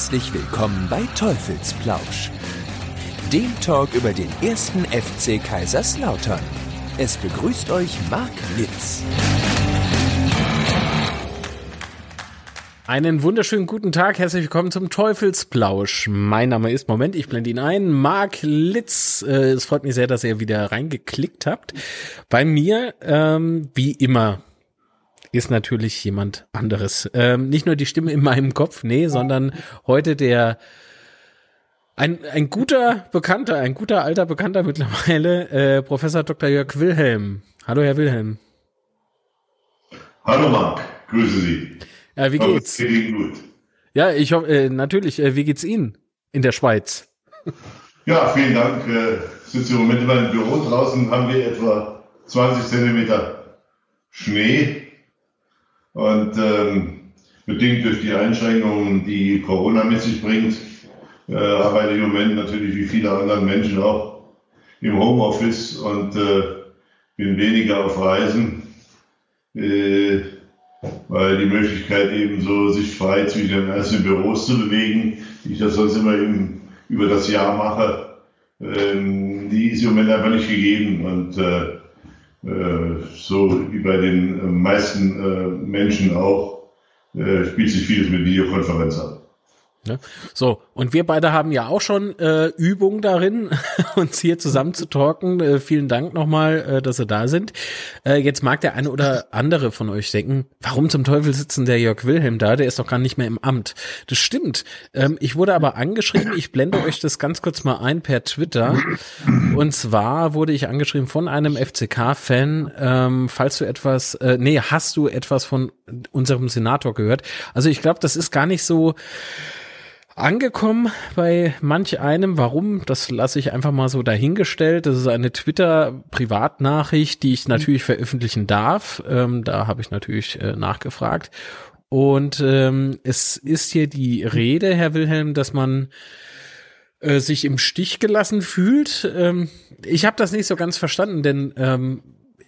Herzlich 0.00 0.32
willkommen 0.32 0.86
bei 0.88 1.02
Teufelsplausch, 1.14 2.30
dem 3.30 3.52
Talk 3.60 3.92
über 3.92 4.14
den 4.14 4.30
ersten 4.40 4.86
FC 4.86 5.44
Kaiserslautern. 5.44 6.40
Es 6.96 7.18
begrüßt 7.18 7.70
euch 7.70 7.98
Marc 8.08 8.32
Litz. 8.56 9.02
Einen 12.86 13.22
wunderschönen 13.22 13.66
guten 13.66 13.92
Tag, 13.92 14.18
herzlich 14.18 14.44
willkommen 14.44 14.70
zum 14.70 14.88
Teufelsplausch. 14.88 16.08
Mein 16.08 16.48
Name 16.48 16.72
ist, 16.72 16.88
Moment, 16.88 17.14
ich 17.14 17.28
blende 17.28 17.50
ihn 17.50 17.58
ein, 17.58 17.90
Marc 17.90 18.38
Litz. 18.40 19.22
Äh, 19.28 19.50
es 19.50 19.66
freut 19.66 19.84
mich 19.84 19.94
sehr, 19.94 20.06
dass 20.06 20.24
ihr 20.24 20.40
wieder 20.40 20.72
reingeklickt 20.72 21.44
habt. 21.44 21.74
Bei 22.30 22.46
mir, 22.46 22.94
ähm, 23.02 23.68
wie 23.74 23.92
immer, 23.92 24.40
ist 25.32 25.50
natürlich 25.50 26.02
jemand 26.04 26.46
anderes. 26.52 27.08
Ähm, 27.14 27.48
nicht 27.48 27.66
nur 27.66 27.76
die 27.76 27.86
Stimme 27.86 28.12
in 28.12 28.22
meinem 28.22 28.54
Kopf, 28.54 28.82
nee, 28.82 29.08
sondern 29.08 29.52
heute 29.86 30.16
der 30.16 30.58
ein, 31.96 32.24
ein 32.32 32.48
guter 32.48 33.08
Bekannter, 33.12 33.56
ein 33.56 33.74
guter 33.74 34.04
alter 34.04 34.26
Bekannter 34.26 34.62
mittlerweile, 34.62 35.48
äh, 35.50 35.82
Professor 35.82 36.22
Dr. 36.22 36.48
Jörg 36.48 36.78
Wilhelm. 36.78 37.42
Hallo, 37.66 37.82
Herr 37.82 37.96
Wilhelm. 37.96 38.38
Hallo, 40.24 40.48
Marc. 40.48 40.80
Grüße 41.08 41.40
Sie. 41.40 41.76
Ja, 42.16 42.32
wie 42.32 42.38
geht's? 42.38 42.76
Geht 42.76 42.90
Ihnen 42.90 43.16
gut? 43.16 43.38
Ja, 43.94 44.12
ich 44.12 44.32
hoffe, 44.32 44.46
äh, 44.46 44.68
natürlich, 44.70 45.20
äh, 45.20 45.36
wie 45.36 45.44
geht's 45.44 45.64
Ihnen 45.64 45.98
in 46.32 46.42
der 46.42 46.52
Schweiz? 46.52 47.08
Ja, 48.06 48.28
vielen 48.28 48.54
Dank. 48.54 48.88
Äh, 48.88 49.18
sitze 49.44 49.74
im 49.74 49.80
Moment 49.80 50.00
in 50.00 50.06
meinem 50.06 50.30
Büro. 50.30 50.64
Draußen 50.68 51.10
haben 51.10 51.28
wir 51.28 51.52
etwa 51.52 52.02
20 52.26 52.64
Zentimeter 52.64 53.58
Schnee. 54.10 54.89
Und 55.92 56.32
ähm, 56.38 57.00
bedingt 57.46 57.84
durch 57.84 58.00
die 58.00 58.12
Einschränkungen, 58.12 59.04
die 59.04 59.40
Corona 59.40 59.84
mit 59.84 60.00
sich 60.00 60.22
bringt, 60.22 60.56
äh, 61.28 61.34
arbeite 61.34 61.92
ich 61.94 61.98
im 61.98 62.08
Moment 62.08 62.36
natürlich 62.36 62.76
wie 62.76 62.84
viele 62.84 63.10
andere 63.10 63.40
Menschen 63.40 63.82
auch 63.82 64.20
im 64.80 64.98
Homeoffice 64.98 65.76
und 65.76 66.16
äh, 66.16 66.42
bin 67.16 67.36
weniger 67.36 67.84
auf 67.84 68.00
Reisen, 68.00 68.62
äh, 69.54 70.20
weil 71.08 71.38
die 71.38 71.46
Möglichkeit 71.46 72.12
eben 72.12 72.40
so 72.40 72.70
sich 72.70 72.96
frei 72.96 73.26
zwischen 73.26 73.48
den 73.48 73.70
einzelnen 73.70 74.04
Büros 74.04 74.46
zu 74.46 74.58
bewegen, 74.58 75.18
die 75.44 75.52
ich 75.52 75.58
das 75.58 75.74
sonst 75.74 75.96
immer 75.96 76.14
eben 76.14 76.62
über 76.88 77.06
das 77.06 77.30
Jahr 77.30 77.56
mache, 77.56 78.16
ähm, 78.60 79.48
die 79.50 79.70
ist 79.70 79.82
im 79.82 79.90
Moment 79.90 80.10
einfach 80.10 80.30
nicht 80.30 80.48
gegeben. 80.48 81.04
Und 81.04 81.38
äh, 81.38 81.79
so 83.14 83.72
wie 83.72 83.80
bei 83.80 83.98
den 83.98 84.40
äh, 84.40 84.42
meisten 84.44 85.20
äh, 85.20 85.48
Menschen 85.48 86.16
auch, 86.16 86.60
spielt 87.12 87.70
sich 87.70 87.88
vieles 87.88 88.08
mit 88.08 88.24
Videokonferenz 88.24 88.96
ab. 89.00 89.19
Ne? 89.86 89.98
So, 90.34 90.60
und 90.74 90.92
wir 90.92 91.06
beide 91.06 91.32
haben 91.32 91.52
ja 91.52 91.66
auch 91.66 91.80
schon 91.80 92.18
äh, 92.18 92.48
Übung 92.48 93.00
darin, 93.00 93.48
uns 93.96 94.20
hier 94.20 94.38
zusammen 94.38 94.74
zu 94.74 94.84
talken. 94.84 95.40
Äh, 95.40 95.58
vielen 95.58 95.88
Dank 95.88 96.12
nochmal, 96.12 96.58
äh, 96.58 96.82
dass 96.82 96.98
Sie 96.98 97.06
da 97.06 97.28
sind. 97.28 97.54
Äh, 98.04 98.16
jetzt 98.16 98.42
mag 98.42 98.60
der 98.60 98.74
eine 98.74 98.90
oder 98.90 99.28
andere 99.30 99.72
von 99.72 99.88
euch 99.88 100.10
denken, 100.10 100.44
warum 100.60 100.90
zum 100.90 101.02
Teufel 101.04 101.32
sitzen 101.32 101.64
der 101.64 101.80
Jörg 101.80 102.04
Wilhelm 102.04 102.38
da? 102.38 102.56
Der 102.56 102.66
ist 102.66 102.78
doch 102.78 102.86
gar 102.86 102.98
nicht 102.98 103.16
mehr 103.16 103.26
im 103.26 103.38
Amt. 103.38 103.74
Das 104.06 104.18
stimmt. 104.18 104.66
Ähm, 104.92 105.16
ich 105.18 105.34
wurde 105.34 105.54
aber 105.54 105.76
angeschrieben, 105.76 106.34
ich 106.36 106.52
blende 106.52 106.82
euch 106.82 107.00
das 107.00 107.18
ganz 107.18 107.40
kurz 107.40 107.64
mal 107.64 107.78
ein 107.78 108.02
per 108.02 108.22
Twitter. 108.22 108.78
Und 109.56 109.72
zwar 109.72 110.34
wurde 110.34 110.52
ich 110.52 110.68
angeschrieben 110.68 111.06
von 111.06 111.26
einem 111.26 111.56
FCK-Fan, 111.56 112.70
ähm, 112.78 113.28
falls 113.30 113.56
du 113.56 113.64
etwas, 113.64 114.14
äh, 114.16 114.36
nee, 114.38 114.60
hast 114.60 114.98
du 114.98 115.08
etwas 115.08 115.46
von 115.46 115.72
unserem 116.10 116.50
Senator 116.50 116.92
gehört? 116.92 117.22
Also 117.54 117.70
ich 117.70 117.80
glaube, 117.80 118.00
das 118.00 118.14
ist 118.14 118.30
gar 118.30 118.44
nicht 118.44 118.62
so 118.62 118.94
angekommen 120.22 120.92
bei 121.16 121.54
manch 121.60 122.00
einem. 122.00 122.38
Warum? 122.38 122.82
Das 122.86 123.10
lasse 123.10 123.38
ich 123.38 123.52
einfach 123.52 123.72
mal 123.72 123.88
so 123.88 124.02
dahingestellt. 124.02 124.86
Das 124.86 124.96
ist 124.96 125.06
eine 125.06 125.32
Twitter-Privatnachricht, 125.32 127.22
die 127.22 127.32
ich 127.32 127.48
natürlich 127.48 127.82
veröffentlichen 127.82 128.46
darf. 128.46 129.02
Ähm, 129.08 129.44
da 129.44 129.66
habe 129.66 129.80
ich 129.80 129.90
natürlich 129.90 130.40
äh, 130.40 130.52
nachgefragt. 130.52 131.30
Und 131.88 132.40
ähm, 132.44 133.00
es 133.02 133.36
ist 133.36 133.72
hier 133.72 133.88
die 133.88 134.22
Rede, 134.22 134.74
Herr 134.74 134.94
Wilhelm, 134.94 135.34
dass 135.34 135.52
man 135.52 135.88
äh, 137.00 137.18
sich 137.18 137.44
im 137.44 137.58
Stich 137.58 137.98
gelassen 137.98 138.42
fühlt. 138.42 139.10
Ähm, 139.16 139.48
ich 139.84 140.04
habe 140.04 140.16
das 140.16 140.32
nicht 140.32 140.46
so 140.46 140.54
ganz 140.54 140.76
verstanden, 140.76 141.22
denn 141.22 141.52
ähm, 141.56 142.02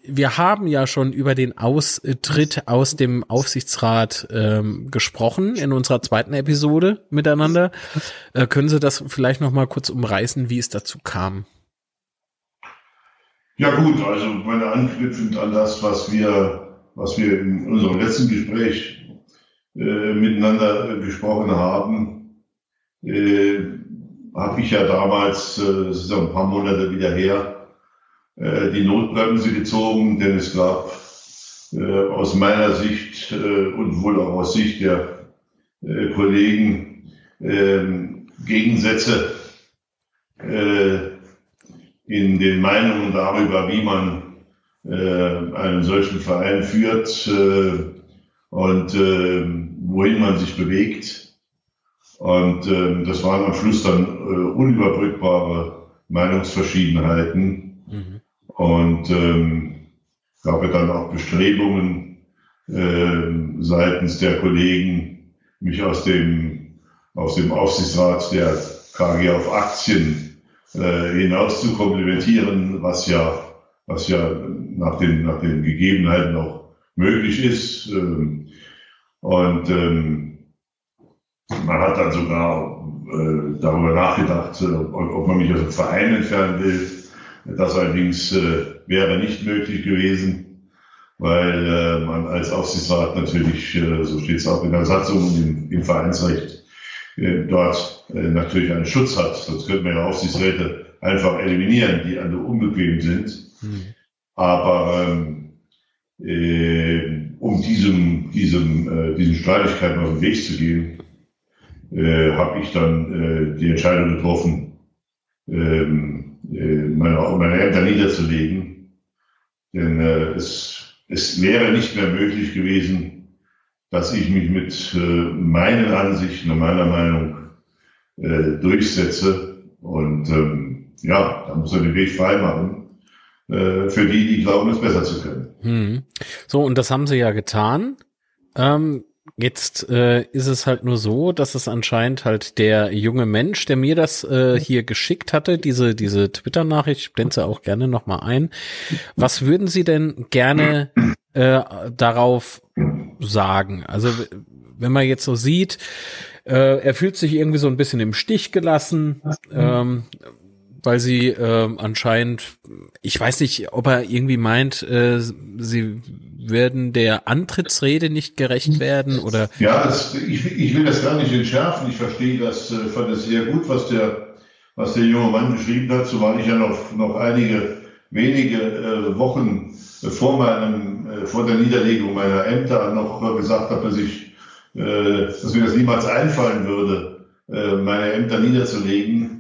wir 0.05 0.39
haben 0.39 0.67
ja 0.67 0.87
schon 0.87 1.13
über 1.13 1.35
den 1.35 1.57
Austritt 1.57 2.63
aus 2.67 2.97
dem 2.97 3.25
Aufsichtsrat 3.25 4.29
ähm, 4.31 4.91
gesprochen 4.91 5.57
in 5.57 5.73
unserer 5.73 6.03
zweiten 6.03 6.35
Episode 6.35 7.05
miteinander. 7.11 7.71
Äh, 8.33 8.47
können 8.47 8.69
Sie 8.69 8.81
das 8.81 9.05
vielleicht 9.07 9.41
noch 9.41 9.53
mal 9.53 9.67
kurz 9.67 9.89
umreißen, 9.91 10.51
wie 10.51 10.59
es 10.59 10.69
dazu 10.69 10.99
kam? 11.03 11.45
Ja 13.57 13.75
gut, 13.77 14.03
also 14.05 14.27
meine 14.27 14.73
anknüpfend 14.73 15.37
an 15.37 15.53
das, 15.53 15.83
was 15.83 16.11
wir, 16.11 16.79
was 16.95 17.17
wir 17.19 17.41
in 17.41 17.71
unserem 17.71 18.01
letzten 18.01 18.29
Gespräch 18.29 19.07
äh, 19.77 20.15
miteinander 20.15 20.91
äh, 20.91 21.01
gesprochen 21.01 21.51
haben, 21.51 22.45
äh, 23.05 23.61
habe 24.35 24.61
ich 24.61 24.71
ja 24.71 24.85
damals, 24.85 25.59
äh, 25.59 25.85
das 25.85 25.99
ist 25.99 26.11
ja 26.11 26.19
ein 26.19 26.33
paar 26.33 26.47
Monate 26.47 26.91
wieder 26.91 27.15
her, 27.15 27.62
äh, 28.37 28.71
die 28.73 28.85
Notbremse 28.85 29.53
gezogen, 29.53 30.19
denn 30.19 30.39
es 30.39 30.55
gab 30.55 30.91
äh, 31.73 32.09
aus 32.09 32.35
meiner 32.35 32.73
Sicht 32.73 33.33
äh, 33.33 33.67
und 33.67 34.03
wohl 34.03 34.19
auch 34.21 34.39
aus 34.39 34.55
Sicht 34.55 34.81
der 34.81 35.19
Kollegen 36.15 37.13
ähm, 37.41 38.29
Gegensätze 38.47 39.35
in 40.39 42.39
den 42.39 42.61
Meinungen 42.61 43.13
darüber, 43.13 43.69
wie 43.69 43.83
man 43.83 44.23
einen 44.85 45.85
solchen 45.85 46.21
Verein 46.21 46.65
führt 46.65 47.29
und 48.51 48.95
wohin 48.95 50.21
man 50.21 50.39
sich 50.39 50.57
bewegt. 50.57 51.37
Und 52.19 52.67
das 53.07 53.23
waren 53.23 53.45
am 53.45 53.55
Schluss 53.55 53.85
dann 53.85 54.07
unüberbrückbare 54.55 55.91
Meinungsverschiedenheiten. 56.09 57.85
Mhm. 57.87 58.22
Und 58.55 59.11
ähm, 59.11 59.75
gab 60.43 60.63
ja 60.63 60.69
dann 60.69 60.91
auch 60.91 61.11
Bestrebungen 61.11 62.19
äh, 62.69 63.63
seitens 63.63 64.19
der 64.19 64.41
Kollegen, 64.41 65.33
mich 65.61 65.83
aus 65.83 66.05
dem, 66.05 66.81
aus 67.15 67.37
dem 67.37 67.53
Aufsichtsrat 67.53 68.33
der 68.33 68.57
KG 68.95 69.31
auf 69.31 69.53
Aktien 69.53 70.37
äh, 70.75 71.13
hinaus 71.13 71.61
zu 71.61 71.75
komplementieren, 71.75 72.83
was 72.83 73.07
ja, 73.07 73.45
was 73.87 74.09
ja 74.09 74.19
nach 74.77 74.99
den, 74.99 75.23
nach 75.23 75.41
den 75.41 75.63
Gegebenheiten 75.63 76.37
auch 76.37 76.71
möglich 76.97 77.43
ist. 77.45 77.87
Ähm, 77.89 78.49
und 79.21 79.71
ähm, 79.71 80.39
man 81.65 81.81
hat 81.81 81.97
dann 81.97 82.13
sogar 82.13 82.89
äh, 83.13 83.61
darüber 83.61 83.93
nachgedacht, 83.95 84.61
äh, 84.61 84.67
ob 84.67 85.27
man 85.27 85.39
mich 85.39 85.53
aus 85.53 85.61
dem 85.61 85.71
Verein 85.71 86.15
entfernen 86.17 86.63
will. 86.63 87.02
Das 87.45 87.77
allerdings 87.77 88.33
äh, 88.33 88.67
wäre 88.87 89.19
nicht 89.19 89.45
möglich 89.45 89.85
gewesen, 89.85 90.71
weil 91.19 91.67
äh, 91.67 92.05
man 92.05 92.27
als 92.27 92.51
Aufsichtsrat 92.51 93.17
natürlich, 93.17 93.75
äh, 93.75 94.05
so 94.05 94.19
steht 94.21 94.37
es 94.37 94.47
auch 94.47 94.65
in 94.65 94.73
der 94.73 94.85
Satzung 94.85 95.25
und 95.25 95.37
im, 95.37 95.71
im 95.71 95.83
Vereinsrecht, 95.83 96.65
äh, 97.17 97.45
dort 97.47 98.05
äh, 98.15 98.23
natürlich 98.23 98.73
einen 98.73 98.87
Schutz 98.87 99.17
hat. 99.17 99.37
Sonst 99.37 99.67
könnte 99.67 99.83
man 99.85 99.97
ja 99.97 100.07
Aufsichtsräte 100.07 100.87
einfach 101.01 101.39
eliminieren, 101.41 102.03
die 102.07 102.19
alle 102.19 102.39
unbequem 102.39 103.01
sind. 103.01 103.51
Mhm. 103.61 103.83
Aber 104.35 105.07
ähm, 105.07 105.43
äh, 106.21 107.29
um 107.39 107.61
diesem, 107.61 108.31
diesem, 108.31 109.13
äh, 109.13 109.15
diesen 109.17 109.35
Streitigkeiten 109.35 109.99
auf 109.99 110.11
den 110.11 110.21
Weg 110.21 110.43
zu 110.43 110.57
gehen, 110.57 110.99
äh, 111.93 112.33
habe 112.33 112.61
ich 112.61 112.73
dann 112.73 113.13
äh, 113.13 113.59
die 113.59 113.71
Entscheidung 113.71 114.17
getroffen, 114.17 114.73
ähm, 115.49 116.32
äh, 116.53 116.89
meine, 116.89 117.17
meine 117.39 117.61
Ämter 117.61 117.83
niederzulegen. 117.83 118.99
Denn 119.73 120.01
äh, 120.01 120.33
es, 120.35 120.95
es 121.09 121.41
wäre 121.41 121.73
nicht 121.73 121.97
mehr 121.97 122.09
möglich 122.09 122.55
gewesen, 122.55 123.39
dass 123.91 124.15
ich 124.15 124.31
mich 124.31 124.51
mit 124.51 124.95
äh, 124.95 124.99
meinen 124.99 125.93
Ansichten 125.93 126.51
und 126.51 126.59
meiner 126.59 126.87
Meinung 126.87 127.51
äh, 128.17 128.59
durchsetze. 128.61 129.63
Und 129.81 130.29
ähm, 130.31 130.93
ja, 131.03 131.47
da 131.49 131.55
muss 131.55 131.73
er 131.73 131.81
den 131.81 131.95
Weg 131.95 132.11
freimachen 132.11 133.01
äh, 133.49 133.89
für 133.91 134.07
die, 134.07 134.29
die 134.29 134.43
glauben, 134.43 134.71
es 134.71 134.81
besser 134.81 135.05
zu 135.05 135.23
können. 135.23 135.49
Hm. 135.61 136.03
So, 136.47 136.63
und 136.63 136.79
das 136.79 136.91
haben 136.91 137.07
sie 137.07 137.17
ja 137.17 137.33
getan. 137.33 137.97
Ähm, 138.57 139.05
Jetzt 139.37 139.89
äh, 139.89 140.23
ist 140.33 140.47
es 140.47 140.67
halt 140.67 140.85
nur 140.85 140.97
so, 140.97 141.33
dass 141.33 141.55
es 141.55 141.69
anscheinend 141.69 142.25
halt 142.25 142.59
der 142.59 142.93
junge 142.93 143.27
Mensch, 143.27 143.65
der 143.65 143.77
mir 143.77 143.95
das 143.95 144.25
äh, 144.25 144.59
hier 144.61 144.83
geschickt 144.83 145.33
hatte, 145.33 145.59
diese 145.59 145.95
diese 145.95 146.31
Twitter-Nachricht, 146.31 147.01
ich 147.01 147.13
blende 147.13 147.45
auch 147.45 147.63
gerne 147.63 147.89
noch 147.89 148.07
mal 148.07 148.21
ein. 148.21 148.51
Was 149.17 149.43
würden 149.43 149.67
Sie 149.69 149.85
denn 149.85 150.27
gerne 150.31 150.91
äh, 151.33 151.61
darauf 151.97 152.63
sagen? 153.21 153.85
Also 153.87 154.11
wenn 154.77 154.93
man 154.93 155.07
jetzt 155.07 155.25
so 155.25 155.35
sieht, 155.35 155.79
Äh, 156.45 156.81
er 156.81 156.95
fühlt 156.95 157.17
sich 157.17 157.35
irgendwie 157.35 157.61
so 157.61 157.69
ein 157.69 157.77
bisschen 157.77 158.01
im 158.01 158.13
Stich 158.13 158.51
gelassen, 158.51 159.23
ähm, 159.53 160.07
weil 160.83 161.01
sie 161.01 161.29
äh, 161.29 161.69
anscheinend, 161.77 162.59
ich 163.03 163.19
weiß 163.19 163.41
nicht, 163.41 163.73
ob 163.73 163.87
er 163.87 164.03
irgendwie 164.05 164.37
meint, 164.37 164.83
äh, 164.83 165.21
sie 165.21 166.03
werden 166.45 166.93
der 166.93 167.29
Antrittsrede 167.29 168.11
nicht 168.11 168.37
gerecht 168.37 168.81
werden 168.81 169.19
oder. 169.19 169.49
Ja, 169.59 169.85
das, 169.85 170.15
ich, 170.15 170.45
ich 170.59 170.77
will 170.77 170.85
das 170.85 171.03
gar 171.03 171.17
nicht 171.17 171.33
entschärfen. 171.33 171.89
Ich 171.89 171.97
verstehe 171.97 172.39
das, 172.39 172.71
äh, 172.73 172.89
fand 172.89 173.11
es 173.11 173.27
sehr 173.27 173.45
gut, 173.47 173.69
was 173.69 173.89
der, 173.89 174.35
was 174.77 174.95
der 174.95 175.05
junge 175.05 175.31
Mann 175.31 175.57
geschrieben 175.57 175.93
hat, 175.93 176.07
zumal 176.07 176.41
ich 176.41 176.47
ja 176.47 176.57
noch, 176.57 176.93
noch 176.97 177.17
einige 177.17 177.83
wenige 178.13 178.61
äh, 178.61 179.19
Wochen 179.19 179.75
vor 180.11 180.39
meinem, 180.39 181.11
äh, 181.11 181.27
vor 181.27 181.47
der 181.47 181.57
Niederlegung 181.57 182.15
meiner 182.15 182.47
Ämter 182.47 182.95
noch 182.95 183.21
gesagt 183.37 183.71
habe, 183.71 183.89
dass 183.89 183.97
ich, 183.97 184.33
äh, 184.75 185.27
dass 185.27 185.55
mir 185.55 185.65
das 185.65 185.77
niemals 185.77 186.07
einfallen 186.07 186.67
würde, 186.67 187.27
äh, 187.51 187.77
meine 187.77 188.13
Ämter 188.13 188.39
niederzulegen. 188.39 189.32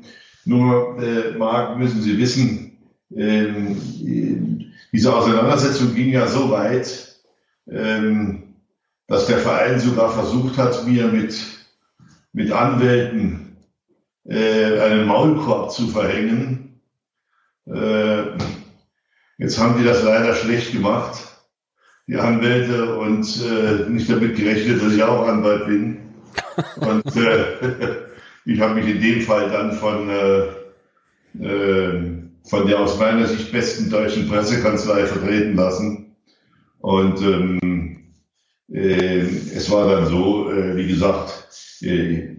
Nur, 0.45 0.99
äh, 1.03 1.37
Marc, 1.37 1.79
müssen 1.79 2.03
Sie 2.03 2.19
wissen, 2.19 2.79
ähm, 3.15 4.73
diese 4.93 5.15
Auseinandersetzung 5.15 5.95
ging 5.95 6.11
ja 6.11 6.27
so 6.27 6.51
weit, 6.51 7.17
ähm, 7.71 8.55
dass 9.07 9.27
der 9.27 9.39
Verein 9.39 9.79
sogar 9.79 10.11
versucht 10.11 10.59
hat, 10.59 10.87
mir 10.87 11.07
mit, 11.09 11.35
mit 12.33 12.51
Anwälten 12.53 13.57
äh, 14.25 14.81
einen 14.81 15.07
Maulkorb 15.07 15.71
zu 15.71 15.89
verhängen. 15.89 16.81
Äh, 17.67 18.23
jetzt 19.39 19.59
haben 19.59 19.79
die 19.79 19.85
das 19.85 20.03
leider 20.03 20.35
schlecht 20.35 20.73
gemacht, 20.73 21.21
die 22.07 22.17
Anwälte, 22.17 22.97
und 22.97 23.27
äh, 23.43 23.89
nicht 23.89 24.11
damit 24.11 24.37
gerechnet, 24.37 24.83
dass 24.83 24.93
ich 24.93 25.03
auch 25.03 25.27
Anwalt 25.27 25.67
bin. 25.67 25.99
Und 26.77 27.17
äh, 27.17 27.97
ich 28.45 28.61
habe 28.61 28.75
mich 28.75 28.89
in 28.89 29.01
dem 29.01 29.21
Fall 29.23 29.51
dann 29.51 29.73
von, 29.73 30.09
äh, 30.09 31.45
äh, 31.45 32.23
von 32.45 32.67
der 32.67 32.81
aus 32.81 32.99
meiner 32.99 33.27
Sicht 33.27 33.53
besten 33.53 33.91
deutschen 33.91 34.29
Pressekanzlei 34.29 35.07
vertreten 35.07 35.55
lassen. 35.55 36.17
Und 36.81 37.21
ähm, 37.23 38.13
äh, 38.73 39.21
es 39.21 39.71
war 39.71 39.89
dann 39.89 40.07
so, 40.07 40.51
äh, 40.51 40.77
wie 40.77 40.89
gesagt, 40.89 41.49
äh, 41.83 42.37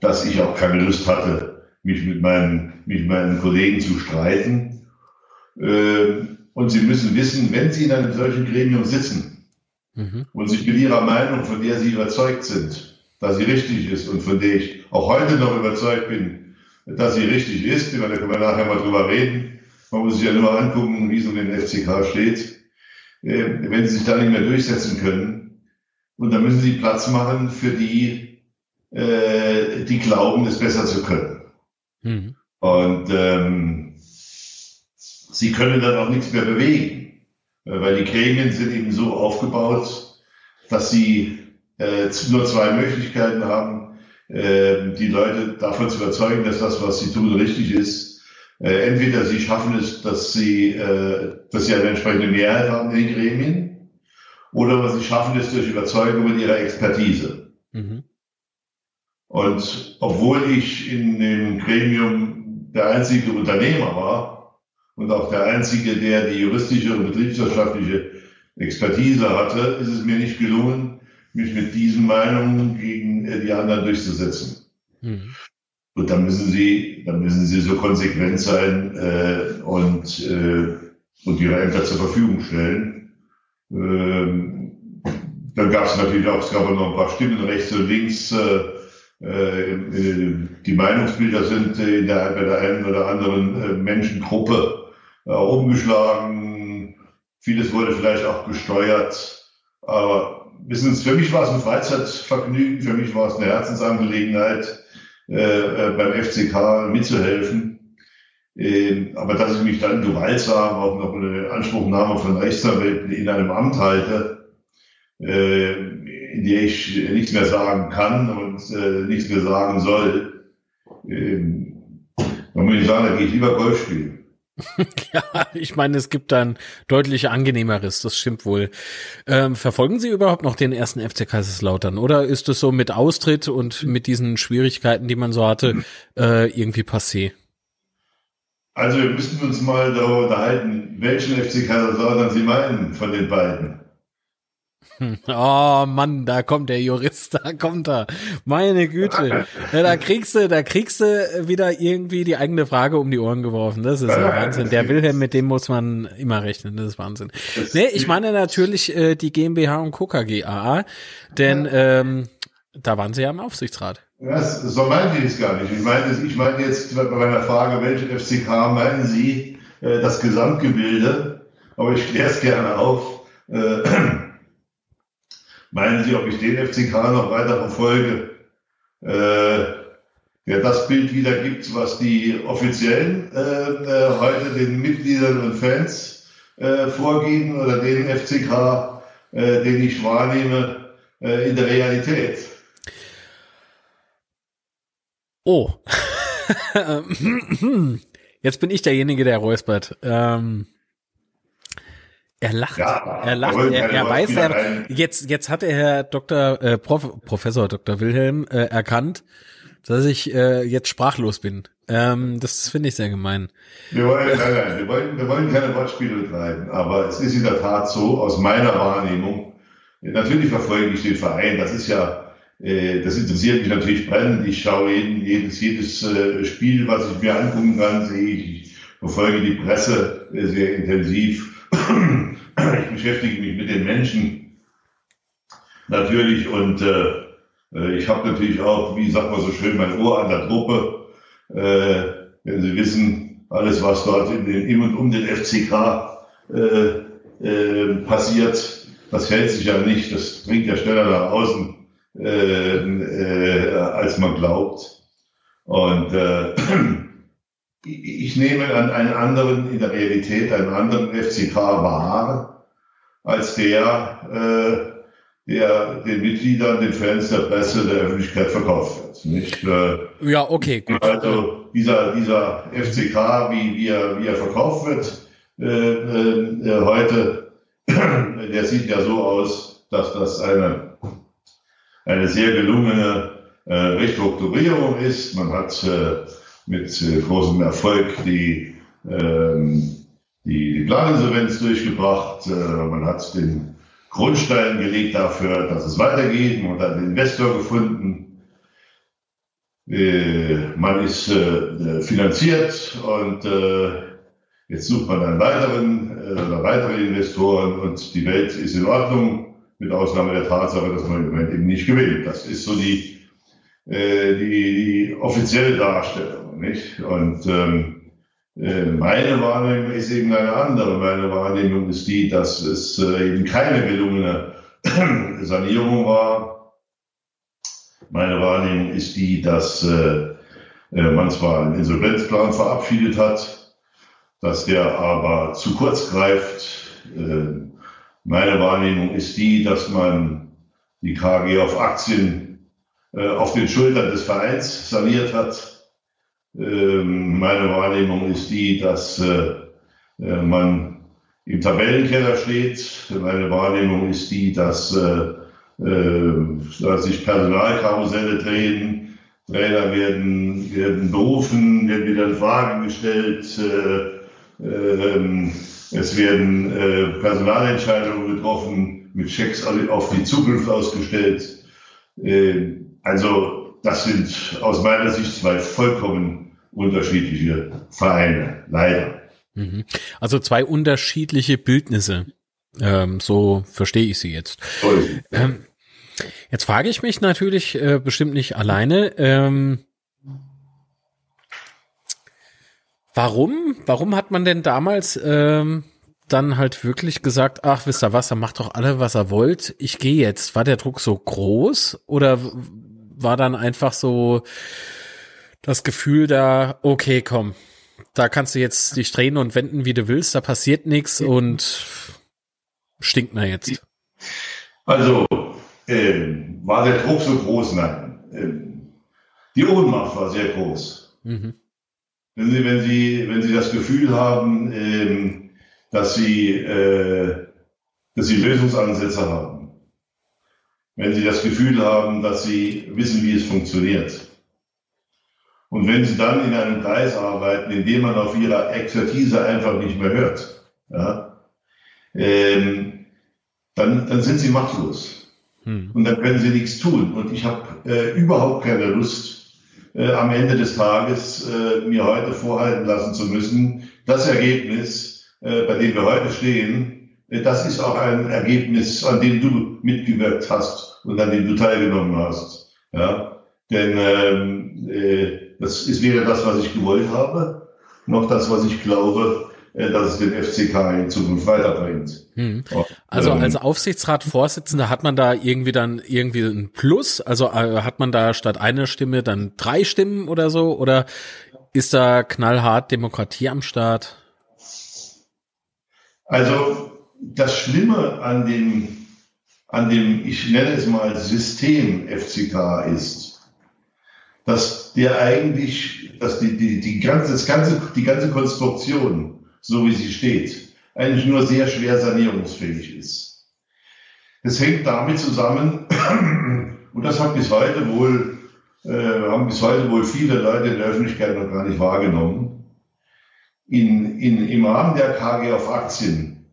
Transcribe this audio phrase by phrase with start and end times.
[0.00, 4.86] dass ich auch keine Lust hatte, mich mit meinen, mit meinen Kollegen zu streiten.
[5.60, 9.46] Äh, und Sie müssen wissen, wenn Sie in einem solchen Gremium sitzen
[9.94, 10.26] mhm.
[10.32, 14.22] und sich mit Ihrer Meinung, von der Sie überzeugt sind, dass sie richtig ist und
[14.22, 17.94] von der ich auch heute noch überzeugt bin, dass sie richtig ist.
[17.94, 19.60] Da können wir nachher mal drüber reden.
[19.90, 22.60] Man muss sich ja nur angucken, wie es um den FCK steht.
[23.22, 25.46] Äh, wenn sie sich da nicht mehr durchsetzen können,
[26.18, 28.38] und dann müssen sie Platz machen für die,
[28.90, 31.42] äh, die glauben, es besser zu können.
[32.02, 32.34] Mhm.
[32.60, 33.96] Und ähm,
[34.96, 37.26] sie können dann auch nichts mehr bewegen,
[37.64, 40.22] äh, weil die Gremien sind eben so aufgebaut,
[40.70, 41.45] dass sie
[41.78, 47.12] äh, nur zwei Möglichkeiten haben, äh, die Leute davon zu überzeugen, dass das, was sie
[47.12, 48.22] tun, richtig ist.
[48.58, 53.06] Äh, entweder sie schaffen es, dass sie, äh, dass sie eine entsprechende Mehrheit haben in
[53.06, 53.90] den Gremien,
[54.52, 57.52] oder sie schaffen es durch Überzeugung mit ihrer Expertise.
[57.72, 58.04] Mhm.
[59.28, 64.60] Und obwohl ich in dem Gremium der einzige Unternehmer war
[64.94, 68.12] und auch der einzige, der die juristische und betriebswirtschaftliche
[68.56, 70.95] Expertise hatte, ist es mir nicht gelungen,
[71.36, 74.66] mich mit diesen Meinungen gegen äh, die anderen durchzusetzen.
[75.02, 75.34] Mhm.
[75.94, 80.76] Und da müssen sie, da müssen sie so konsequent sein äh, und, äh,
[81.24, 83.12] und ihre Ämter zur Verfügung stellen.
[83.70, 84.72] Ähm,
[85.54, 88.32] dann gab es natürlich auch, es gab auch noch ein paar Stimmen rechts und links.
[88.32, 89.78] Äh, äh,
[90.66, 94.92] die Meinungsbilder sind in der, bei der einen oder anderen äh, Menschengruppe
[95.24, 96.96] äh, umgeschlagen.
[97.40, 99.44] Vieles wurde vielleicht auch gesteuert.
[99.82, 104.84] Aber wissen Sie, für mich war es ein Freizeitvergnügen, für mich war es eine Herzensangelegenheit,
[105.28, 107.96] äh, äh beim FCK mitzuhelfen.
[108.56, 113.50] Äh, aber dass ich mich dann gewaltsam auch noch eine Anspruchnahme von Rechtsanwälten in einem
[113.50, 114.54] Amt halte,
[115.20, 115.72] äh,
[116.32, 120.32] in der ich nichts mehr sagen kann und äh, nichts mehr sagen soll,
[122.56, 124.25] dann muss ich sagen, da gehe ich lieber Golf spielen.
[125.12, 125.22] ja,
[125.52, 126.58] ich meine, es gibt dann
[126.88, 128.70] deutlich angenehmeres, das stimmt wohl.
[129.26, 133.48] Ähm, verfolgen Sie überhaupt noch den ersten FC Kaiserslautern oder ist es so mit Austritt
[133.48, 135.84] und mit diesen Schwierigkeiten, die man so hatte,
[136.18, 137.32] äh, irgendwie passé?
[138.74, 143.85] Also wir müssten uns mal darüber unterhalten, welchen FC Kaiserslautern Sie meinen von den beiden.
[145.28, 148.06] Oh Mann, da kommt der Jurist, da kommt er.
[148.44, 149.46] Meine Güte.
[149.72, 153.82] Da kriegst du, da kriegst du wieder irgendwie die eigene Frage um die Ohren geworfen.
[153.82, 154.70] Das ist ja Wahnsinn.
[154.70, 156.76] Der Wilhelm, mit dem muss man immer rechnen.
[156.76, 157.30] Das ist Wahnsinn.
[157.74, 160.84] Nee, ich meine natürlich äh, die GmbH und Coca GAA,
[161.36, 162.28] denn ähm,
[162.74, 164.02] da waren sie ja im Aufsichtsrat.
[164.18, 165.72] Ja, so meinte ich es gar nicht.
[165.72, 171.46] Ich meine, ich meine jetzt bei meiner Frage, welchen FCK meinen Sie äh, das Gesamtgebilde?
[171.76, 173.20] Aber ich kläre es gerne auf.
[173.48, 173.82] Äh,
[175.76, 178.30] Meinen Sie, ob ich den FCK noch weiter verfolge,
[179.02, 179.74] äh,
[180.46, 186.86] der das Bild wiedergibt, was die Offiziellen äh, äh, heute den Mitgliedern und Fans äh,
[186.86, 189.02] vorgeben oder den FCK,
[189.32, 192.38] äh, den ich wahrnehme äh, in der Realität?
[195.44, 195.68] Oh.
[198.40, 199.98] Jetzt bin ich derjenige, der räuspert.
[200.00, 200.68] Ähm,
[202.40, 202.78] er lacht.
[202.78, 203.56] Ja, er lacht.
[203.56, 206.62] Er, er weiß, er, jetzt, jetzt hat der Herr Dr.
[206.62, 208.00] Äh, Prof, Professor Dr.
[208.00, 209.24] Wilhelm äh, erkannt,
[209.86, 211.64] dass ich äh, jetzt sprachlos bin.
[211.88, 213.48] Ähm, das finde ich sehr gemein.
[213.90, 217.44] Wir wollen, nein, nein, wir, wollen, wir wollen keine Wortspiele betreiben, aber es ist in
[217.44, 219.54] der Tat so, aus meiner Wahrnehmung,
[220.00, 224.46] natürlich verfolge ich den Verein, das ist ja, äh, das interessiert mich natürlich brennend.
[224.48, 228.62] Ich schaue jeden, jedes, jedes äh, Spiel, was ich mir angucken kann, sehe ich.
[228.62, 231.55] Ich verfolge die Presse äh, sehr intensiv.
[232.82, 234.60] Ich beschäftige mich mit den Menschen
[235.88, 240.30] natürlich und äh, ich habe natürlich auch, wie sagt man so schön, mein Ohr an
[240.30, 241.06] der Truppe.
[241.50, 245.72] Äh, wenn Sie wissen, alles, was dort in den, im und um den FCK
[246.54, 251.74] äh, äh, passiert, das hält sich ja nicht, das bringt ja schneller nach außen,
[252.18, 255.02] äh, äh, als man glaubt.
[255.64, 256.54] Und äh,
[257.86, 262.66] ich nehme dann einen anderen, in der Realität einen anderen FCK wahr,
[263.22, 269.24] als der, äh, der den Mitgliedern, den Fans der Presse, der Öffentlichkeit verkauft wird.
[269.24, 269.64] Nicht?
[269.64, 271.02] Äh, ja, okay, gut.
[271.02, 275.26] Also dieser, dieser FCK, wie, wie, er, wie er verkauft wird
[275.60, 277.52] äh, äh, heute,
[277.88, 280.96] der sieht ja so aus, dass das eine,
[282.04, 283.30] eine sehr gelungene
[283.66, 285.34] äh, Restrukturierung ist.
[285.34, 286.26] Man hat äh,
[286.66, 288.74] mit äh, großem Erfolg die,
[289.08, 289.96] ähm,
[290.44, 292.46] die, die Planinsolvenz durchgebracht.
[292.46, 293.76] Äh, man hat den
[294.10, 296.62] Grundstein gelegt dafür, dass es weitergeht.
[296.62, 298.26] Man hat einen Investor gefunden.
[299.88, 304.02] Äh, man ist äh, finanziert und äh,
[304.68, 309.92] jetzt sucht man einen weiteren oder weitere Investoren und die Welt ist in Ordnung, mit
[309.92, 312.26] Ausnahme der Tatsache, dass man im Moment eben nicht gewinnt.
[312.26, 313.20] Das ist so die,
[313.84, 314.34] die,
[315.10, 316.45] die offizielle Darstellung.
[316.56, 317.00] Nicht?
[317.00, 318.12] Und ähm,
[318.56, 320.98] äh, meine Wahrnehmung ist eben eine andere.
[320.98, 324.54] Meine Wahrnehmung ist die, dass es äh, eben keine gelungene
[325.42, 326.74] Sanierung war.
[328.10, 330.34] Meine Wahrnehmung ist die, dass äh,
[330.90, 333.74] man zwar einen Insolvenzplan verabschiedet hat,
[334.40, 336.86] dass der aber zu kurz greift.
[338.24, 340.52] Meine Wahrnehmung ist die, dass man
[341.00, 342.70] die KG auf Aktien
[343.12, 345.75] auf den Schultern des Vereins saniert hat ähm,
[346.58, 349.52] meine Wahrnehmung ist die, dass äh,
[350.20, 350.96] äh, man
[351.44, 353.12] im Tabellenkeller steht.
[353.20, 355.34] Meine Wahrnehmung ist die, dass, äh,
[355.78, 359.18] dass sich Personalkarusselle drehen.
[359.48, 363.60] Trainer werden, werden berufen, werden wieder in Frage gestellt.
[364.58, 365.52] Ähm,
[365.92, 366.72] es werden
[367.20, 371.64] Personalentscheidungen getroffen, mit Schecks auf die Zukunft ausgestellt.
[373.04, 376.45] Also das sind aus meiner Sicht zwei vollkommen
[376.76, 379.22] unterschiedliche Vereine, leider.
[379.54, 379.84] Mhm.
[380.20, 382.26] Also zwei unterschiedliche Bildnisse.
[382.80, 384.60] Ähm, so verstehe ich sie jetzt.
[385.32, 385.64] Ähm,
[386.50, 389.16] jetzt frage ich mich natürlich äh, bestimmt nicht alleine.
[389.16, 389.84] Ähm,
[393.14, 393.76] warum?
[393.86, 395.84] Warum hat man denn damals ähm,
[396.28, 399.74] dann halt wirklich gesagt, ach, wisst ihr was, er macht doch alle, was er wollt.
[399.78, 400.54] Ich gehe jetzt.
[400.54, 402.38] War der Druck so groß oder
[403.18, 404.42] war dann einfach so,
[405.66, 407.54] das Gefühl da, okay, komm,
[408.14, 411.84] da kannst du jetzt dich drehen und wenden, wie du willst, da passiert nichts und
[413.00, 413.82] stinkt na jetzt.
[414.84, 415.26] Also,
[415.88, 417.72] äh, war der Druck so groß?
[417.72, 418.20] Nein.
[418.32, 418.76] Äh,
[419.56, 421.18] die Ohnmacht war sehr groß.
[421.24, 421.54] Mhm.
[422.36, 425.50] Wenn, Sie, wenn, Sie, wenn Sie das Gefühl haben, äh,
[425.90, 427.48] dass, Sie, äh,
[428.14, 429.72] dass Sie Lösungsansätze haben,
[430.94, 434.25] wenn Sie das Gefühl haben, dass Sie wissen, wie es funktioniert,
[435.76, 439.78] und wenn sie dann in einem Kreis arbeiten, in dem man auf ihre Expertise einfach
[439.78, 441.42] nicht mehr hört, ja,
[442.14, 443.04] ähm,
[443.74, 445.34] dann, dann sind sie machtlos.
[445.64, 445.90] Hm.
[445.92, 447.12] Und dann können sie nichts tun.
[447.12, 449.58] Und ich habe äh, überhaupt keine Lust,
[449.92, 455.64] äh, am Ende des Tages äh, mir heute vorhalten lassen zu müssen, das Ergebnis, äh,
[455.64, 460.48] bei dem wir heute stehen, äh, das ist auch ein Ergebnis, an dem du mitgewirkt
[460.48, 462.74] hast und an dem du teilgenommen hast.
[462.92, 463.42] Ja?
[463.70, 467.68] Denn ähm, äh, das ist weder das, was ich gewollt habe,
[468.06, 472.26] noch das, was ich glaube, äh, dass es den FCK in Zukunft weiterbringt.
[472.34, 472.64] Hm.
[473.08, 477.20] Also ähm, als Aufsichtsratsvorsitzender hat man da irgendwie dann irgendwie ein Plus?
[477.20, 480.78] Also äh, hat man da statt einer Stimme dann drei Stimmen oder so?
[480.78, 481.04] Oder
[481.74, 484.16] ist da knallhart Demokratie am Start?
[486.24, 489.06] Also das Schlimme an dem,
[489.68, 493.25] an dem, ich nenne es mal System FCK ist,
[494.46, 499.94] dass der eigentlich, dass die, die, die, ganze, das ganze, die ganze Konstruktion, so wie
[499.94, 503.48] sie steht, eigentlich nur sehr schwer sanierungsfähig ist.
[504.42, 505.86] Das hängt damit zusammen,
[506.94, 508.38] und das hat bis heute wohl,
[508.84, 512.64] äh, haben bis heute wohl viele Leute in der Öffentlichkeit noch gar nicht wahrgenommen.
[513.66, 516.46] In, in, Im Rahmen der KG auf Aktien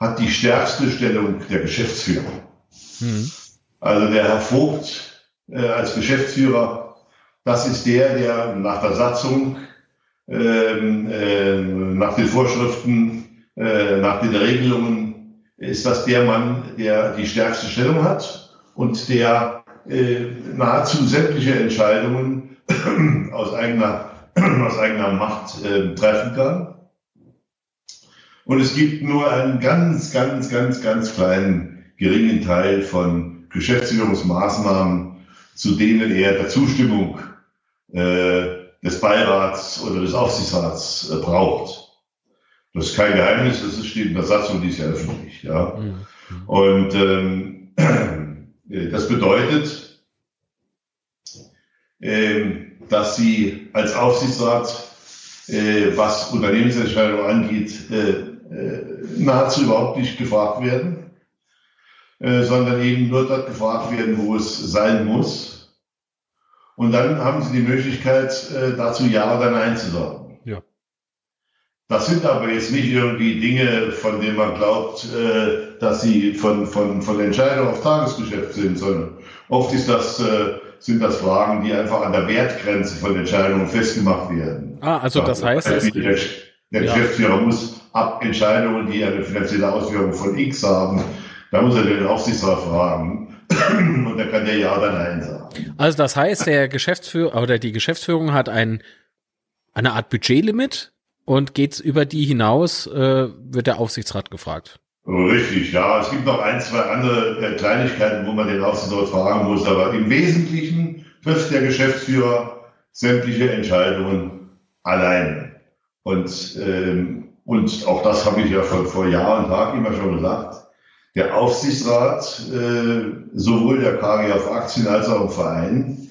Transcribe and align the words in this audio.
hat 0.00 0.18
die 0.18 0.28
stärkste 0.28 0.90
Stellung 0.90 1.36
der 1.48 1.60
Geschäftsführung. 1.60 2.42
Mhm. 2.98 3.30
Also 3.78 4.12
der 4.12 4.24
Herr 4.24 4.40
Vogt 4.40 5.10
äh, 5.48 5.60
als 5.60 5.94
Geschäftsführer, 5.94 6.79
das 7.44 7.66
ist 7.66 7.86
der, 7.86 8.18
der 8.18 8.54
nach 8.56 8.82
der 8.82 8.92
Satzung, 8.92 9.56
ähm, 10.28 11.10
äh, 11.10 11.56
nach 11.60 12.14
den 12.14 12.26
Vorschriften, 12.26 13.46
äh, 13.56 13.96
nach 13.96 14.20
den 14.20 14.34
Regelungen, 14.34 15.44
ist 15.56 15.84
das 15.84 16.04
der 16.04 16.24
Mann, 16.24 16.62
der 16.78 17.14
die 17.16 17.26
stärkste 17.26 17.66
Stellung 17.66 18.02
hat 18.02 18.58
und 18.74 19.08
der 19.08 19.64
äh, 19.88 20.26
nahezu 20.56 21.04
sämtliche 21.04 21.54
Entscheidungen 21.54 22.56
aus 23.32 23.54
eigener, 23.54 24.10
aus 24.66 24.78
eigener 24.78 25.12
Macht 25.12 25.64
äh, 25.64 25.94
treffen 25.94 26.34
kann. 26.34 26.74
Und 28.44 28.60
es 28.60 28.74
gibt 28.74 29.02
nur 29.02 29.30
einen 29.30 29.60
ganz, 29.60 30.12
ganz, 30.12 30.48
ganz, 30.50 30.82
ganz 30.82 31.14
kleinen, 31.14 31.84
geringen 31.98 32.44
Teil 32.44 32.82
von 32.82 33.44
Geschäftsführungsmaßnahmen, 33.50 35.16
zu 35.54 35.76
denen 35.76 36.10
er 36.10 36.32
der 36.32 36.48
Zustimmung 36.48 37.18
des 37.92 39.00
Beirats 39.00 39.82
oder 39.82 40.00
des 40.00 40.14
Aufsichtsrats 40.14 41.10
äh, 41.10 41.16
braucht. 41.16 41.88
Das 42.72 42.86
ist 42.86 42.96
kein 42.96 43.14
Geheimnis, 43.14 43.62
das 43.62 43.84
steht 43.84 44.06
in 44.06 44.14
der 44.14 44.22
Satzung, 44.22 44.62
die 44.62 44.68
ist 44.68 44.78
ja 44.78 44.86
öffentlich. 44.86 45.42
Ja. 45.42 45.76
Mhm. 45.76 46.06
Und 46.46 46.94
ähm, 46.94 48.54
das 48.66 49.08
bedeutet, 49.08 50.00
ähm, 52.00 52.72
dass 52.88 53.16
Sie 53.16 53.68
als 53.72 53.94
Aufsichtsrat, 53.94 54.72
äh, 55.48 55.96
was 55.96 56.30
Unternehmensentscheidungen 56.30 57.26
angeht, 57.26 57.90
äh, 57.90 58.30
äh, 58.54 58.84
nahezu 59.16 59.64
überhaupt 59.64 59.98
nicht 59.98 60.16
gefragt 60.16 60.64
werden, 60.64 61.10
äh, 62.20 62.42
sondern 62.42 62.80
eben 62.82 63.08
nur 63.08 63.26
dort 63.26 63.46
gefragt 63.46 63.96
werden, 63.96 64.16
wo 64.18 64.36
es 64.36 64.58
sein 64.58 65.04
muss. 65.04 65.59
Und 66.80 66.92
dann 66.92 67.22
haben 67.22 67.42
Sie 67.42 67.52
die 67.52 67.68
Möglichkeit, 67.68 68.32
äh, 68.54 68.74
dazu 68.74 69.04
Ja 69.04 69.36
oder 69.36 69.50
Nein 69.50 69.76
zu 69.76 69.90
sagen. 69.90 70.38
Ja. 70.46 70.62
Das 71.88 72.06
sind 72.06 72.24
aber 72.24 72.48
jetzt 72.48 72.72
nicht 72.72 72.90
irgendwie 72.90 73.38
Dinge, 73.38 73.92
von 73.92 74.18
denen 74.18 74.36
man 74.36 74.54
glaubt, 74.54 75.04
äh, 75.04 75.78
dass 75.78 76.00
sie 76.00 76.32
von, 76.32 76.66
von, 76.66 77.02
von 77.02 77.20
Entscheidung 77.20 77.68
auf 77.68 77.82
Tagesgeschäft 77.82 78.54
sind, 78.54 78.78
sondern 78.78 79.18
oft 79.50 79.74
ist 79.74 79.90
das, 79.90 80.20
äh, 80.20 80.54
sind 80.78 81.02
das 81.02 81.18
Fragen, 81.18 81.62
die 81.62 81.74
einfach 81.74 82.00
an 82.00 82.12
der 82.12 82.26
Wertgrenze 82.26 82.96
von 82.96 83.14
Entscheidungen 83.14 83.66
festgemacht 83.66 84.34
werden. 84.34 84.78
Ah, 84.80 85.00
also 85.00 85.20
das 85.20 85.44
heißt, 85.44 85.94
der, 85.94 86.16
der 86.70 86.80
Geschäftsführer 86.80 87.42
muss 87.42 87.78
ab 87.92 88.24
Entscheidungen, 88.24 88.90
die 88.90 89.04
eine 89.04 89.22
finanzielle 89.22 89.70
Auswirkung 89.70 90.14
von 90.14 90.38
X 90.38 90.62
haben, 90.62 91.04
da 91.52 91.60
muss 91.60 91.76
er 91.76 91.82
den 91.82 92.06
Aufsichtsrat 92.06 92.58
fragen 92.60 93.36
und 94.06 94.16
dann 94.16 94.30
kann 94.30 94.46
der 94.46 94.56
Ja 94.56 94.78
oder 94.78 94.92
Nein 94.92 95.22
sagen. 95.22 95.39
Also 95.76 95.96
das 95.98 96.16
heißt, 96.16 96.46
der 96.46 96.68
Geschäftsführer 96.68 97.40
oder 97.40 97.58
die 97.58 97.72
Geschäftsführung 97.72 98.32
hat 98.32 98.48
ein, 98.48 98.82
eine 99.72 99.92
Art 99.92 100.08
Budgetlimit 100.10 100.92
und 101.24 101.54
geht's 101.54 101.80
über 101.80 102.04
die 102.04 102.24
hinaus, 102.24 102.86
äh, 102.86 103.28
wird 103.28 103.66
der 103.66 103.78
Aufsichtsrat 103.78 104.30
gefragt. 104.30 104.80
Richtig, 105.06 105.72
ja. 105.72 106.00
Es 106.00 106.10
gibt 106.10 106.26
noch 106.26 106.40
ein, 106.40 106.60
zwei 106.60 106.80
andere 106.80 107.44
äh, 107.44 107.56
Kleinigkeiten, 107.56 108.26
wo 108.26 108.32
man 108.32 108.48
den 108.48 108.62
Aufsichtsrat 108.62 109.08
fragen 109.08 109.50
muss, 109.50 109.66
aber 109.66 109.92
im 109.94 110.08
Wesentlichen 110.10 111.06
trifft 111.22 111.50
der 111.50 111.62
Geschäftsführer 111.62 112.64
sämtliche 112.92 113.50
Entscheidungen 113.50 114.50
allein. 114.82 115.56
Und 116.02 116.58
ähm, 116.60 117.30
und 117.50 117.84
auch 117.88 118.04
das 118.04 118.24
habe 118.26 118.42
ich 118.42 118.50
ja 118.52 118.62
vor, 118.62 118.84
vor 118.84 119.08
Jahr 119.08 119.38
und 119.42 119.50
Tag 119.50 119.74
immer 119.74 119.92
schon 119.92 120.16
gesagt, 120.16 120.68
der 121.14 121.36
Aufsichtsrat, 121.36 122.42
äh, 122.52 123.28
sowohl 123.34 123.80
der 123.80 123.98
KGF 123.98 124.50
Aktien 124.50 124.86
als 124.86 125.08
auch 125.08 125.22
im 125.22 125.30
Verein, 125.30 126.10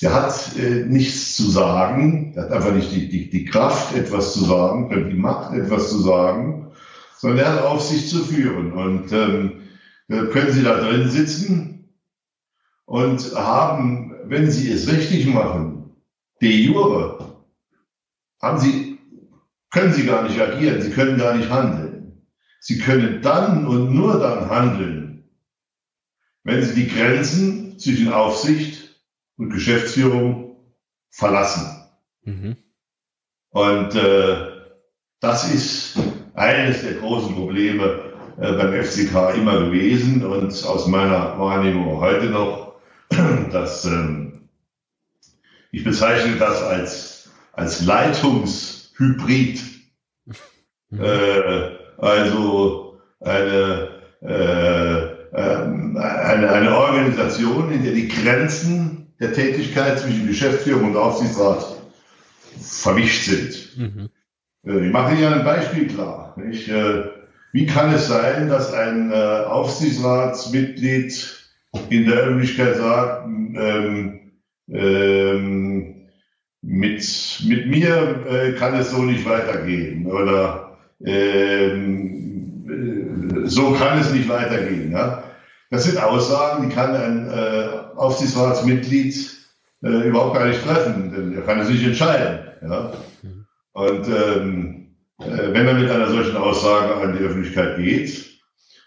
der 0.00 0.14
hat 0.14 0.56
äh, 0.58 0.84
nichts 0.84 1.36
zu 1.36 1.48
sagen, 1.48 2.32
der 2.34 2.44
hat 2.44 2.52
einfach 2.52 2.72
nicht 2.72 2.90
die, 2.90 3.08
die, 3.08 3.30
die 3.30 3.44
Kraft, 3.44 3.96
etwas 3.96 4.32
zu 4.32 4.44
sagen, 4.44 5.10
die 5.10 5.16
Macht, 5.16 5.54
etwas 5.54 5.90
zu 5.90 6.00
sagen, 6.00 6.72
sondern 7.16 7.38
er 7.38 7.52
hat 7.52 7.64
Aufsicht 7.64 8.08
zu 8.08 8.24
führen. 8.24 8.72
Und 8.72 9.12
ähm, 9.12 9.60
können 10.08 10.52
Sie 10.52 10.64
da 10.64 10.80
drin 10.80 11.08
sitzen 11.08 11.94
und 12.84 13.34
haben, 13.36 14.14
wenn 14.24 14.50
Sie 14.50 14.72
es 14.72 14.90
richtig 14.90 15.26
machen, 15.26 15.92
de 16.40 16.50
jure, 16.50 17.36
haben 18.40 18.58
Sie 18.58 18.92
können 19.72 19.92
sie 19.92 20.06
gar 20.06 20.22
nicht 20.22 20.38
agieren, 20.38 20.80
sie 20.82 20.90
können 20.90 21.18
gar 21.18 21.34
nicht 21.34 21.50
handeln. 21.50 21.81
Sie 22.64 22.78
können 22.78 23.22
dann 23.22 23.66
und 23.66 23.92
nur 23.92 24.20
dann 24.20 24.48
handeln, 24.48 25.24
wenn 26.44 26.62
sie 26.62 26.74
die 26.74 26.88
Grenzen 26.88 27.76
zwischen 27.80 28.12
Aufsicht 28.12 29.00
und 29.36 29.50
Geschäftsführung 29.50 30.56
verlassen. 31.10 31.66
Mhm. 32.22 32.56
Und 33.50 33.96
äh, 33.96 34.36
das 35.18 35.52
ist 35.52 35.98
eines 36.34 36.82
der 36.82 36.94
großen 36.94 37.34
Probleme 37.34 38.12
äh, 38.38 38.52
beim 38.52 38.72
FCK 38.72 39.34
immer 39.34 39.64
gewesen 39.64 40.24
und 40.24 40.64
aus 40.64 40.86
meiner 40.86 41.36
Wahrnehmung 41.40 41.98
heute 41.98 42.26
noch, 42.26 42.76
dass 43.50 43.84
ähm, 43.86 44.48
ich 45.72 45.82
bezeichne 45.82 46.36
das 46.36 46.62
als, 46.62 47.30
als 47.52 47.82
Leitungs- 47.82 48.82
Hybrid. 48.96 49.60
Mhm. 50.94 51.00
Äh, 51.00 51.81
also 52.02 52.98
eine, 53.20 53.88
äh, 54.22 55.02
ähm, 55.34 55.96
eine, 55.96 56.50
eine 56.50 56.76
Organisation, 56.76 57.72
in 57.72 57.82
der 57.84 57.92
die 57.92 58.08
Grenzen 58.08 59.14
der 59.20 59.32
Tätigkeit 59.32 60.00
zwischen 60.00 60.26
Geschäftsführung 60.26 60.90
und 60.90 60.96
Aufsichtsrat 60.96 61.64
verwischt 62.60 63.24
sind. 63.24 63.76
Mhm. 63.76 64.08
Äh, 64.66 64.86
ich 64.86 64.92
mache 64.92 65.14
hier 65.14 65.30
ein 65.30 65.44
Beispiel 65.44 65.86
klar. 65.86 66.34
Nicht? 66.36 66.68
Äh, 66.68 67.04
wie 67.52 67.66
kann 67.66 67.94
es 67.94 68.08
sein, 68.08 68.48
dass 68.48 68.72
ein 68.72 69.12
äh, 69.12 69.14
Aufsichtsratsmitglied 69.14 71.38
in 71.88 72.06
der 72.06 72.16
Öffentlichkeit 72.16 72.76
sagt, 72.76 73.26
ähm, 73.26 74.32
ähm, 74.68 76.08
mit, 76.62 77.42
mit 77.46 77.66
mir 77.66 78.24
äh, 78.28 78.52
kann 78.52 78.74
es 78.74 78.90
so 78.90 79.02
nicht 79.02 79.24
weitergehen 79.24 80.06
oder 80.06 80.71
ähm, 81.04 82.64
äh, 83.44 83.48
so 83.48 83.72
kann 83.72 83.98
es 83.98 84.12
nicht 84.12 84.28
weitergehen. 84.28 84.92
Ja? 84.92 85.24
Das 85.70 85.84
sind 85.84 86.02
Aussagen, 86.02 86.68
die 86.68 86.74
kann 86.74 86.94
ein 86.94 87.30
äh, 87.30 87.96
Aufsichtsratsmitglied 87.96 89.30
äh, 89.82 90.08
überhaupt 90.08 90.36
gar 90.36 90.46
nicht 90.46 90.64
treffen, 90.64 91.12
denn 91.12 91.34
er 91.34 91.42
kann 91.42 91.60
es 91.60 91.68
nicht 91.68 91.84
entscheiden. 91.84 92.40
Ja? 92.62 92.92
Und 93.72 94.06
ähm, 94.08 94.96
äh, 95.18 95.52
wenn 95.52 95.66
er 95.66 95.74
mit 95.74 95.90
einer 95.90 96.10
solchen 96.10 96.36
Aussage 96.36 96.94
an 96.96 97.16
die 97.16 97.24
Öffentlichkeit 97.24 97.76
geht 97.76 98.26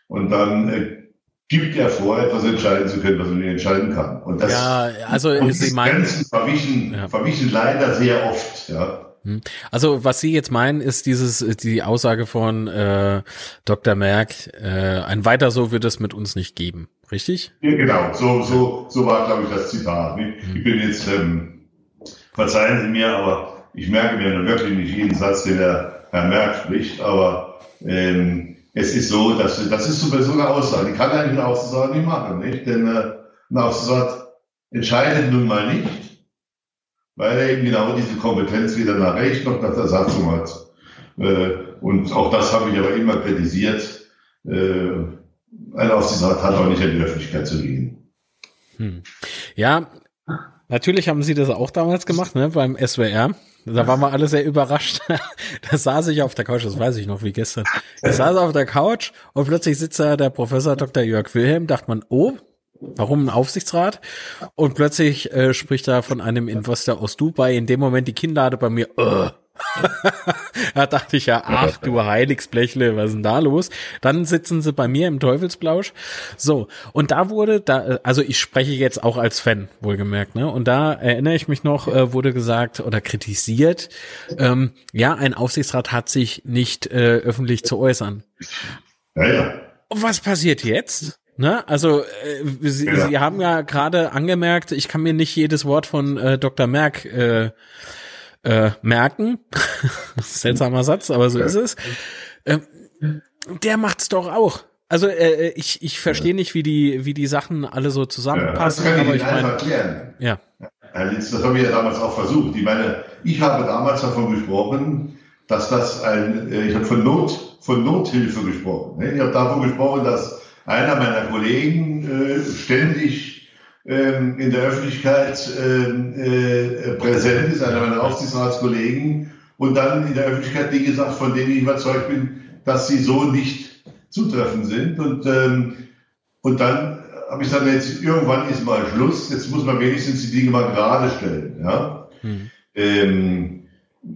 und 0.07 0.29
dann 0.29 0.69
äh, 0.69 1.05
gibt 1.47 1.75
er 1.75 1.89
vor, 1.89 2.19
etwas 2.19 2.43
entscheiden 2.43 2.87
zu 2.87 2.99
können, 2.99 3.19
was 3.19 3.27
er 3.27 3.33
nicht 3.33 3.47
entscheiden 3.47 3.93
kann. 3.93 4.21
Und 4.23 4.41
das, 4.41 4.51
ja, 4.51 4.89
also 5.09 5.29
und 5.29 5.53
Sie 5.53 5.73
meinen, 5.73 5.97
Grenzen 5.97 6.25
verwischen, 6.25 6.93
ja. 6.93 7.07
verwischen 7.07 7.51
leider 7.51 7.93
sehr 7.93 8.25
oft, 8.25 8.69
ja. 8.69 9.14
Hm. 9.25 9.41
Also 9.71 10.03
was 10.03 10.21
Sie 10.21 10.31
jetzt 10.31 10.51
meinen, 10.51 10.81
ist 10.81 11.07
dieses 11.07 11.39
die 11.57 11.83
Aussage 11.83 12.25
von 12.25 12.67
äh, 12.67 13.23
Dr. 13.65 13.95
Merck, 13.95 14.33
äh, 14.53 15.01
ein 15.01 15.25
weiter 15.25 15.51
so 15.51 15.71
wird 15.71 15.83
es 15.83 15.99
mit 15.99 16.13
uns 16.13 16.35
nicht 16.35 16.55
geben, 16.55 16.87
richtig? 17.11 17.51
Ja, 17.61 17.75
genau, 17.75 18.13
so 18.13 18.43
so 18.43 18.85
so 18.89 19.05
war 19.05 19.25
glaube 19.25 19.43
ich 19.43 19.49
das 19.49 19.71
Zitat. 19.71 20.19
Ich, 20.19 20.45
hm. 20.45 20.55
ich 20.55 20.63
bin 20.63 20.79
jetzt 20.79 21.07
ähm, 21.07 21.65
verzeihen 22.33 22.81
Sie 22.81 22.87
mir, 22.87 23.09
aber 23.09 23.63
ich 23.73 23.89
merke 23.89 24.17
mir 24.17 24.45
wirklich 24.45 24.77
nicht 24.77 24.95
jeden 24.95 25.15
Satz, 25.15 25.43
den 25.43 25.57
der 25.57 26.05
Herr 26.11 26.27
Merck 26.27 26.63
spricht, 26.63 27.01
aber 27.01 27.59
ähm, 27.83 28.55
es 28.73 28.93
ist 28.95 29.09
so, 29.09 29.37
dass 29.37 29.67
das 29.69 29.89
ist 29.89 30.01
so 30.01 30.31
eine 30.33 30.47
Aussage, 30.47 30.91
die 30.91 30.97
kann 30.97 31.11
eigentlich 31.11 31.39
ein 31.39 31.45
Aufsichtsrat 31.45 31.95
nicht 31.95 32.05
machen, 32.05 32.39
nicht? 32.39 32.67
Denn 32.67 32.87
äh, 32.87 33.13
ein 33.49 33.57
Aufsichtsrat 33.57 34.27
entscheidet 34.71 35.31
nun 35.31 35.47
mal 35.47 35.73
nicht, 35.73 35.89
weil 37.15 37.37
er 37.37 37.49
eben 37.49 37.65
genau 37.65 37.95
diese 37.95 38.15
Kompetenz 38.15 38.77
weder 38.77 38.95
nach 38.95 39.15
Recht 39.15 39.45
noch 39.45 39.61
nach 39.61 39.75
der 39.75 39.87
Satzung 39.87 40.31
hat. 40.31 40.49
Äh, 41.17 41.51
und 41.81 42.11
auch 42.11 42.31
das 42.31 42.51
habe 42.53 42.69
ich 42.71 42.77
aber 42.77 42.93
immer 42.93 43.17
kritisiert. 43.17 44.01
Äh, 44.45 44.89
ein 45.75 45.91
Aufsichtsrat 45.91 46.43
hat 46.43 46.55
auch 46.55 46.67
nicht 46.67 46.81
in 46.81 46.97
die 46.97 47.03
Öffentlichkeit 47.03 47.47
zu 47.47 47.61
gehen. 47.61 48.11
Hm. 48.77 49.03
Ja, 49.55 49.87
natürlich 50.67 51.07
haben 51.07 51.23
Sie 51.23 51.33
das 51.33 51.49
auch 51.49 51.69
damals 51.69 52.05
gemacht, 52.05 52.35
ne, 52.35 52.49
beim 52.49 52.77
SWR. 52.77 53.31
Da 53.67 53.87
waren 53.87 53.99
wir 53.99 54.11
alle 54.11 54.27
sehr 54.27 54.45
überrascht. 54.45 55.01
da 55.69 55.77
saß 55.77 56.09
ich 56.09 56.21
auf 56.21 56.35
der 56.35 56.45
Couch, 56.45 56.65
das 56.65 56.77
weiß 56.77 56.97
ich 56.97 57.07
noch 57.07 57.23
wie 57.23 57.33
gestern. 57.33 57.63
Ich 58.03 58.11
saß 58.11 58.37
auf 58.37 58.51
der 58.51 58.65
Couch 58.65 59.11
und 59.33 59.47
plötzlich 59.47 59.79
sitzt 59.79 59.99
da 59.99 60.17
der 60.17 60.29
Professor 60.29 60.75
Dr. 60.75 61.01
Jörg 61.01 61.33
Wilhelm, 61.33 61.65
dachte 61.65 61.85
man, 61.87 62.05
oh, 62.09 62.33
warum 62.79 63.25
ein 63.25 63.29
Aufsichtsrat? 63.29 64.01
Und 64.55 64.75
plötzlich 64.75 65.31
äh, 65.33 65.53
spricht 65.53 65.87
er 65.87 66.03
von 66.03 66.21
einem 66.21 66.47
Investor 66.47 67.01
aus 67.01 67.17
Dubai. 67.17 67.55
In 67.55 67.67
dem 67.67 67.79
Moment 67.79 68.07
die 68.07 68.13
Kinnlade 68.13 68.57
bei 68.57 68.69
mir, 68.69 68.89
uh, 68.97 69.29
da 70.75 70.85
dachte 70.85 71.17
ich 71.17 71.27
ja, 71.27 71.43
ach 71.45 71.77
du 71.77 72.01
Heiligsblechle, 72.01 72.95
was 72.95 73.07
ist 73.07 73.13
denn 73.13 73.23
da 73.23 73.39
los? 73.39 73.69
Dann 74.01 74.25
sitzen 74.25 74.61
sie 74.61 74.73
bei 74.73 74.87
mir 74.87 75.07
im 75.07 75.19
Teufelsblausch. 75.19 75.93
So, 76.37 76.67
und 76.91 77.11
da 77.11 77.29
wurde, 77.29 77.61
da, 77.61 77.99
also 78.03 78.21
ich 78.21 78.39
spreche 78.39 78.73
jetzt 78.73 79.03
auch 79.03 79.17
als 79.17 79.39
Fan, 79.39 79.69
wohlgemerkt, 79.81 80.35
ne? 80.35 80.49
Und 80.49 80.67
da 80.67 80.93
erinnere 80.93 81.35
ich 81.35 81.47
mich 81.47 81.63
noch, 81.63 81.87
äh, 81.87 82.11
wurde 82.13 82.33
gesagt 82.33 82.81
oder 82.81 83.01
kritisiert, 83.01 83.89
ähm, 84.37 84.71
ja, 84.91 85.15
ein 85.15 85.33
Aufsichtsrat 85.33 85.91
hat 85.91 86.09
sich 86.09 86.43
nicht 86.45 86.87
äh, 86.87 87.17
öffentlich 87.17 87.63
zu 87.63 87.79
äußern. 87.79 88.23
Ja, 89.15 89.27
ja. 89.27 89.53
Und 89.87 90.03
was 90.03 90.19
passiert 90.19 90.63
jetzt? 90.63 91.19
Ne? 91.37 91.67
Also 91.67 92.01
äh, 92.01 92.05
Sie, 92.61 92.85
Ja. 92.87 93.07
Sie 93.07 93.19
haben 93.19 93.41
ja 93.41 93.61
gerade 93.61 94.11
angemerkt, 94.13 94.71
ich 94.71 94.87
kann 94.87 95.01
mir 95.01 95.13
nicht 95.13 95.35
jedes 95.35 95.65
Wort 95.65 95.85
von 95.85 96.17
äh, 96.17 96.37
Dr. 96.37 96.67
Merck 96.67 97.05
äh, 97.05 97.51
äh, 98.43 98.71
merken. 98.81 99.39
Seltsamer 100.21 100.83
Satz, 100.83 101.11
aber 101.11 101.29
so 101.29 101.39
ist 101.39 101.55
es. 101.55 101.75
Ähm, 102.45 102.61
der 103.63 103.77
macht's 103.77 104.09
doch 104.09 104.31
auch. 104.31 104.63
Also 104.87 105.07
äh, 105.07 105.49
ich, 105.55 105.81
ich 105.81 105.99
verstehe 105.99 106.35
nicht, 106.35 106.53
wie 106.53 106.63
die, 106.63 107.05
wie 107.05 107.13
die 107.13 107.27
Sachen 107.27 107.65
alle 107.65 107.89
so 107.89 108.01
ja. 108.01 108.05
Das 108.05 108.15
zusammenpassen, 108.15 108.85
kann 108.85 108.95
ich 108.95 109.01
aber 109.01 109.15
ich 109.15 109.23
einfach 109.25 109.41
meine, 109.41 109.51
erklären. 109.53 110.13
ja. 110.19 110.39
Herr 110.93 111.11
Litz, 111.11 111.31
das 111.31 111.43
haben 111.43 111.55
wir 111.55 111.63
ja 111.63 111.71
damals 111.71 111.97
auch 111.99 112.13
versucht. 112.15 112.55
Ich 112.55 112.63
meine, 112.63 113.03
ich 113.25 113.41
habe 113.41 113.65
damals 113.65 114.01
davon 114.01 114.33
gesprochen, 114.33 115.19
dass 115.47 115.69
das 115.69 116.01
ein, 116.03 116.51
äh, 116.53 116.67
ich 116.69 116.75
habe 116.75 116.85
von 116.85 117.03
Not, 117.03 117.57
von 117.61 117.83
Nothilfe 117.83 118.45
gesprochen. 118.45 118.99
ne? 118.99 119.11
Ich 119.13 119.19
habe 119.19 119.31
davon 119.31 119.63
gesprochen, 119.63 120.05
dass 120.05 120.41
einer 120.65 120.95
meiner 120.95 121.25
Kollegen 121.27 122.07
äh, 122.07 122.43
ständig 122.43 123.49
ähm, 123.85 124.39
in 124.39 124.51
der 124.51 124.63
Öffentlichkeit 124.63 125.49
ähm, 125.59 126.13
äh, 126.17 126.95
präsent 126.97 127.53
ist, 127.53 127.63
einer 127.63 127.81
meiner 127.81 128.03
Aufsichtsratskollegen, 128.03 129.31
und 129.57 129.75
dann 129.75 130.07
in 130.07 130.13
der 130.13 130.25
Öffentlichkeit 130.25 130.73
Dinge 130.73 130.91
sagt, 130.91 131.13
von 131.13 131.33
denen 131.33 131.51
ich 131.51 131.61
überzeugt 131.61 132.09
bin, 132.09 132.41
dass 132.65 132.87
sie 132.87 132.97
so 132.97 133.23
nicht 133.25 133.83
zutreffend 134.09 134.65
sind. 134.65 134.99
Und, 134.99 135.25
ähm, 135.25 135.75
und 136.41 136.59
dann 136.59 137.03
habe 137.29 137.41
ich 137.43 137.49
gesagt, 137.49 137.67
jetzt 137.67 138.03
irgendwann 138.03 138.49
ist 138.49 138.65
mal 138.65 138.85
Schluss, 138.93 139.31
jetzt 139.31 139.49
muss 139.51 139.63
man 139.63 139.79
wenigstens 139.79 140.29
die 140.29 140.37
Dinge 140.37 140.51
mal 140.51 140.73
gerade 140.73 141.09
stellen. 141.17 141.59
Ja? 141.63 142.09
Hm. 142.21 142.49
Ähm, 142.75 143.54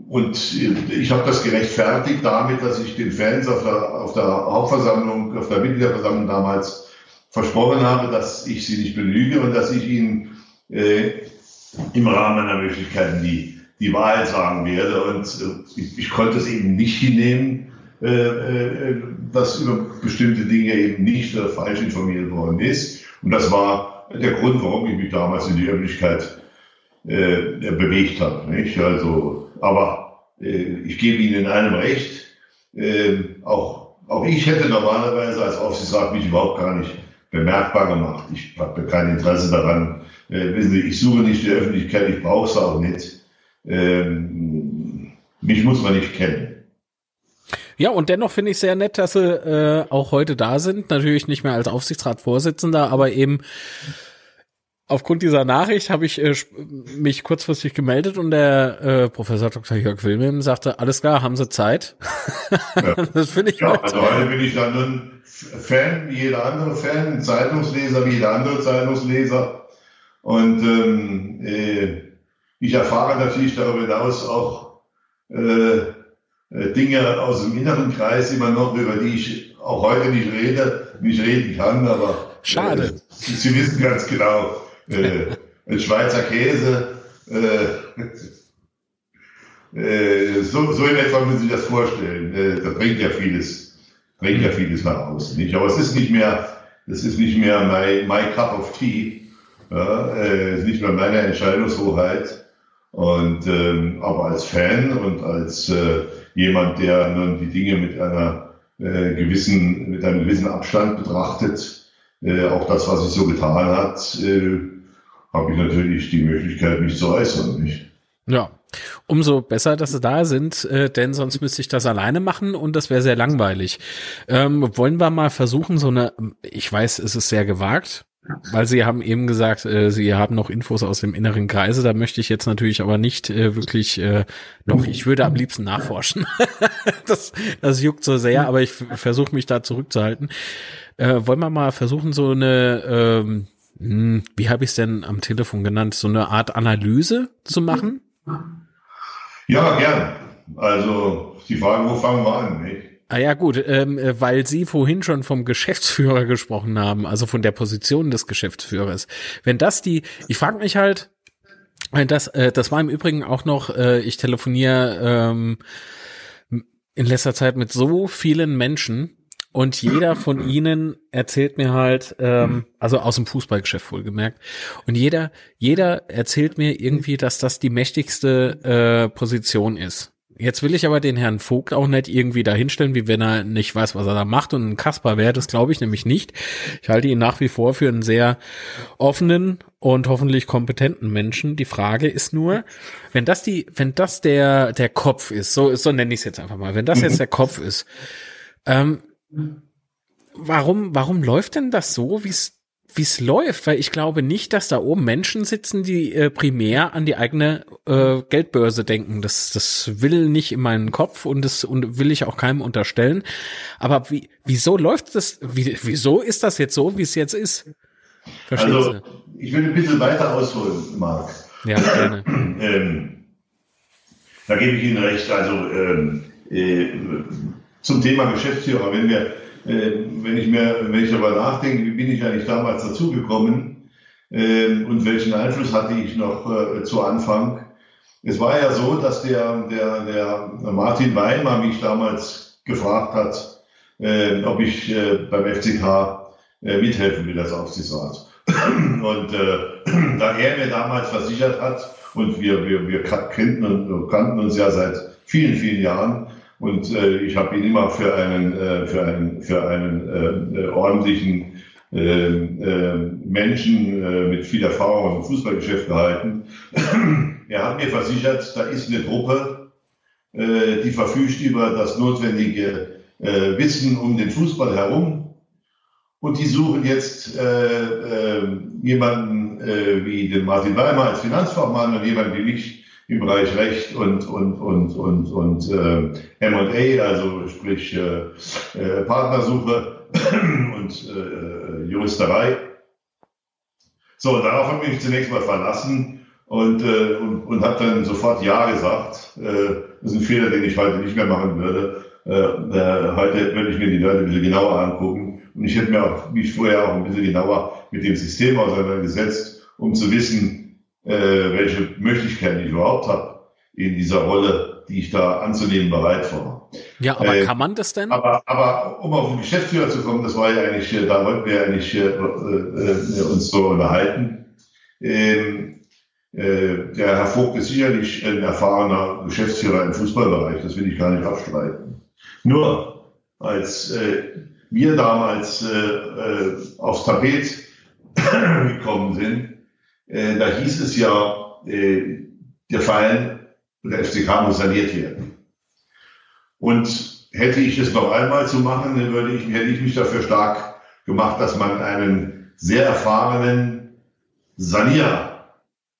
und 0.07 0.53
ich 0.91 1.11
habe 1.11 1.23
das 1.25 1.43
gerechtfertigt 1.43 2.19
damit, 2.23 2.61
dass 2.61 2.79
ich 2.79 2.95
den 2.95 3.11
Fans 3.11 3.47
auf 3.47 3.63
der, 3.63 3.93
auf 3.93 4.13
der 4.13 4.23
Hauptversammlung, 4.23 5.35
auf 5.37 5.49
der 5.49 5.59
Mitgliederversammlung 5.59 6.27
damals 6.27 6.89
versprochen 7.31 7.81
habe, 7.81 8.11
dass 8.11 8.45
ich 8.45 8.65
sie 8.65 8.77
nicht 8.77 8.95
belüge 8.95 9.41
und 9.41 9.53
dass 9.53 9.71
ich 9.71 9.87
ihnen 9.87 10.37
äh, 10.69 11.11
im 11.93 12.07
Rahmen 12.07 12.45
meiner 12.45 12.61
Möglichkeiten 12.61 13.23
die, 13.23 13.59
die 13.79 13.93
Wahrheit 13.93 14.27
sagen 14.27 14.65
werde. 14.65 15.03
Und 15.03 15.25
äh, 15.25 15.79
ich, 15.79 15.97
ich 15.97 16.09
konnte 16.11 16.37
es 16.37 16.47
eben 16.47 16.75
nicht 16.75 16.99
hinnehmen, 16.99 17.71
äh, 18.01 18.09
äh, 18.09 18.95
dass 19.31 19.59
über 19.59 19.87
bestimmte 20.01 20.45
Dinge 20.45 20.73
eben 20.73 21.03
nicht 21.03 21.35
oder 21.35 21.49
falsch 21.49 21.81
informiert 21.81 22.29
worden 22.31 22.59
ist. 22.59 23.05
Und 23.23 23.31
das 23.31 23.51
war 23.51 24.07
der 24.13 24.33
Grund, 24.33 24.63
warum 24.63 24.87
ich 24.87 24.97
mich 24.97 25.11
damals 25.11 25.47
in 25.47 25.57
die 25.57 25.67
Öffentlichkeit 25.67 26.41
äh, 27.07 27.71
bewegt 27.71 28.21
habe. 28.21 28.51
Nicht? 28.51 28.79
Also, 28.79 29.48
aber 29.61 30.23
äh, 30.41 30.81
ich 30.85 30.97
gebe 30.97 31.21
Ihnen 31.21 31.41
in 31.41 31.47
einem 31.47 31.75
recht. 31.75 32.25
Äh, 32.75 33.17
auch, 33.43 33.95
auch 34.07 34.25
ich 34.25 34.45
hätte 34.45 34.69
normalerweise 34.69 35.43
als 35.43 35.57
Aufsichtsrat 35.57 36.13
mich 36.13 36.25
überhaupt 36.25 36.59
gar 36.59 36.75
nicht 36.75 36.91
bemerkbar 37.31 37.87
gemacht. 37.87 38.25
Ich 38.33 38.55
habe 38.57 38.85
kein 38.85 39.09
Interesse 39.09 39.51
daran. 39.51 40.01
Äh, 40.29 40.55
wissen 40.55 40.71
Sie, 40.71 40.81
ich 40.81 40.99
suche 40.99 41.19
nicht 41.19 41.43
die 41.43 41.51
Öffentlichkeit, 41.51 42.09
ich 42.09 42.21
brauche 42.21 42.49
es 42.49 42.57
auch 42.57 42.79
nicht. 42.79 43.19
Ähm, 43.65 45.11
mich 45.41 45.63
muss 45.63 45.81
man 45.81 45.95
nicht 45.95 46.13
kennen. 46.15 46.49
Ja, 47.77 47.91
und 47.91 48.09
dennoch 48.09 48.31
finde 48.31 48.51
ich 48.51 48.59
sehr 48.59 48.75
nett, 48.75 48.97
dass 48.97 49.13
sie 49.13 49.23
äh, 49.23 49.85
auch 49.89 50.11
heute 50.11 50.35
da 50.35 50.59
sind. 50.59 50.89
Natürlich 50.89 51.27
nicht 51.27 51.45
mehr 51.45 51.53
als 51.53 51.69
Aufsichtsratsvorsitzender, 51.69 52.91
aber 52.91 53.11
eben 53.13 53.39
aufgrund 54.89 55.21
dieser 55.23 55.45
Nachricht 55.45 55.89
habe 55.89 56.05
ich 56.05 56.21
äh, 56.21 56.33
mich 56.97 57.23
kurzfristig 57.23 57.73
gemeldet 57.73 58.17
und 58.17 58.31
der 58.31 58.81
äh, 58.81 59.09
Professor 59.09 59.49
Dr. 59.49 59.77
Jörg 59.77 60.03
Wilhelm 60.03 60.41
sagte, 60.41 60.79
alles 60.79 61.01
klar, 61.01 61.21
haben 61.21 61.37
Sie 61.37 61.47
Zeit? 61.47 61.95
das 63.13 63.29
finde 63.29 63.51
ich 63.51 63.59
Ja, 63.59 63.71
nett. 63.71 63.83
also 63.83 64.01
heute 64.01 64.25
bin 64.25 64.39
ich 64.41 64.55
dann 64.55 64.73
ein 64.77 65.11
Fan, 65.23 66.09
wie 66.09 66.15
jeder 66.19 66.45
andere 66.45 66.75
Fan, 66.75 67.13
ein 67.13 67.21
Zeitungsleser, 67.21 68.05
wie 68.05 68.15
jeder 68.15 68.35
andere 68.35 68.59
Zeitungsleser. 68.61 69.67
Und 70.21 70.61
ähm, 70.61 71.45
äh, 71.45 72.01
ich 72.59 72.73
erfahre 72.73 73.17
natürlich 73.19 73.55
darüber 73.55 73.81
hinaus 73.81 74.27
auch 74.27 74.81
äh, 75.29 75.77
äh, 76.51 76.73
Dinge 76.73 77.21
aus 77.21 77.43
dem 77.43 77.57
inneren 77.57 77.95
Kreis 77.95 78.33
immer 78.33 78.49
noch, 78.49 78.75
über 78.75 78.97
die 78.97 79.13
ich 79.15 79.55
auch 79.63 79.83
heute 79.83 80.09
nicht 80.09 80.31
rede, 80.31 80.97
nicht 81.01 81.21
reden 81.21 81.55
kann, 81.57 81.87
aber 81.87 82.31
Schade. 82.41 82.83
Äh, 82.83 82.99
Sie 83.11 83.55
wissen 83.55 83.81
ganz 83.81 84.07
genau, 84.07 84.61
äh, 84.89 85.35
ein 85.67 85.79
Schweizer 85.79 86.23
Käse, 86.23 86.99
äh, 87.29 87.99
äh, 89.75 90.41
so, 90.41 90.71
so 90.71 90.85
in 90.85 90.95
etwa 90.95 91.25
müssen 91.25 91.41
Sie 91.41 91.49
das 91.49 91.65
vorstellen. 91.65 92.33
Äh, 92.33 92.61
da 92.61 92.71
bringt 92.71 92.99
ja 92.99 93.09
vieles, 93.09 93.77
bringt 94.17 94.41
ja 94.41 94.51
vieles 94.51 94.83
nach 94.83 94.97
außen. 94.97 95.37
Nicht? 95.37 95.53
Aber 95.53 95.67
es 95.67 95.77
ist 95.77 95.95
nicht 95.95 96.09
mehr, 96.09 96.49
es 96.87 97.03
ist 97.03 97.19
nicht 97.19 97.37
mehr 97.37 97.59
my, 97.65 98.07
my 98.07 98.31
cup 98.33 98.57
of 98.57 98.77
tea. 98.77 99.27
Ja, 99.69 100.15
äh, 100.15 100.57
ist 100.57 100.65
nicht 100.65 100.81
mehr 100.81 100.91
meine 100.91 101.19
Entscheidungshoheit. 101.19 102.45
Und 102.91 103.45
ähm, 103.45 104.01
aber 104.01 104.25
als 104.25 104.45
Fan 104.45 104.97
und 104.97 105.21
als 105.21 105.69
äh, 105.69 106.05
jemand, 106.33 106.79
der 106.79 107.09
nun 107.09 107.37
die 107.37 107.45
Dinge 107.45 107.77
mit 107.77 107.99
einer 107.99 108.55
äh, 108.79 109.13
gewissen, 109.13 109.91
mit 109.91 110.03
einem 110.03 110.21
gewissen 110.21 110.47
Abstand 110.47 110.97
betrachtet, 110.97 111.75
auch 112.51 112.67
das, 112.67 112.85
was 112.89 113.05
sich 113.05 113.13
so 113.13 113.27
getan 113.27 113.65
hat, 113.67 113.97
habe 115.33 115.51
ich 115.51 115.57
natürlich 115.57 116.09
die 116.09 116.23
Möglichkeit, 116.23 116.81
mich 116.81 116.97
zu 116.97 117.09
äußern. 117.09 117.63
Nicht? 117.63 117.85
Ja. 118.27 118.51
Umso 119.07 119.41
besser, 119.41 119.75
dass 119.75 119.91
sie 119.93 119.99
da 119.99 120.25
sind, 120.25 120.63
äh, 120.65 120.91
denn 120.91 121.15
sonst 121.15 121.41
müsste 121.41 121.61
ich 121.61 121.69
das 121.69 121.87
alleine 121.87 122.19
machen 122.19 122.53
und 122.53 122.75
das 122.75 122.91
wäre 122.91 123.01
sehr 123.01 123.15
langweilig. 123.15 123.79
Ähm, 124.27 124.77
wollen 124.77 124.99
wir 124.99 125.09
mal 125.09 125.31
versuchen, 125.31 125.79
so 125.79 125.87
eine, 125.87 126.13
ich 126.43 126.71
weiß, 126.71 126.99
es 126.99 127.15
ist 127.15 127.29
sehr 127.29 127.45
gewagt, 127.45 128.05
weil 128.51 128.67
Sie 128.67 128.85
haben 128.85 129.01
eben 129.01 129.25
gesagt, 129.25 129.65
äh, 129.65 129.89
Sie 129.89 130.13
haben 130.13 130.35
noch 130.35 130.51
Infos 130.51 130.83
aus 130.83 130.99
dem 130.99 131.15
inneren 131.15 131.47
Kreise. 131.47 131.81
Da 131.81 131.93
möchte 131.93 132.21
ich 132.21 132.29
jetzt 132.29 132.45
natürlich 132.45 132.81
aber 132.81 132.97
nicht 132.99 133.29
äh, 133.29 133.55
wirklich, 133.55 133.99
äh, 133.99 134.25
doch, 134.67 134.85
ich 134.85 135.07
würde 135.07 135.25
am 135.25 135.33
liebsten 135.35 135.63
nachforschen. 135.63 136.27
das, 137.07 137.31
das 137.61 137.81
juckt 137.81 138.03
so 138.03 138.17
sehr, 138.17 138.47
aber 138.47 138.61
ich 138.61 138.71
versuche 138.71 139.33
mich 139.33 139.47
da 139.47 139.63
zurückzuhalten. 139.63 140.29
Äh, 140.97 141.21
wollen 141.25 141.39
wir 141.39 141.49
mal 141.49 141.71
versuchen, 141.71 142.13
so 142.13 142.31
eine, 142.31 142.83
ähm, 142.85 143.27
hm, 143.27 143.47
wie 143.79 144.49
habe 144.49 144.65
ich 144.65 144.71
es 144.71 144.75
denn 144.75 145.05
am 145.05 145.21
Telefon 145.21 145.63
genannt, 145.63 145.93
so 145.93 146.09
eine 146.09 146.27
Art 146.27 146.55
Analyse 146.55 147.29
zu 147.45 147.61
machen? 147.61 148.01
Ja, 149.47 149.77
gern. 149.77 150.15
Also 150.57 151.37
die 151.47 151.55
Frage, 151.55 151.89
wo 151.89 151.95
fangen 151.95 152.23
wir 152.23 152.35
an? 152.35 152.63
Nicht? 152.63 152.89
Ah 153.07 153.17
ja, 153.17 153.33
gut, 153.33 153.63
ähm, 153.65 153.97
äh, 153.97 154.21
weil 154.21 154.45
Sie 154.45 154.65
vorhin 154.65 155.01
schon 155.01 155.23
vom 155.23 155.45
Geschäftsführer 155.45 156.25
gesprochen 156.25 156.77
haben, 156.77 157.07
also 157.07 157.25
von 157.25 157.41
der 157.41 157.51
Position 157.51 158.11
des 158.11 158.27
Geschäftsführers. 158.27 159.07
Wenn 159.43 159.57
das 159.57 159.81
die, 159.81 160.03
ich 160.27 160.37
frage 160.37 160.59
mich 160.59 160.75
halt, 160.75 161.09
wenn 161.91 162.07
das, 162.07 162.27
äh, 162.27 162.51
das 162.51 162.71
war 162.71 162.79
im 162.79 162.89
Übrigen 162.89 163.23
auch 163.23 163.45
noch, 163.45 163.75
äh, 163.75 163.99
ich 164.01 164.17
telefoniere 164.17 164.99
ähm, 165.01 165.57
in 166.93 167.05
letzter 167.05 167.33
Zeit 167.33 167.55
mit 167.55 167.71
so 167.71 168.07
vielen 168.07 168.57
Menschen 168.57 169.17
und 169.51 169.81
jeder 169.81 170.15
von 170.15 170.39
ihnen 170.49 170.97
erzählt 171.11 171.57
mir 171.57 171.73
halt, 171.73 172.15
ähm, 172.19 172.65
also 172.79 172.99
aus 172.99 173.15
dem 173.15 173.25
Fußballgeschäft 173.25 173.91
wohlgemerkt, 173.91 174.39
und 174.85 174.95
jeder, 174.95 175.31
jeder 175.57 176.09
erzählt 176.09 176.57
mir 176.57 176.79
irgendwie, 176.79 177.17
dass 177.17 177.37
das 177.39 177.59
die 177.59 177.69
mächtigste 177.69 178.59
äh, 178.63 179.09
Position 179.09 179.77
ist. 179.77 180.13
Jetzt 180.41 180.63
will 180.63 180.73
ich 180.73 180.85
aber 180.85 181.01
den 181.01 181.17
Herrn 181.17 181.39
Vogt 181.39 181.73
auch 181.73 181.87
nicht 181.87 182.07
irgendwie 182.07 182.43
dahinstellen, 182.43 182.95
wie 182.95 183.09
wenn 183.09 183.19
er 183.19 183.43
nicht 183.43 183.75
weiß, 183.75 183.93
was 183.93 184.07
er 184.07 184.13
da 184.13 184.23
macht 184.23 184.53
und 184.53 184.69
ein 184.69 184.77
Kasper 184.77 185.17
wäre. 185.17 185.33
Das 185.33 185.47
glaube 185.47 185.73
ich 185.73 185.81
nämlich 185.81 186.05
nicht. 186.05 186.31
Ich 186.81 186.87
halte 186.87 187.09
ihn 187.09 187.17
nach 187.17 187.41
wie 187.41 187.49
vor 187.49 187.73
für 187.73 187.89
einen 187.89 188.03
sehr 188.03 188.37
offenen 188.97 189.59
und 189.79 190.07
hoffentlich 190.07 190.47
kompetenten 190.47 191.11
Menschen. 191.11 191.57
Die 191.57 191.65
Frage 191.65 192.07
ist 192.07 192.31
nur, 192.31 192.63
wenn 193.11 193.25
das 193.25 193.43
die, 193.43 193.65
wenn 193.75 193.95
das 193.95 194.21
der 194.21 194.71
der 194.71 194.87
Kopf 194.87 195.31
ist, 195.31 195.53
so 195.53 195.75
so 195.75 195.91
nenne 195.91 196.13
ich 196.13 196.21
es 196.21 196.23
jetzt 196.23 196.39
einfach 196.39 196.55
mal, 196.55 196.73
wenn 196.73 196.85
das 196.85 197.01
jetzt 197.01 197.19
der 197.19 197.27
Kopf 197.27 197.59
ist, 197.59 197.85
ähm, 198.65 199.03
warum 200.33 200.95
warum 200.95 201.23
läuft 201.23 201.55
denn 201.55 201.71
das 201.71 201.93
so, 201.93 202.23
wie 202.23 202.29
es 202.29 202.59
wie 202.95 203.03
es 203.03 203.19
läuft, 203.19 203.67
weil 203.67 203.79
ich 203.79 203.91
glaube 203.91 204.23
nicht, 204.23 204.51
dass 204.53 204.67
da 204.67 204.79
oben 204.79 205.03
Menschen 205.03 205.45
sitzen, 205.45 205.83
die 205.83 206.13
äh, 206.13 206.29
primär 206.29 206.93
an 206.93 207.05
die 207.05 207.15
eigene 207.15 207.65
äh, 207.85 208.23
Geldbörse 208.29 208.83
denken. 208.83 209.21
Das, 209.21 209.51
das 209.51 210.01
will 210.01 210.27
nicht 210.27 210.51
in 210.51 210.59
meinen 210.59 210.91
Kopf 210.91 211.25
und 211.25 211.43
das 211.43 211.63
und 211.63 211.99
will 211.99 212.11
ich 212.11 212.23
auch 212.23 212.35
keinem 212.35 212.61
unterstellen. 212.61 213.23
Aber 213.77 214.09
wie, 214.09 214.29
wieso 214.43 214.75
läuft 214.77 215.13
das? 215.13 215.39
Wie, 215.41 215.77
wieso 215.83 216.21
ist 216.21 216.41
das 216.41 216.57
jetzt 216.57 216.73
so, 216.73 216.97
wie 216.97 217.03
es 217.03 217.13
jetzt 217.15 217.35
ist? 217.35 217.69
Verstehen 218.47 218.75
Also 218.75 219.01
ich 219.37 219.53
will 219.53 219.65
ein 219.65 219.73
bisschen 219.75 219.99
weiter 219.99 220.35
ausholen, 220.35 220.97
Marc. 220.97 221.29
Sie? 221.63 221.71
Ja, 221.71 221.79
gerne. 221.79 222.23
Ähm, 222.59 223.25
da 224.47 224.57
gebe 224.57 224.75
ich 224.75 224.83
Ihnen 224.83 224.97
recht. 224.97 225.29
Also 225.29 225.53
ähm, 225.53 226.23
äh, 226.49 226.89
zum 227.81 228.01
Thema 228.01 228.31
Geschäftsführer, 228.31 228.91
wenn 228.91 229.09
wir, 229.09 229.27
äh, 229.65 229.91
wenn 230.21 230.37
ich 230.37 230.47
mir, 230.47 230.87
wenn 230.89 231.03
ich 231.03 231.11
darüber 231.11 231.31
nachdenke, 231.31 231.85
wie 231.85 231.91
bin 231.91 232.11
ich 232.11 232.23
eigentlich 232.23 232.45
damals 232.45 232.83
dazugekommen 232.83 233.89
äh, 234.31 234.83
und 234.83 235.05
welchen 235.05 235.33
Einfluss 235.33 235.73
hatte 235.73 235.93
ich 235.93 236.15
noch 236.17 236.49
äh, 236.51 236.83
zu 236.83 237.01
Anfang? 237.03 237.65
Es 238.23 238.39
war 238.39 238.59
ja 238.59 238.71
so, 238.71 238.95
dass 238.95 239.21
der, 239.21 239.61
der, 239.69 240.01
der 240.01 240.71
Martin 240.71 241.15
Weimer 241.15 241.59
mich 241.59 241.79
damals 241.79 242.61
gefragt 242.65 243.13
hat, 243.13 243.63
äh, 243.99 244.43
ob 244.43 244.59
ich 244.59 244.91
äh, 244.91 245.27
beim 245.29 245.45
FCK 245.45 245.83
äh, 246.61 246.77
mithelfen 246.77 247.25
will 247.27 247.39
als 247.39 247.53
Aufsichtsrat. 247.53 248.27
Und 248.47 249.33
äh, 249.33 250.17
da 250.19 250.37
er 250.37 250.57
mir 250.57 250.67
damals 250.67 251.09
versichert 251.09 251.61
hat, 251.61 251.95
und 252.15 252.41
wir, 252.41 252.67
wir, 252.67 252.87
wir 252.87 253.03
kannten, 253.03 254.07
kannten 254.09 254.39
uns 254.39 254.57
ja 254.57 254.71
seit 254.71 254.97
vielen, 255.25 255.55
vielen 255.55 255.81
Jahren, 255.81 256.27
und 256.59 256.93
äh, 256.93 257.19
ich 257.19 257.35
habe 257.35 257.57
ihn 257.57 257.63
immer 257.63 257.89
für 257.89 258.13
einen, 258.15 258.53
äh, 258.53 258.85
für 258.85 259.05
einen, 259.05 259.41
für 259.41 259.67
einen 259.67 260.55
äh, 260.55 260.67
ordentlichen 260.67 261.61
äh, 261.91 262.27
äh, 262.27 262.97
Menschen 263.25 264.03
äh, 264.03 264.27
mit 264.27 264.45
viel 264.45 264.63
Erfahrung 264.63 265.17
im 265.17 265.23
Fußballgeschäft 265.23 265.87
gehalten. 265.87 266.43
er 267.49 267.63
hat 267.63 267.77
mir 267.77 267.87
versichert, 267.89 268.53
da 268.55 268.63
ist 268.63 268.89
eine 268.89 269.03
Gruppe, 269.03 269.71
äh, 270.33 270.83
die 270.83 270.91
verfügt 270.91 271.41
über 271.41 271.71
das 271.71 271.97
notwendige 271.97 272.99
äh, 273.19 273.57
Wissen 273.57 273.97
um 273.97 274.17
den 274.17 274.29
Fußball 274.29 274.75
herum. 274.75 275.33
Und 276.19 276.37
die 276.37 276.45
suchen 276.45 276.83
jetzt 276.83 277.39
äh, 277.39 278.39
äh, 278.41 278.57
jemanden 278.83 279.61
äh, 279.61 280.05
wie 280.05 280.27
den 280.27 280.43
Martin 280.43 280.75
Weimer 280.75 281.05
als 281.05 281.21
Finanzfachmann 281.21 281.95
und 281.95 282.05
jemanden 282.05 282.37
wie 282.37 282.43
mich 282.43 282.83
im 283.09 283.19
Bereich 283.19 283.57
Recht 283.57 283.95
und 283.95 284.27
und 284.27 284.53
und 284.59 284.95
und 284.95 285.31
und 285.31 285.69
äh, 285.71 286.45
M&A, 286.45 287.03
also 287.03 287.47
sprich 287.47 287.95
äh, 287.95 288.79
äh, 288.79 289.03
Partnersuche 289.03 290.03
und 290.77 291.09
äh, 291.09 291.85
Juristerei. 291.85 292.57
So, 294.17 294.39
darauf 294.41 294.71
habe 294.71 294.85
ich 294.85 294.91
mich 294.91 294.99
zunächst 295.01 295.31
mal 295.31 295.41
verlassen 295.41 296.27
und, 296.45 296.83
äh, 296.83 297.15
und, 297.15 297.43
und 297.45 297.63
habe 297.63 297.83
dann 297.83 298.05
sofort 298.05 298.43
Ja 298.43 298.69
gesagt. 298.71 299.37
Äh, 299.37 299.81
das 300.03 300.11
ist 300.11 300.19
ein 300.19 300.23
Fehler, 300.23 300.51
den 300.51 300.63
ich 300.63 300.77
heute 300.77 300.99
nicht 300.99 301.15
mehr 301.15 301.25
machen 301.25 301.57
würde. 301.57 302.05
Äh, 302.27 302.31
äh, 302.31 303.15
heute 303.15 303.55
würde 303.55 303.69
ich 303.71 303.79
mir 303.79 303.87
die 303.87 303.97
Leute 303.97 304.19
ein 304.19 304.25
bisschen 304.25 304.43
genauer 304.43 304.79
angucken. 304.79 305.41
Und 305.55 305.63
ich 305.63 305.75
hätte 305.75 305.89
mir 305.89 306.03
auch, 306.03 306.31
mich 306.31 306.53
vorher 306.53 306.87
auch 306.87 306.93
ein 306.93 307.05
bisschen 307.05 307.23
genauer 307.23 307.87
mit 307.91 308.03
dem 308.03 308.15
System 308.15 308.59
auseinandergesetzt, 308.59 309.67
um 309.77 309.95
zu 309.95 310.11
wissen, 310.11 310.58
äh, 310.58 310.58
welche 311.09 311.95
Möglichkeiten 311.97 312.59
ich 312.59 312.71
überhaupt 312.71 313.07
habe 313.07 313.39
in 313.75 313.95
dieser 313.95 314.23
Rolle, 314.25 314.83
die 314.89 314.99
ich 314.99 315.11
da 315.11 315.39
anzunehmen 315.39 315.89
bereit 315.89 316.31
war. 316.33 316.69
Ja, 316.99 317.19
aber 317.19 317.35
äh, 317.35 317.45
kann 317.45 317.57
man 317.57 317.75
das 317.75 317.93
denn? 317.93 318.11
Aber, 318.11 318.43
aber 318.45 319.03
um 319.03 319.13
auf 319.13 319.29
den 319.29 319.39
Geschäftsführer 319.39 319.89
zu 319.89 320.01
kommen, 320.03 320.23
das 320.23 320.35
war 320.35 320.51
ja 320.51 320.63
eigentlich, 320.63 320.93
äh, 320.93 321.05
da 321.05 321.25
wollten 321.25 321.49
wir 321.49 321.63
eigentlich 321.63 321.95
äh, 321.95 322.07
äh, 322.07 323.21
uns 323.23 323.49
so 323.49 323.69
unterhalten. 323.69 324.45
Ähm, 325.01 325.81
äh, 326.33 326.93
der 326.95 327.15
Herr 327.17 327.25
Vogt 327.25 327.57
ist 327.57 327.69
sicherlich 327.69 328.25
ein 328.25 328.43
erfahrener 328.43 329.23
Geschäftsführer 329.25 329.85
im 329.85 329.93
Fußballbereich, 329.93 330.61
das 330.61 330.75
will 330.75 330.91
ich 330.91 330.99
gar 330.99 331.11
nicht 331.11 331.25
abstreiten. 331.25 332.01
Nur 332.43 333.13
als 333.39 333.91
äh, 333.91 334.23
wir 334.69 334.95
damals 334.95 335.63
äh, 335.63 335.75
äh, 335.75 336.57
aufs 336.77 337.05
Tapet 337.05 337.63
gekommen 338.67 339.15
sind, 339.15 339.48
äh, 340.09 340.37
da 340.37 340.47
hieß 340.47 340.81
es 340.81 340.97
ja, 340.97 341.35
äh, 341.65 342.25
der 342.71 342.81
Verein, 342.81 343.47
der 343.83 344.03
FCK 344.03 344.41
muss 344.47 344.57
saniert 344.57 344.95
werden. 344.95 345.33
Und 346.59 347.27
hätte 347.31 347.59
ich 347.59 347.77
es 347.77 347.93
noch 347.93 348.11
einmal 348.11 348.47
zu 348.47 348.57
machen, 348.57 348.99
dann 348.99 349.13
würde 349.13 349.35
ich, 349.35 349.47
hätte 349.47 349.69
ich 349.69 349.81
mich 349.81 349.95
dafür 349.95 350.21
stark 350.21 350.75
gemacht, 351.05 351.39
dass 351.39 351.55
man 351.57 351.81
einen 351.81 352.51
sehr 352.57 352.85
erfahrenen 352.85 354.01
Sanierer 354.57 355.53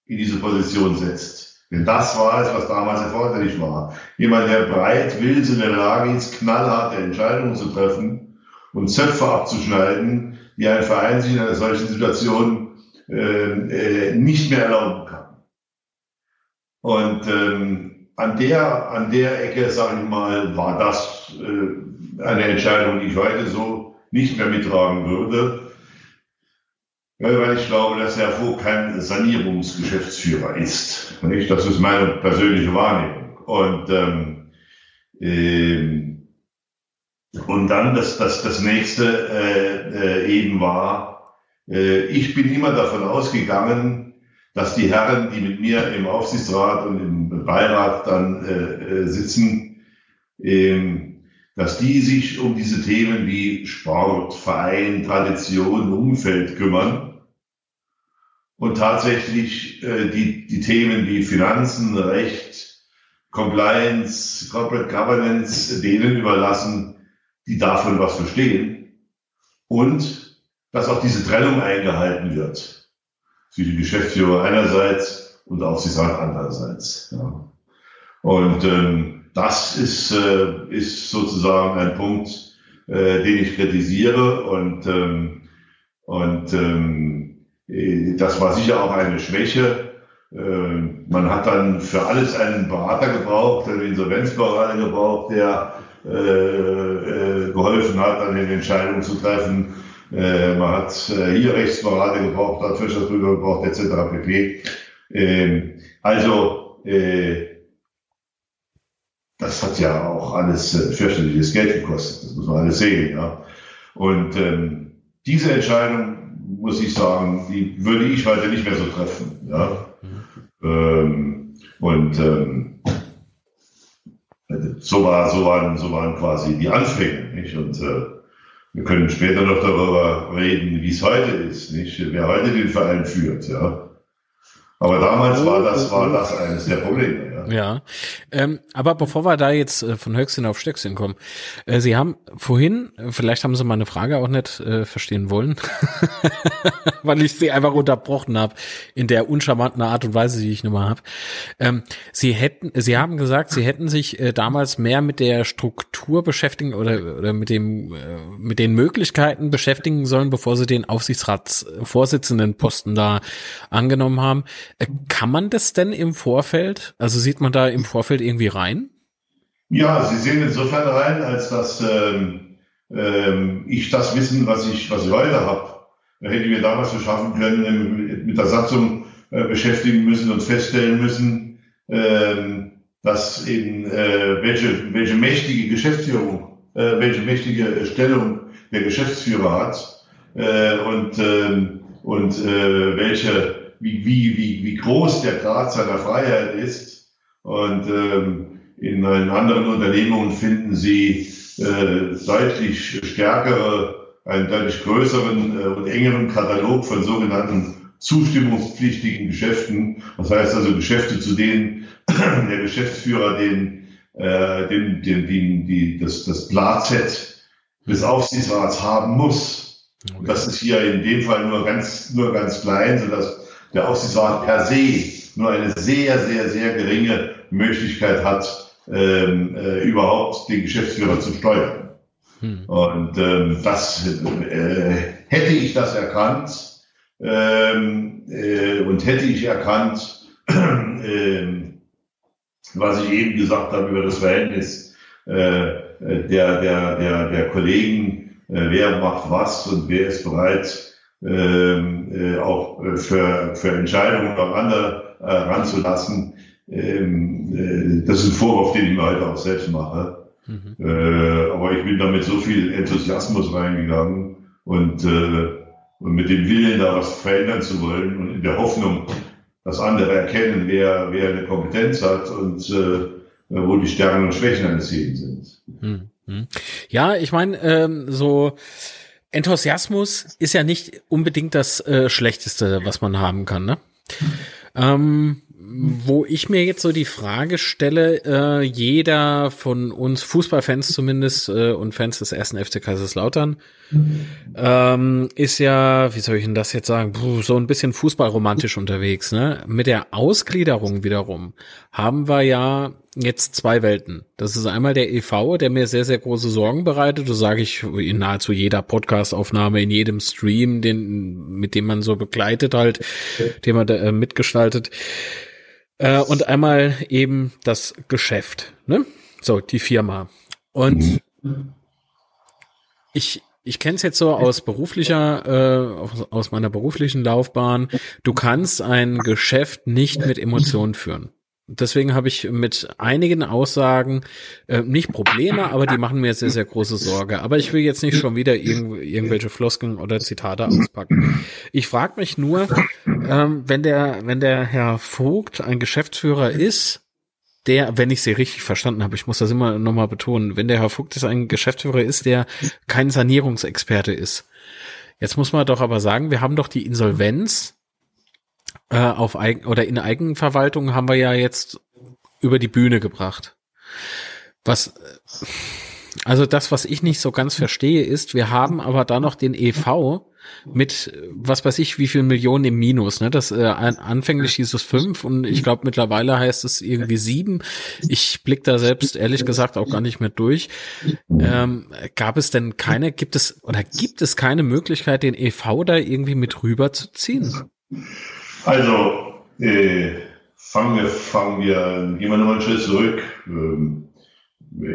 in 0.06 0.18
diese 0.18 0.38
Position 0.38 0.98
setzt. 0.98 1.66
Denn 1.72 1.86
das 1.86 2.18
war 2.18 2.42
es, 2.42 2.54
was 2.54 2.68
damals 2.68 3.02
erforderlich 3.02 3.62
war. 3.62 3.96
Jemand, 4.18 4.50
der 4.50 4.64
breit 4.64 5.22
will, 5.22 5.38
in 5.38 5.60
der 5.60 5.70
Lage 5.70 6.16
ist, 6.16 6.40
knallharte 6.40 6.98
Entscheidungen 6.98 7.56
zu 7.56 7.70
treffen 7.70 8.40
und 8.74 8.88
Zöpfe 8.88 9.26
abzuschneiden, 9.26 10.40
die 10.58 10.68
ein 10.68 10.84
Verein 10.84 11.22
sich 11.22 11.34
in 11.34 11.40
einer 11.40 11.56
solchen 11.56 11.88
Situation 11.88 12.69
äh, 13.10 14.10
äh, 14.10 14.16
nicht 14.16 14.50
mehr 14.50 14.66
erlauben 14.66 15.06
kann. 15.06 15.38
Und 16.82 17.28
ähm, 17.28 18.08
an 18.16 18.38
der 18.38 18.90
an 18.92 19.12
der 19.12 19.44
Ecke, 19.44 19.70
sage 19.70 20.02
ich 20.02 20.10
mal, 20.10 20.56
war 20.56 20.80
das 20.80 21.34
äh, 21.40 22.24
eine 22.24 22.44
Entscheidung, 22.44 23.00
die 23.00 23.08
ich 23.08 23.16
heute 23.16 23.48
so 23.48 23.96
nicht 24.12 24.38
mehr 24.38 24.48
mittragen 24.48 25.08
würde 25.08 25.70
weil 27.20 27.58
ich 27.58 27.68
glaube, 27.68 28.00
dass 28.00 28.18
Herr 28.18 28.32
Vogt 28.32 28.62
kein 28.62 29.00
Sanierungsgeschäftsführer 29.02 30.56
ist. 30.56 31.22
Nicht? 31.22 31.52
Das 31.52 31.66
ist 31.66 31.80
meine 31.80 32.08
persönliche 32.18 32.74
Wahrnehmung. 32.74 33.38
Und, 33.46 33.90
ähm, 33.90 34.52
äh, 35.20 36.16
und 37.46 37.68
dann 37.68 37.94
das, 37.94 38.18
das, 38.18 38.42
das 38.42 38.62
nächste 38.62 39.30
äh, 39.30 40.24
äh, 40.24 40.32
eben 40.32 40.62
war, 40.62 41.09
ich 41.70 42.34
bin 42.34 42.54
immer 42.54 42.72
davon 42.72 43.04
ausgegangen, 43.04 44.10
dass 44.54 44.76
die 44.76 44.90
Herren, 44.90 45.32
die 45.32 45.42
mit 45.42 45.62
mir 45.62 45.94
im 45.94 46.08
Aufsichtsrat 46.08 46.86
und 46.86 47.00
im 47.00 47.46
Beirat 47.46 48.08
dann 48.08 48.46
äh, 48.46 49.02
äh 49.04 49.08
sitzen, 49.08 49.86
äh, 50.40 51.10
dass 51.56 51.78
die 51.78 52.00
sich 52.02 52.40
um 52.40 52.56
diese 52.56 52.84
Themen 52.84 53.28
wie 53.28 53.68
Sport, 53.68 54.34
Verein, 54.34 55.04
Tradition, 55.04 55.94
Umfeld 55.94 56.58
kümmern 56.58 57.22
und 58.58 58.78
tatsächlich 58.78 59.84
äh, 59.84 60.10
die, 60.10 60.48
die 60.48 60.62
Themen 60.62 61.08
wie 61.08 61.24
Finanzen, 61.24 61.98
Recht, 61.98 62.84
Compliance, 63.32 64.50
Corporate 64.50 64.94
Governance 64.94 65.82
denen 65.82 66.18
überlassen, 66.18 66.96
die 67.48 67.58
davon 67.58 68.00
was 68.00 68.16
verstehen 68.16 69.00
und 69.68 70.29
dass 70.72 70.88
auch 70.88 71.02
diese 71.02 71.26
Trennung 71.28 71.62
eingehalten 71.62 72.36
wird 72.36 72.90
zwischen 73.52 73.78
Geschäftsführer 73.78 74.44
einerseits 74.44 75.42
und 75.46 75.64
Aufsichtsrat 75.64 76.20
andererseits. 76.20 77.12
Ja. 77.12 77.50
Und 78.22 78.64
ähm, 78.64 79.26
das 79.34 79.78
ist, 79.78 80.12
äh, 80.12 80.68
ist 80.70 81.10
sozusagen 81.10 81.80
ein 81.80 81.96
Punkt, 81.96 82.30
äh, 82.88 83.24
den 83.24 83.40
ich 83.40 83.56
kritisiere 83.56 84.44
und, 84.44 84.86
ähm, 84.88 85.42
und 86.04 86.54
ähm, 86.54 87.46
äh, 87.68 88.16
das 88.16 88.40
war 88.42 88.54
sicher 88.54 88.84
auch 88.84 88.92
eine 88.92 89.20
Schwäche. 89.20 89.94
Äh, 90.32 90.38
man 90.38 91.30
hat 91.30 91.48
dann 91.48 91.82
für 91.82 92.06
alles 92.06 92.36
einen 92.36 92.68
Berater 92.68 93.14
gebraucht, 93.14 93.68
einen 93.70 93.82
Insolvenzberater 93.82 94.78
gebraucht, 94.78 95.34
der 95.34 95.74
äh, 96.06 97.52
geholfen 97.52 98.00
hat, 98.00 98.22
dann 98.22 98.36
eine 98.36 98.54
Entscheidung 98.54 99.02
zu 99.02 99.16
treffen. 99.16 99.74
Man 100.12 100.70
hat 100.70 100.92
hier 100.92 101.54
Rechtsberater 101.54 102.24
gebraucht, 102.24 102.68
hat 102.68 102.82
Wirtschaftsprüfer 102.82 103.36
gebraucht, 103.36 103.68
etc. 103.68 104.12
pp. 104.12 104.64
Ähm, 105.14 105.74
also, 106.02 106.82
das 109.40 109.64
hat 109.64 109.80
ja 109.80 110.10
auch 110.10 110.34
alles 110.34 110.72
fürchterliches 110.98 111.54
Geld 111.54 111.74
gekostet. 111.74 112.30
Das 112.30 112.36
muss 112.36 112.48
man 112.48 112.58
alles 112.58 112.80
sehen. 112.80 113.16
Ja. 113.16 113.44
Und 113.96 114.36
ähm, 114.36 114.92
diese 115.26 115.54
Entscheidung 115.54 116.18
muss 116.60 116.82
ich 116.82 116.94
sagen, 116.94 117.46
die 117.50 117.84
würde 117.84 118.06
ich 118.06 118.26
heute 118.26 118.50
nicht 118.50 118.66
mehr 118.66 118.76
so 118.76 118.86
treffen. 118.86 119.48
Ja? 119.50 119.86
Ähm, 120.62 121.54
und 121.80 122.20
ähm, 122.20 122.82
so, 124.80 125.04
war, 125.04 125.30
so, 125.30 125.46
waren, 125.46 125.78
so 125.78 125.92
waren 125.92 126.16
quasi 126.16 126.58
die 126.58 126.70
Anfänge. 126.70 127.34
Nicht? 127.34 127.56
Und 127.56 127.80
äh, 127.82 128.19
wir 128.80 128.86
können 128.86 129.10
später 129.10 129.42
noch 129.42 129.60
darüber 129.60 130.34
reden, 130.34 130.82
wie 130.82 130.90
es 130.90 131.04
heute 131.04 131.32
ist, 131.32 131.74
nicht? 131.74 132.02
wer 132.14 132.30
heute 132.30 132.50
den 132.50 132.70
Verein 132.70 133.06
führt. 133.06 133.46
Ja? 133.50 133.90
Aber 134.80 135.00
damals 135.00 135.46
war 135.46 135.62
das, 135.64 135.92
war 135.92 136.10
das 136.14 136.38
eines 136.38 136.66
der 136.66 136.78
Probleme. 136.78 137.29
Ja, 137.50 137.82
ähm, 138.32 138.60
aber 138.74 138.96
bevor 138.96 139.26
wir 139.26 139.38
da 139.38 139.52
jetzt 139.52 139.82
äh, 139.82 139.96
von 139.96 140.16
Höchstchen 140.16 140.46
auf 140.46 140.60
Stöckchen 140.60 140.94
kommen, 140.94 141.16
äh, 141.66 141.80
Sie 141.80 141.96
haben 141.96 142.18
vorhin, 142.38 142.92
äh, 142.98 143.12
vielleicht 143.12 143.44
haben 143.44 143.56
Sie 143.56 143.64
meine 143.64 143.86
Frage 143.86 144.18
auch 144.18 144.28
nicht 144.28 144.60
äh, 144.60 144.86
verstehen 144.86 145.30
wollen, 145.30 145.56
weil 147.04 147.22
ich 147.24 147.34
Sie 147.34 147.52
einfach 147.52 147.74
unterbrochen 147.74 148.38
habe 148.38 148.56
in 148.94 149.08
der 149.08 149.30
uncharmanten 149.30 149.82
Art 149.82 150.06
und 150.06 150.14
Weise, 150.14 150.42
die 150.42 150.52
ich 150.52 150.64
nun 150.64 150.74
mal 150.74 150.90
habe. 150.90 151.02
Ähm, 151.60 151.84
Sie 152.12 152.34
hätten, 152.34 152.72
Sie 152.76 152.98
haben 152.98 153.18
gesagt, 153.18 153.52
Sie 153.52 153.64
hätten 153.64 153.90
sich 153.90 154.20
äh, 154.20 154.34
damals 154.34 154.78
mehr 154.78 155.02
mit 155.02 155.20
der 155.20 155.44
Struktur 155.44 156.24
beschäftigen 156.24 156.74
oder, 156.74 157.18
oder 157.18 157.34
mit 157.34 157.50
dem, 157.50 157.94
äh, 157.94 158.18
mit 158.38 158.60
den 158.60 158.74
Möglichkeiten 158.74 159.50
beschäftigen 159.50 160.06
sollen, 160.06 160.30
bevor 160.30 160.56
Sie 160.56 160.66
den 160.66 160.86
Aufsichtsratsvorsitzenden 160.86 162.56
Posten 162.56 162.96
da 162.96 163.22
angenommen 163.70 164.22
haben. 164.22 164.44
Äh, 164.78 164.88
kann 165.08 165.32
man 165.32 165.50
das 165.50 165.74
denn 165.74 165.94
im 165.94 166.14
Vorfeld? 166.14 166.94
Also 166.98 167.20
sieht 167.20 167.39
sieht 167.40 167.42
man 167.42 167.52
da 167.54 167.70
im 167.70 167.86
Vorfeld 167.86 168.20
irgendwie 168.20 168.48
rein? 168.48 168.90
Ja, 169.70 170.04
Sie 170.04 170.18
sehen 170.18 170.44
insofern 170.44 170.90
rein, 170.90 171.22
als 171.22 171.50
dass 171.50 171.82
ähm, 171.82 172.58
ähm, 172.92 173.64
ich 173.66 173.90
das 173.90 174.14
Wissen, 174.18 174.46
was 174.46 174.68
ich, 174.68 174.92
was 174.92 175.06
ich 175.06 175.12
heute 175.12 175.40
habe, 175.46 175.76
hätte 176.20 176.44
ich 176.44 176.50
mir 176.50 176.62
damals 176.62 176.90
verschaffen 176.90 177.40
können, 177.40 178.26
mit 178.26 178.38
der 178.38 178.46
Satzung 178.46 179.06
äh, 179.32 179.46
beschäftigen 179.46 180.04
müssen 180.04 180.32
und 180.32 180.44
feststellen 180.44 181.00
müssen, 181.00 181.60
ähm, 181.88 182.72
dass 183.04 183.48
eben 183.48 183.86
äh, 183.86 184.42
welche, 184.42 184.94
welche 184.94 185.16
mächtige 185.16 185.70
Geschäftsführung, 185.70 186.58
äh, 186.74 187.00
welche 187.00 187.22
mächtige 187.22 187.86
Stellung 187.86 188.42
der 188.74 188.84
Geschäftsführer 188.84 189.66
hat 189.66 190.06
äh, 190.36 190.78
und, 190.80 191.18
ähm, 191.20 191.80
und 192.04 192.38
äh, 192.38 192.98
welche, 192.98 193.76
wie, 193.80 194.06
wie, 194.06 194.38
wie, 194.38 194.66
wie 194.66 194.76
groß 194.76 195.22
der 195.22 195.36
Grad 195.36 195.72
seiner 195.72 196.00
Freiheit 196.00 196.56
ist. 196.56 196.99
Und 197.50 197.90
ähm, 197.90 198.60
in 198.78 199.04
anderen 199.04 199.66
Unternehmungen 199.66 200.34
finden 200.34 200.76
Sie 200.76 201.34
äh, 201.58 202.16
deutlich 202.24 203.02
stärkere, 203.04 204.14
einen 204.24 204.50
deutlich 204.50 204.84
größeren 204.84 205.60
äh, 205.60 205.64
und 205.64 205.88
engeren 205.88 206.28
Katalog 206.32 206.86
von 206.86 207.04
sogenannten 207.04 207.74
zustimmungspflichtigen 207.98 209.30
Geschäften. 209.30 210.04
Das 210.18 210.30
heißt 210.30 210.54
also 210.58 210.76
Geschäfte, 210.76 211.20
zu 211.20 211.34
denen 211.34 211.88
der 212.08 212.60
Geschäftsführer 212.60 213.40
den, 213.40 213.88
äh, 214.14 214.68
den, 214.68 215.02
den, 215.02 215.26
den, 215.26 215.66
die, 215.66 215.98
das, 215.98 216.26
das 216.26 216.50
Blatt 216.50 216.94
des 217.88 218.04
Aufsichtsrats 218.04 218.84
haben 218.84 219.18
muss. 219.18 219.90
Und 220.20 220.30
das 220.30 220.46
ist 220.46 220.60
hier 220.60 220.84
in 220.84 221.02
dem 221.02 221.24
Fall 221.24 221.48
nur 221.48 221.66
ganz, 221.66 222.14
nur 222.14 222.32
ganz 222.32 222.62
klein, 222.62 223.00
sodass 223.00 223.39
der 223.74 223.88
Aufsichtsrat 223.88 224.46
per 224.46 224.66
se 224.66 225.20
nur 225.36 225.52
eine 225.52 225.72
sehr, 225.78 226.20
sehr, 226.20 226.50
sehr 226.50 226.74
geringe 226.74 227.36
Möglichkeit 227.50 228.24
hat, 228.24 228.76
ähm, 228.92 229.56
äh, 229.56 229.84
überhaupt 229.84 230.50
den 230.50 230.64
Geschäftsführer 230.64 231.20
zu 231.20 231.34
steuern. 231.34 231.90
Hm. 232.42 232.66
Und 232.68 233.18
ähm, 233.18 233.58
das 233.64 234.06
äh, 234.08 234.96
hätte 235.28 235.54
ich 235.54 235.74
das 235.74 235.96
erkannt 235.96 236.50
ähm, 237.22 238.24
äh, 238.30 238.80
und 238.82 239.06
hätte 239.06 239.26
ich 239.26 239.44
erkannt, 239.44 240.26
äh, 240.48 241.48
was 242.74 243.04
ich 243.04 243.12
eben 243.12 243.38
gesagt 243.38 243.72
habe 243.74 243.90
über 243.90 244.04
das 244.04 244.20
Verhältnis 244.20 244.96
äh, 245.26 245.32
der, 246.00 246.62
der, 246.62 246.96
der, 246.96 247.30
der 247.30 247.50
Kollegen, 247.50 248.42
äh, 248.48 248.70
wer 248.70 249.00
macht 249.00 249.30
was 249.30 249.68
und 249.68 249.90
wer 249.90 250.08
ist 250.08 250.24
bereit, 250.24 250.89
äh, 251.22 252.38
auch 252.40 252.82
für, 252.96 253.56
für 253.56 253.72
Entscheidungen 253.72 254.38
auf 254.38 254.56
andere 254.56 255.16
äh, 255.20 255.32
ranzulassen. 255.32 256.34
Ähm, 256.70 257.54
äh, 257.56 258.06
das 258.06 258.24
ist 258.24 258.30
ein 258.30 258.34
Vorwurf, 258.34 258.74
den 258.74 258.86
ich 258.86 258.98
mir 258.98 259.04
heute 259.04 259.28
auch 259.28 259.38
selbst 259.38 259.70
mache. 259.72 260.28
Mhm. 260.48 260.76
Äh, 260.80 261.52
aber 261.52 261.72
ich 261.74 261.84
bin 261.84 262.00
da 262.00 262.10
mit 262.10 262.24
so 262.24 262.38
viel 262.38 262.74
Enthusiasmus 262.74 263.54
reingegangen 263.54 264.38
und, 264.64 265.04
äh, 265.04 265.48
und 266.00 266.14
mit 266.14 266.30
dem 266.30 266.48
Willen, 266.48 266.80
da 266.80 266.96
was 266.96 267.22
verändern 267.22 267.62
zu 267.62 267.82
wollen 267.82 268.18
und 268.18 268.36
in 268.36 268.42
der 268.42 268.58
Hoffnung, 268.58 269.06
dass 269.64 269.80
andere 269.80 270.14
erkennen, 270.14 270.64
wer, 270.68 271.12
wer 271.12 271.30
eine 271.30 271.46
Kompetenz 271.46 272.02
hat 272.02 272.30
und 272.30 272.68
äh, 272.70 273.08
wo 273.50 273.78
die 273.78 273.88
Stärken 273.88 274.26
und 274.26 274.34
Schwächen 274.34 274.68
eines 274.68 274.92
jeden 274.92 275.16
sind. 275.16 275.62
Hm, 275.82 276.02
hm. 276.26 276.48
Ja, 276.90 277.16
ich 277.16 277.32
meine, 277.32 277.58
ähm, 277.62 278.06
so 278.12 278.56
Enthusiasmus 279.32 280.36
ist 280.40 280.54
ja 280.54 280.64
nicht 280.64 281.02
unbedingt 281.08 281.56
das 281.56 281.80
äh, 281.82 282.10
Schlechteste, 282.10 282.82
was 282.84 283.02
man 283.02 283.20
haben 283.20 283.46
kann, 283.46 283.66
ne? 283.66 283.78
Ähm, 284.76 285.42
wo 285.72 286.26
ich 286.26 286.50
mir 286.50 286.66
jetzt 286.66 286.82
so 286.82 286.92
die 286.92 287.06
Frage 287.06 287.58
stelle, 287.60 288.24
äh, 288.26 288.62
jeder 288.64 289.52
von 289.52 289.92
uns 289.92 290.24
Fußballfans 290.24 290.88
zumindest 290.88 291.50
äh, 291.50 291.72
und 291.72 291.94
Fans 291.94 292.20
des 292.20 292.32
ersten 292.32 292.64
FC 292.64 292.82
Kaiserslautern 292.82 293.58
ähm, 294.56 295.30
ist 295.36 295.60
ja, 295.60 296.14
wie 296.16 296.20
soll 296.20 296.38
ich 296.38 296.46
denn 296.46 296.56
das 296.56 296.74
jetzt 296.74 296.88
sagen, 296.88 297.12
Puh, 297.12 297.42
so 297.42 297.58
ein 297.58 297.68
bisschen 297.68 297.94
fußballromantisch 297.94 298.78
unterwegs. 298.78 299.32
Ne? 299.32 299.64
Mit 299.68 299.88
der 299.88 300.08
Ausgliederung 300.12 301.04
wiederum 301.04 301.54
haben 301.92 302.28
wir 302.28 302.42
ja 302.42 302.94
jetzt 303.22 303.56
zwei 303.56 303.82
Welten. 303.82 304.26
Das 304.38 304.56
ist 304.56 304.66
einmal 304.66 304.94
der 304.94 305.12
EV, 305.12 305.58
der 305.58 305.70
mir 305.70 305.88
sehr, 305.88 306.06
sehr 306.06 306.20
große 306.20 306.50
Sorgen 306.50 306.84
bereitet. 306.84 307.30
Das 307.30 307.38
sage 307.38 307.62
ich 307.62 307.84
in 307.84 308.18
nahezu 308.20 308.52
jeder 308.52 308.82
Podcastaufnahme, 308.82 309.82
in 309.82 309.92
jedem 309.92 310.20
Stream, 310.20 310.82
den, 310.82 311.50
mit 311.50 311.76
dem 311.76 311.86
man 311.86 312.02
so 312.02 312.16
begleitet 312.16 312.74
halt, 312.74 313.00
den 313.66 313.76
man 313.76 313.88
da, 313.88 313.96
äh, 313.96 314.12
mitgestaltet. 314.12 314.90
Äh, 315.98 316.20
und 316.20 316.48
einmal 316.48 316.96
eben 317.10 317.52
das 317.64 317.94
Geschäft, 318.08 318.74
ne? 318.86 319.06
So, 319.42 319.60
die 319.60 319.80
Firma. 319.80 320.30
Und 320.72 321.22
ich, 323.14 323.42
ich 323.64 323.80
kenne 323.80 323.96
es 323.96 324.02
jetzt 324.02 324.18
so 324.18 324.34
aus 324.34 324.62
beruflicher, 324.62 325.46
äh, 325.46 326.00
aus, 326.00 326.28
aus 326.32 326.52
meiner 326.52 326.70
beruflichen 326.70 327.24
Laufbahn. 327.24 327.90
Du 328.24 328.34
kannst 328.34 328.82
ein 328.82 329.20
Geschäft 329.20 329.88
nicht 329.88 330.26
mit 330.26 330.40
Emotionen 330.40 330.94
führen. 330.94 331.32
Deswegen 331.72 332.16
habe 332.16 332.28
ich 332.28 332.50
mit 332.50 332.90
einigen 332.98 333.44
Aussagen 333.44 334.22
äh, 334.68 334.82
nicht 334.82 335.12
Probleme, 335.12 335.72
aber 335.72 335.86
die 335.86 336.00
machen 336.00 336.20
mir 336.20 336.34
sehr, 336.34 336.50
sehr 336.50 336.66
große 336.66 336.98
Sorge. 336.98 337.42
Aber 337.42 337.58
ich 337.58 337.72
will 337.74 337.82
jetzt 337.82 338.02
nicht 338.02 338.18
schon 338.18 338.36
wieder 338.36 338.56
irgend, 338.56 339.04
irgendwelche 339.04 339.50
Floskeln 339.50 339.98
oder 339.98 340.20
Zitate 340.20 340.68
auspacken. 340.68 341.46
Ich 341.72 341.86
frage 341.86 342.14
mich 342.18 342.40
nur, 342.40 342.68
ähm, 343.06 343.64
wenn 343.68 343.84
der, 343.84 344.22
wenn 344.24 344.40
der 344.40 344.66
Herr 344.66 344.98
Vogt 344.98 345.62
ein 345.62 345.78
Geschäftsführer 345.78 346.50
ist, 346.50 347.02
der, 347.68 348.00
wenn 348.00 348.10
ich 348.10 348.24
sie 348.24 348.32
richtig 348.32 348.64
verstanden 348.64 349.04
habe, 349.04 349.16
ich 349.16 349.28
muss 349.28 349.38
das 349.38 349.52
immer 349.52 349.78
nochmal 349.78 350.08
betonen, 350.08 350.58
wenn 350.58 350.68
der 350.68 350.80
Herr 350.80 350.90
Vogt 350.90 351.16
ist 351.16 351.24
ein 351.24 351.48
Geschäftsführer 351.48 352.02
ist, 352.02 352.26
der 352.26 352.48
kein 352.88 353.12
Sanierungsexperte 353.12 354.12
ist. 354.12 354.48
Jetzt 355.20 355.38
muss 355.38 355.54
man 355.54 355.68
doch 355.68 355.82
aber 355.82 356.00
sagen, 356.00 356.32
wir 356.32 356.42
haben 356.42 356.56
doch 356.56 356.68
die 356.68 356.86
Insolvenz 356.86 357.79
äh, 358.90 358.98
auf 358.98 359.38
Eigen 359.38 359.66
oder 359.66 359.86
in 359.86 359.98
Eigenverwaltung 359.98 360.94
haben 360.94 361.10
wir 361.10 361.16
ja 361.16 361.34
jetzt 361.34 361.80
über 362.42 362.60
die 362.60 362.68
Bühne 362.68 363.00
gebracht. 363.00 363.58
Was 364.66 364.94
also 366.26 366.46
das, 366.46 366.72
was 366.72 366.86
ich 366.86 367.04
nicht 367.04 367.20
so 367.20 367.32
ganz 367.32 367.56
verstehe, 367.56 368.04
ist, 368.04 368.34
wir 368.34 368.50
haben 368.50 368.82
aber 368.82 369.06
da 369.06 369.20
noch 369.20 369.36
den 369.36 369.54
EV 369.54 370.26
mit, 370.74 371.14
was 371.32 371.64
weiß 371.64 371.80
ich, 371.80 372.00
wie 372.00 372.08
viel 372.08 372.24
Millionen 372.24 372.66
im 372.66 372.76
Minus. 372.76 373.22
Ne? 373.22 373.30
Das 373.30 373.52
äh, 373.52 373.64
anfänglich 373.64 374.56
hieß 374.56 374.74
es 374.74 374.82
fünf 374.82 375.24
und 375.24 375.46
ich 375.46 375.64
glaube 375.64 375.84
mittlerweile 375.86 376.38
heißt 376.38 376.66
es 376.66 376.82
irgendwie 376.82 377.18
sieben. 377.18 377.60
Ich 378.08 378.44
blick 378.44 378.64
da 378.64 378.80
selbst 378.80 379.16
ehrlich 379.16 379.46
gesagt 379.46 379.78
auch 379.78 379.90
gar 379.90 380.02
nicht 380.02 380.20
mehr 380.20 380.30
durch. 380.30 380.70
Ähm, 381.30 381.88
gab 382.16 382.38
es 382.38 382.52
denn 382.52 382.78
keine, 382.78 383.12
gibt 383.12 383.36
es 383.36 383.64
oder 383.64 383.84
gibt 383.84 384.22
es 384.22 384.36
keine 384.36 384.64
Möglichkeit, 384.64 385.24
den 385.24 385.36
EV 385.36 385.84
da 385.86 385.96
irgendwie 385.96 386.36
mit 386.36 386.64
rüberzuziehen? 386.64 387.70
Also, 388.70 389.34
äh, 389.60 390.12
fangen 390.56 390.98
wir, 390.98 391.08
fangen 391.08 391.66
wir, 391.66 392.16
gehen 392.20 392.30
wir 392.30 392.38
nochmal 392.38 392.58
einen 392.58 392.62
Schritt 392.62 392.84
zurück. 392.84 393.20
Ähm, 393.48 394.10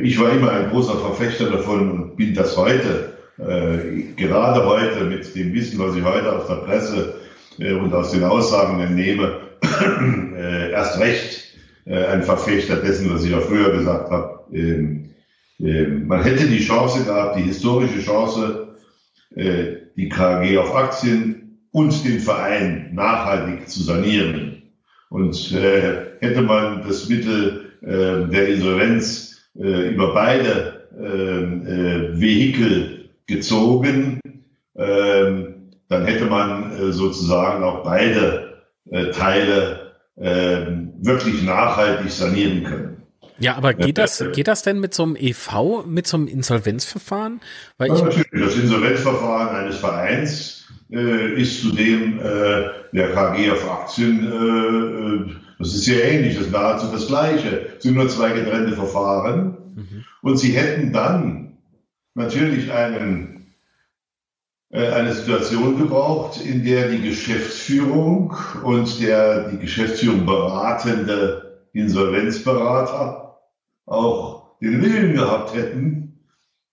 ich 0.00 0.16
war 0.20 0.30
immer 0.30 0.52
ein 0.52 0.70
großer 0.70 0.96
Verfechter 0.96 1.50
davon 1.50 1.90
und 1.90 2.16
bin 2.16 2.34
das 2.34 2.56
heute, 2.56 3.14
äh, 3.38 4.12
gerade 4.14 4.64
heute 4.64 5.06
mit 5.06 5.34
dem 5.34 5.52
Wissen, 5.52 5.80
was 5.80 5.96
ich 5.96 6.04
heute 6.04 6.32
aus 6.32 6.46
der 6.46 6.54
Presse 6.66 7.14
äh, 7.58 7.72
und 7.72 7.92
aus 7.92 8.12
den 8.12 8.22
Aussagen 8.22 8.78
entnehme, 8.78 9.40
äh, 10.36 10.70
erst 10.70 11.00
recht 11.00 11.58
äh, 11.86 11.96
ein 11.96 12.22
Verfechter 12.22 12.76
dessen, 12.76 13.12
was 13.12 13.24
ich 13.24 13.34
auch 13.34 13.42
früher 13.42 13.72
gesagt 13.72 14.08
habe. 14.08 14.44
Ähm, 14.52 15.10
ähm, 15.58 16.06
man 16.06 16.22
hätte 16.22 16.46
die 16.46 16.64
Chance 16.64 17.02
gehabt, 17.02 17.38
die 17.38 17.42
historische 17.42 18.00
Chance, 18.00 18.76
äh, 19.34 19.78
die 19.96 20.08
KG 20.08 20.58
auf 20.58 20.76
Aktien 20.76 21.43
und 21.74 22.04
den 22.04 22.20
Verein 22.20 22.90
nachhaltig 22.94 23.68
zu 23.68 23.82
sanieren. 23.82 24.62
Und 25.10 25.52
äh, 25.52 26.06
hätte 26.20 26.42
man 26.42 26.86
das 26.86 27.08
Mittel 27.08 27.72
äh, 27.82 28.30
der 28.30 28.48
Insolvenz 28.48 29.50
äh, 29.58 29.88
über 29.92 30.14
beide 30.14 30.86
äh, 30.96 31.04
äh, 31.04 32.20
Vehikel 32.20 33.10
gezogen, 33.26 34.20
äh, 34.74 34.84
dann 35.88 36.04
hätte 36.04 36.26
man 36.26 36.70
äh, 36.70 36.92
sozusagen 36.92 37.64
auch 37.64 37.82
beide 37.82 38.62
äh, 38.90 39.10
Teile 39.10 39.94
äh, 40.14 40.66
wirklich 41.00 41.42
nachhaltig 41.42 42.12
sanieren 42.12 42.62
können. 42.62 43.02
Ja, 43.40 43.56
aber 43.56 43.74
geht 43.74 43.98
das, 43.98 44.24
geht 44.32 44.46
das 44.46 44.62
denn 44.62 44.78
mit 44.78 44.94
so 44.94 45.02
einem 45.02 45.16
EV, 45.16 45.84
mit 45.86 46.06
so 46.06 46.18
einem 46.18 46.28
Insolvenzverfahren? 46.28 47.40
Weil 47.78 47.88
ja, 47.88 47.94
ich 47.96 48.02
natürlich. 48.02 48.28
Das 48.32 48.56
Insolvenzverfahren 48.56 49.56
eines 49.56 49.78
Vereins 49.78 50.60
äh, 50.60 50.63
ist 50.88 51.62
zudem 51.62 52.18
äh, 52.18 52.70
der 52.92 53.12
KG 53.12 53.50
auf 53.50 53.70
Aktien, 53.70 54.26
äh, 54.26 55.30
äh, 55.30 55.34
das 55.58 55.68
ist 55.74 55.84
sehr 55.84 56.04
ähnlich, 56.12 56.36
das 56.36 56.46
ist 56.46 56.52
nahezu 56.52 56.86
das 56.92 57.06
Gleiche, 57.06 57.68
es 57.76 57.82
sind 57.82 57.94
nur 57.94 58.08
zwei 58.08 58.32
getrennte 58.32 58.72
Verfahren. 58.72 59.56
Mhm. 59.74 60.04
Und 60.22 60.38
sie 60.38 60.52
hätten 60.52 60.92
dann 60.92 61.58
natürlich 62.14 62.70
einen, 62.72 63.54
äh, 64.70 64.88
eine 64.88 65.12
Situation 65.12 65.78
gebraucht, 65.78 66.40
in 66.44 66.64
der 66.64 66.88
die 66.88 67.02
Geschäftsführung 67.02 68.34
und 68.62 69.00
der 69.00 69.48
die 69.48 69.58
Geschäftsführung 69.58 70.26
beratende 70.26 71.60
Insolvenzberater 71.72 73.38
auch 73.86 74.58
den 74.60 74.82
Willen 74.82 75.14
gehabt 75.14 75.54
hätten, 75.54 76.20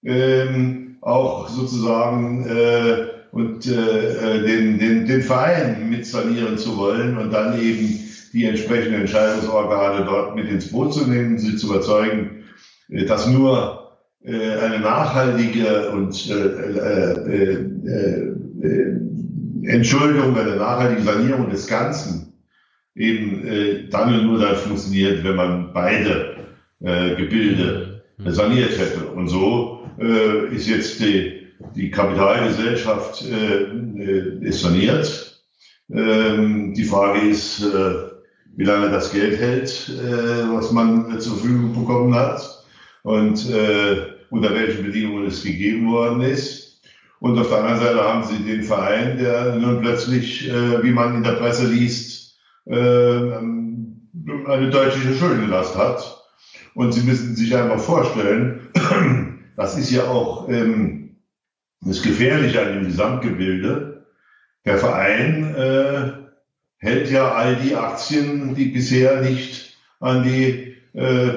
ähm, 0.04 0.98
auch 1.02 1.50
sozusagen 1.50 2.46
äh, 2.46 3.08
und 3.32 3.66
äh, 3.66 4.44
den, 4.46 4.78
den, 4.78 5.06
den 5.06 5.22
Verein 5.22 5.90
mit 5.90 6.06
sanieren 6.06 6.58
zu 6.58 6.78
wollen 6.78 7.18
und 7.18 7.32
dann 7.32 7.62
eben 7.62 8.00
die 8.34 8.46
entsprechenden 8.46 9.02
Entscheidungsorgane 9.02 10.06
dort 10.06 10.36
mit 10.36 10.50
ins 10.50 10.72
Boot 10.72 10.94
zu 10.94 11.10
nehmen, 11.10 11.38
sie 11.38 11.56
zu 11.56 11.68
überzeugen, 11.68 12.44
äh, 12.90 13.06
dass 13.06 13.28
nur 13.28 13.98
äh, 14.24 14.58
eine 14.60 14.80
nachhaltige 14.80 15.92
und 15.92 16.30
äh, 16.30 16.34
äh, 16.34 17.58
äh, 17.88 18.32
äh, 18.62 18.98
Entschuldung, 19.64 20.38
eine 20.38 20.56
nachhaltige 20.56 21.04
Sanierung 21.04 21.50
des 21.50 21.68
Ganzen 21.68 22.34
eben 22.96 23.48
äh, 23.48 23.88
dann 23.90 24.14
und 24.14 24.26
nur 24.26 24.40
dann 24.40 24.56
funktioniert, 24.56 25.24
wenn 25.24 25.36
man 25.36 25.74
beide 25.74 26.36
äh, 26.82 27.16
Gebilde 27.16 28.04
mhm. 28.18 28.32
saniert 28.32 28.78
hätte. 28.78 29.08
Und 29.08 29.28
so 29.28 29.90
äh, 30.00 30.54
ist 30.54 30.68
jetzt 30.68 31.00
die, 31.00 31.41
die 31.76 31.92
Kapitalgesellschaft 31.92 33.24
äh, 33.24 33.64
äh, 33.64 34.46
ist 34.48 34.62
saniert. 34.62 35.44
Ähm, 35.94 36.74
die 36.74 36.84
Frage 36.84 37.28
ist, 37.28 37.64
äh, 37.64 37.94
wie 38.56 38.64
lange 38.64 38.90
das 38.90 39.12
Geld 39.12 39.40
hält, 39.40 39.90
äh, 39.90 40.54
was 40.54 40.72
man 40.72 41.20
zur 41.20 41.38
Verfügung 41.38 41.74
bekommen 41.74 42.14
hat 42.16 42.64
und 43.04 43.50
äh, 43.50 43.98
unter 44.30 44.54
welchen 44.54 44.86
Bedingungen 44.86 45.28
es 45.28 45.44
gegeben 45.44 45.92
worden 45.92 46.22
ist. 46.22 46.82
Und 47.20 47.38
auf 47.38 47.50
der 47.50 47.60
anderen 47.60 47.80
Seite 47.80 48.04
haben 48.04 48.24
sie 48.24 48.44
den 48.44 48.64
Verein, 48.64 49.18
der 49.18 49.56
nun 49.56 49.82
plötzlich, 49.82 50.50
äh, 50.50 50.84
wie 50.84 50.92
man 50.92 51.16
in 51.16 51.24
der 51.24 51.34
Presse 51.34 51.68
liest, 51.68 52.36
äh, 52.66 52.74
eine 52.74 54.70
deutliche 54.72 55.14
Schuldenlast 55.14 55.78
hat. 55.78 56.18
Und 56.74 56.94
Sie 56.94 57.02
müssen 57.02 57.36
sich 57.36 57.56
einfach 57.56 57.80
vorstellen, 57.80 58.70
das 59.58 59.78
ist 59.78 59.92
ja 59.92 60.06
auch 60.06 60.50
ähm, 60.50 61.11
das 61.82 62.02
Gefährliche 62.02 62.62
an 62.62 62.74
dem 62.74 62.86
Gesamtgebilde. 62.86 64.06
Der 64.66 64.78
Verein 64.78 65.56
äh, 65.56 66.12
hält 66.78 67.10
ja 67.10 67.32
all 67.32 67.56
die 67.56 67.76
Aktien, 67.76 68.54
die 68.56 68.66
bisher 68.66 69.22
nicht 69.22 69.76
an 70.00 70.24
die, 70.24 70.76
äh, 70.94 71.32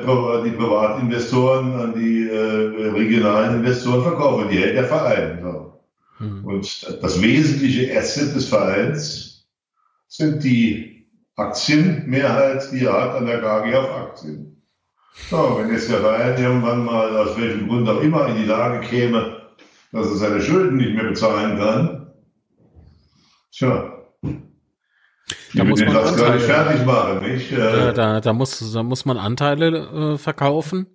die 0.45 0.51
Privatinvestoren, 0.51 1.73
an 1.75 1.95
die 1.95 2.29
äh, 2.29 2.91
regionalen 2.91 3.57
Investoren 3.57 4.03
verkaufen. 4.03 4.49
Die 4.51 4.59
hält 4.59 4.77
der 4.77 4.85
Verein. 4.85 5.39
So. 5.43 5.81
Mhm. 6.19 6.45
Und 6.45 7.03
das 7.03 7.23
wesentliche 7.23 7.97
Asset 7.97 8.35
des 8.35 8.49
Vereins 8.49 9.47
sind 10.09 10.45
die 10.45 11.07
Aktienmehrheit, 11.37 12.71
die 12.71 12.85
er 12.85 12.93
hat 12.93 13.17
an 13.17 13.27
der 13.27 13.41
KG 13.41 13.75
auf 13.75 13.91
Aktien. 13.91 14.63
So, 15.31 15.59
wenn 15.59 15.73
jetzt 15.73 15.91
der 15.91 16.01
Verein 16.01 16.41
irgendwann 16.43 16.85
mal 16.85 17.17
aus 17.17 17.39
welchem 17.39 17.69
Grund 17.69 17.89
auch 17.89 18.01
immer 18.01 18.29
in 18.29 18.37
die 18.37 18.45
Lage 18.45 18.81
käme, 18.87 19.44
dass 19.95 20.11
er 20.11 20.17
seine 20.17 20.43
Schulden 20.43 20.77
nicht 20.77 20.95
mehr 20.95 21.05
bezahlen 21.05 21.57
kann, 21.57 22.07
tja, 23.53 23.91
da 25.55 25.65
muss 25.65 25.81
man 25.81 25.97
Anteile, 25.97 26.41
fertig 26.41 26.85
machen, 26.85 27.23
nicht? 27.23 27.57
Da, 27.57 27.93
da, 27.93 28.21
da, 28.21 28.33
muss, 28.33 28.73
da 28.73 28.83
muss 28.83 29.05
man 29.05 29.17
Anteile 29.17 30.15
äh, 30.15 30.19
verkaufen. 30.19 30.87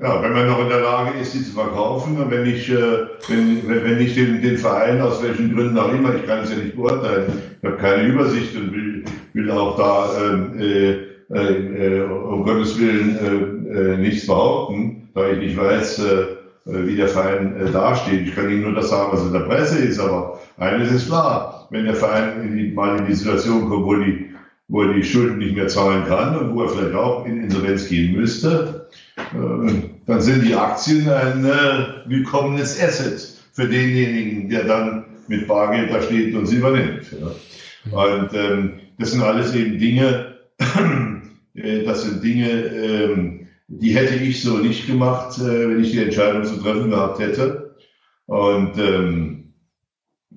Ja, 0.00 0.22
wenn 0.22 0.32
man 0.32 0.46
noch 0.46 0.60
in 0.60 0.70
der 0.70 0.80
Lage 0.80 1.18
ist, 1.18 1.32
sie 1.32 1.44
zu 1.44 1.52
verkaufen 1.52 2.18
und 2.18 2.30
wenn 2.30 2.46
ich, 2.46 2.70
äh, 2.70 3.06
wenn, 3.28 3.68
wenn 3.68 4.00
ich 4.00 4.14
den, 4.14 4.40
den 4.40 4.56
Verein 4.56 5.02
aus 5.02 5.22
welchen 5.22 5.54
Gründen 5.54 5.78
auch 5.78 5.92
immer, 5.92 6.14
ich 6.14 6.26
kann 6.26 6.38
es 6.38 6.50
ja 6.50 6.56
nicht 6.56 6.74
beurteilen, 6.74 7.30
ich 7.60 7.68
habe 7.68 7.76
keine 7.76 8.04
Übersicht 8.04 8.56
und 8.56 8.72
will, 8.72 9.04
will 9.34 9.50
auch 9.50 9.76
da 9.76 10.08
ähm, 10.18 10.58
äh, 10.58 11.10
äh, 11.32 12.00
um 12.00 12.42
Gottes 12.44 12.80
Willen 12.80 13.18
äh, 13.18 13.92
äh, 13.92 13.96
nichts 13.98 14.26
behaupten, 14.26 15.10
da 15.14 15.28
ich 15.28 15.38
nicht 15.38 15.56
weiß, 15.58 15.98
äh, 15.98 16.26
wie 16.64 16.96
der 16.96 17.08
Verein 17.08 17.56
äh, 17.60 17.70
dasteht. 17.70 18.28
Ich 18.28 18.34
kann 18.34 18.50
Ihnen 18.50 18.62
nur 18.62 18.74
das 18.74 18.90
sagen, 18.90 19.12
was 19.12 19.24
in 19.24 19.32
der 19.32 19.40
Presse 19.40 19.78
ist, 19.78 19.98
aber 19.98 20.40
eines 20.58 20.92
ist 20.92 21.06
klar, 21.06 21.66
wenn 21.70 21.84
der 21.84 21.94
Verein 21.94 22.42
in 22.42 22.56
die, 22.56 22.72
mal 22.72 22.98
in 22.98 23.06
die 23.06 23.14
Situation 23.14 23.68
kommt, 23.68 23.86
wo, 23.86 23.94
die, 23.94 24.30
wo 24.68 24.82
er 24.82 24.94
die 24.94 25.04
Schulden 25.04 25.38
nicht 25.38 25.56
mehr 25.56 25.68
zahlen 25.68 26.04
kann 26.06 26.36
und 26.36 26.54
wo 26.54 26.62
er 26.62 26.68
vielleicht 26.68 26.94
auch 26.94 27.24
in 27.26 27.44
Insolvenz 27.44 27.88
gehen 27.88 28.14
müsste, 28.14 28.88
äh, 29.16 29.72
dann 30.06 30.20
sind 30.20 30.44
die 30.44 30.54
Aktien 30.54 31.08
ein 31.08 31.44
äh, 31.44 32.08
willkommenes 32.08 32.82
Asset 32.82 33.20
für 33.52 33.66
denjenigen, 33.66 34.48
der 34.48 34.64
dann 34.64 35.04
mit 35.28 35.46
Bargeld 35.46 35.92
da 35.92 36.02
steht 36.02 36.34
und 36.34 36.46
sie 36.46 36.56
übernimmt. 36.56 37.06
Ja. 37.12 37.98
Und 37.98 38.30
ähm, 38.34 38.72
das 38.98 39.12
sind 39.12 39.22
alles 39.22 39.54
eben 39.54 39.78
Dinge, 39.78 40.34
äh, 41.54 41.84
das 41.84 42.02
sind 42.02 42.22
Dinge, 42.22 42.50
ähm, 42.50 43.39
die 43.70 43.94
hätte 43.94 44.16
ich 44.16 44.42
so 44.42 44.58
nicht 44.58 44.86
gemacht, 44.88 45.38
äh, 45.38 45.68
wenn 45.68 45.80
ich 45.80 45.92
die 45.92 46.02
Entscheidung 46.02 46.44
zu 46.44 46.56
treffen 46.56 46.90
gehabt 46.90 47.20
hätte. 47.20 47.76
Und 48.26 48.76
ähm, 48.78 49.52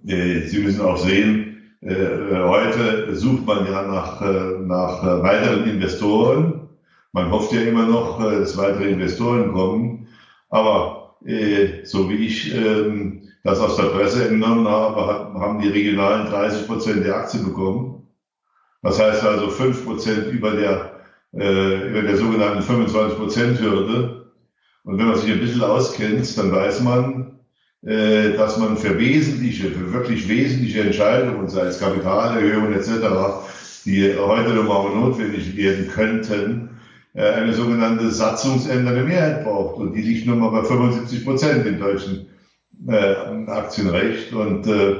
äh, 0.08 0.42
Sie 0.42 0.60
müssen 0.60 0.82
auch 0.82 0.98
sehen, 0.98 1.74
äh, 1.82 1.96
heute 2.32 3.16
sucht 3.16 3.46
man 3.46 3.66
ja 3.66 3.88
nach, 3.88 4.22
äh, 4.22 4.60
nach 4.62 5.04
weiteren 5.24 5.68
Investoren. 5.68 6.70
Man 7.12 7.32
hofft 7.32 7.52
ja 7.54 7.62
immer 7.62 7.88
noch, 7.88 8.20
dass 8.20 8.56
weitere 8.58 8.90
Investoren 8.90 9.52
kommen. 9.52 10.08
Aber 10.50 11.00
so 11.84 12.10
wie 12.10 12.16
ich 12.16 12.54
ähm, 12.54 13.30
das 13.46 13.60
aus 13.62 13.78
der 13.78 13.84
Presse 13.84 14.28
entnommen 14.28 14.68
habe, 14.68 15.40
haben 15.40 15.62
die 15.62 15.70
Regionalen 15.70 16.28
30 16.28 16.68
Prozent 16.68 17.06
der 17.06 17.16
Aktien 17.16 17.46
bekommen. 17.46 18.08
Das 18.82 19.00
heißt 19.00 19.24
also 19.24 19.50
5 19.50 19.86
Prozent 19.86 20.28
über 20.34 20.52
der, 20.52 20.93
über 21.34 22.02
der 22.04 22.16
sogenannten 22.16 22.62
25 22.62 23.18
Prozent 23.18 23.60
Hürde. 23.60 24.32
Und 24.84 24.98
wenn 25.00 25.08
man 25.08 25.16
sich 25.16 25.32
ein 25.32 25.40
bisschen 25.40 25.64
auskennt, 25.64 26.38
dann 26.38 26.52
weiß 26.52 26.82
man, 26.82 27.40
äh, 27.86 28.34
dass 28.38 28.58
man 28.58 28.78
für 28.78 28.98
wesentliche, 28.98 29.72
für 29.72 29.92
wirklich 29.92 30.30
wesentliche 30.30 30.82
Entscheidungen, 30.82 31.50
sei 31.50 31.66
es 31.66 31.80
Kapitalerhöhung 31.80 32.74
etc., 32.74 32.90
die 33.86 34.16
heute 34.18 34.54
nochmal 34.54 34.96
notwendig 34.96 35.58
werden 35.58 35.90
könnten, 35.90 36.70
äh, 37.14 37.24
eine 37.24 37.54
sogenannte 37.54 38.10
satzungsändernde 38.10 39.04
Mehrheit 39.04 39.44
braucht. 39.44 39.78
Und 39.78 39.94
die 39.94 40.02
liegt 40.02 40.26
nun 40.26 40.40
mal 40.40 40.50
bei 40.50 40.64
75 40.64 41.26
Prozent 41.26 41.66
im 41.66 41.80
deutschen 41.80 42.28
äh, 42.88 43.16
Aktienrecht. 43.48 44.32
Und 44.32 44.66
äh, 44.68 44.96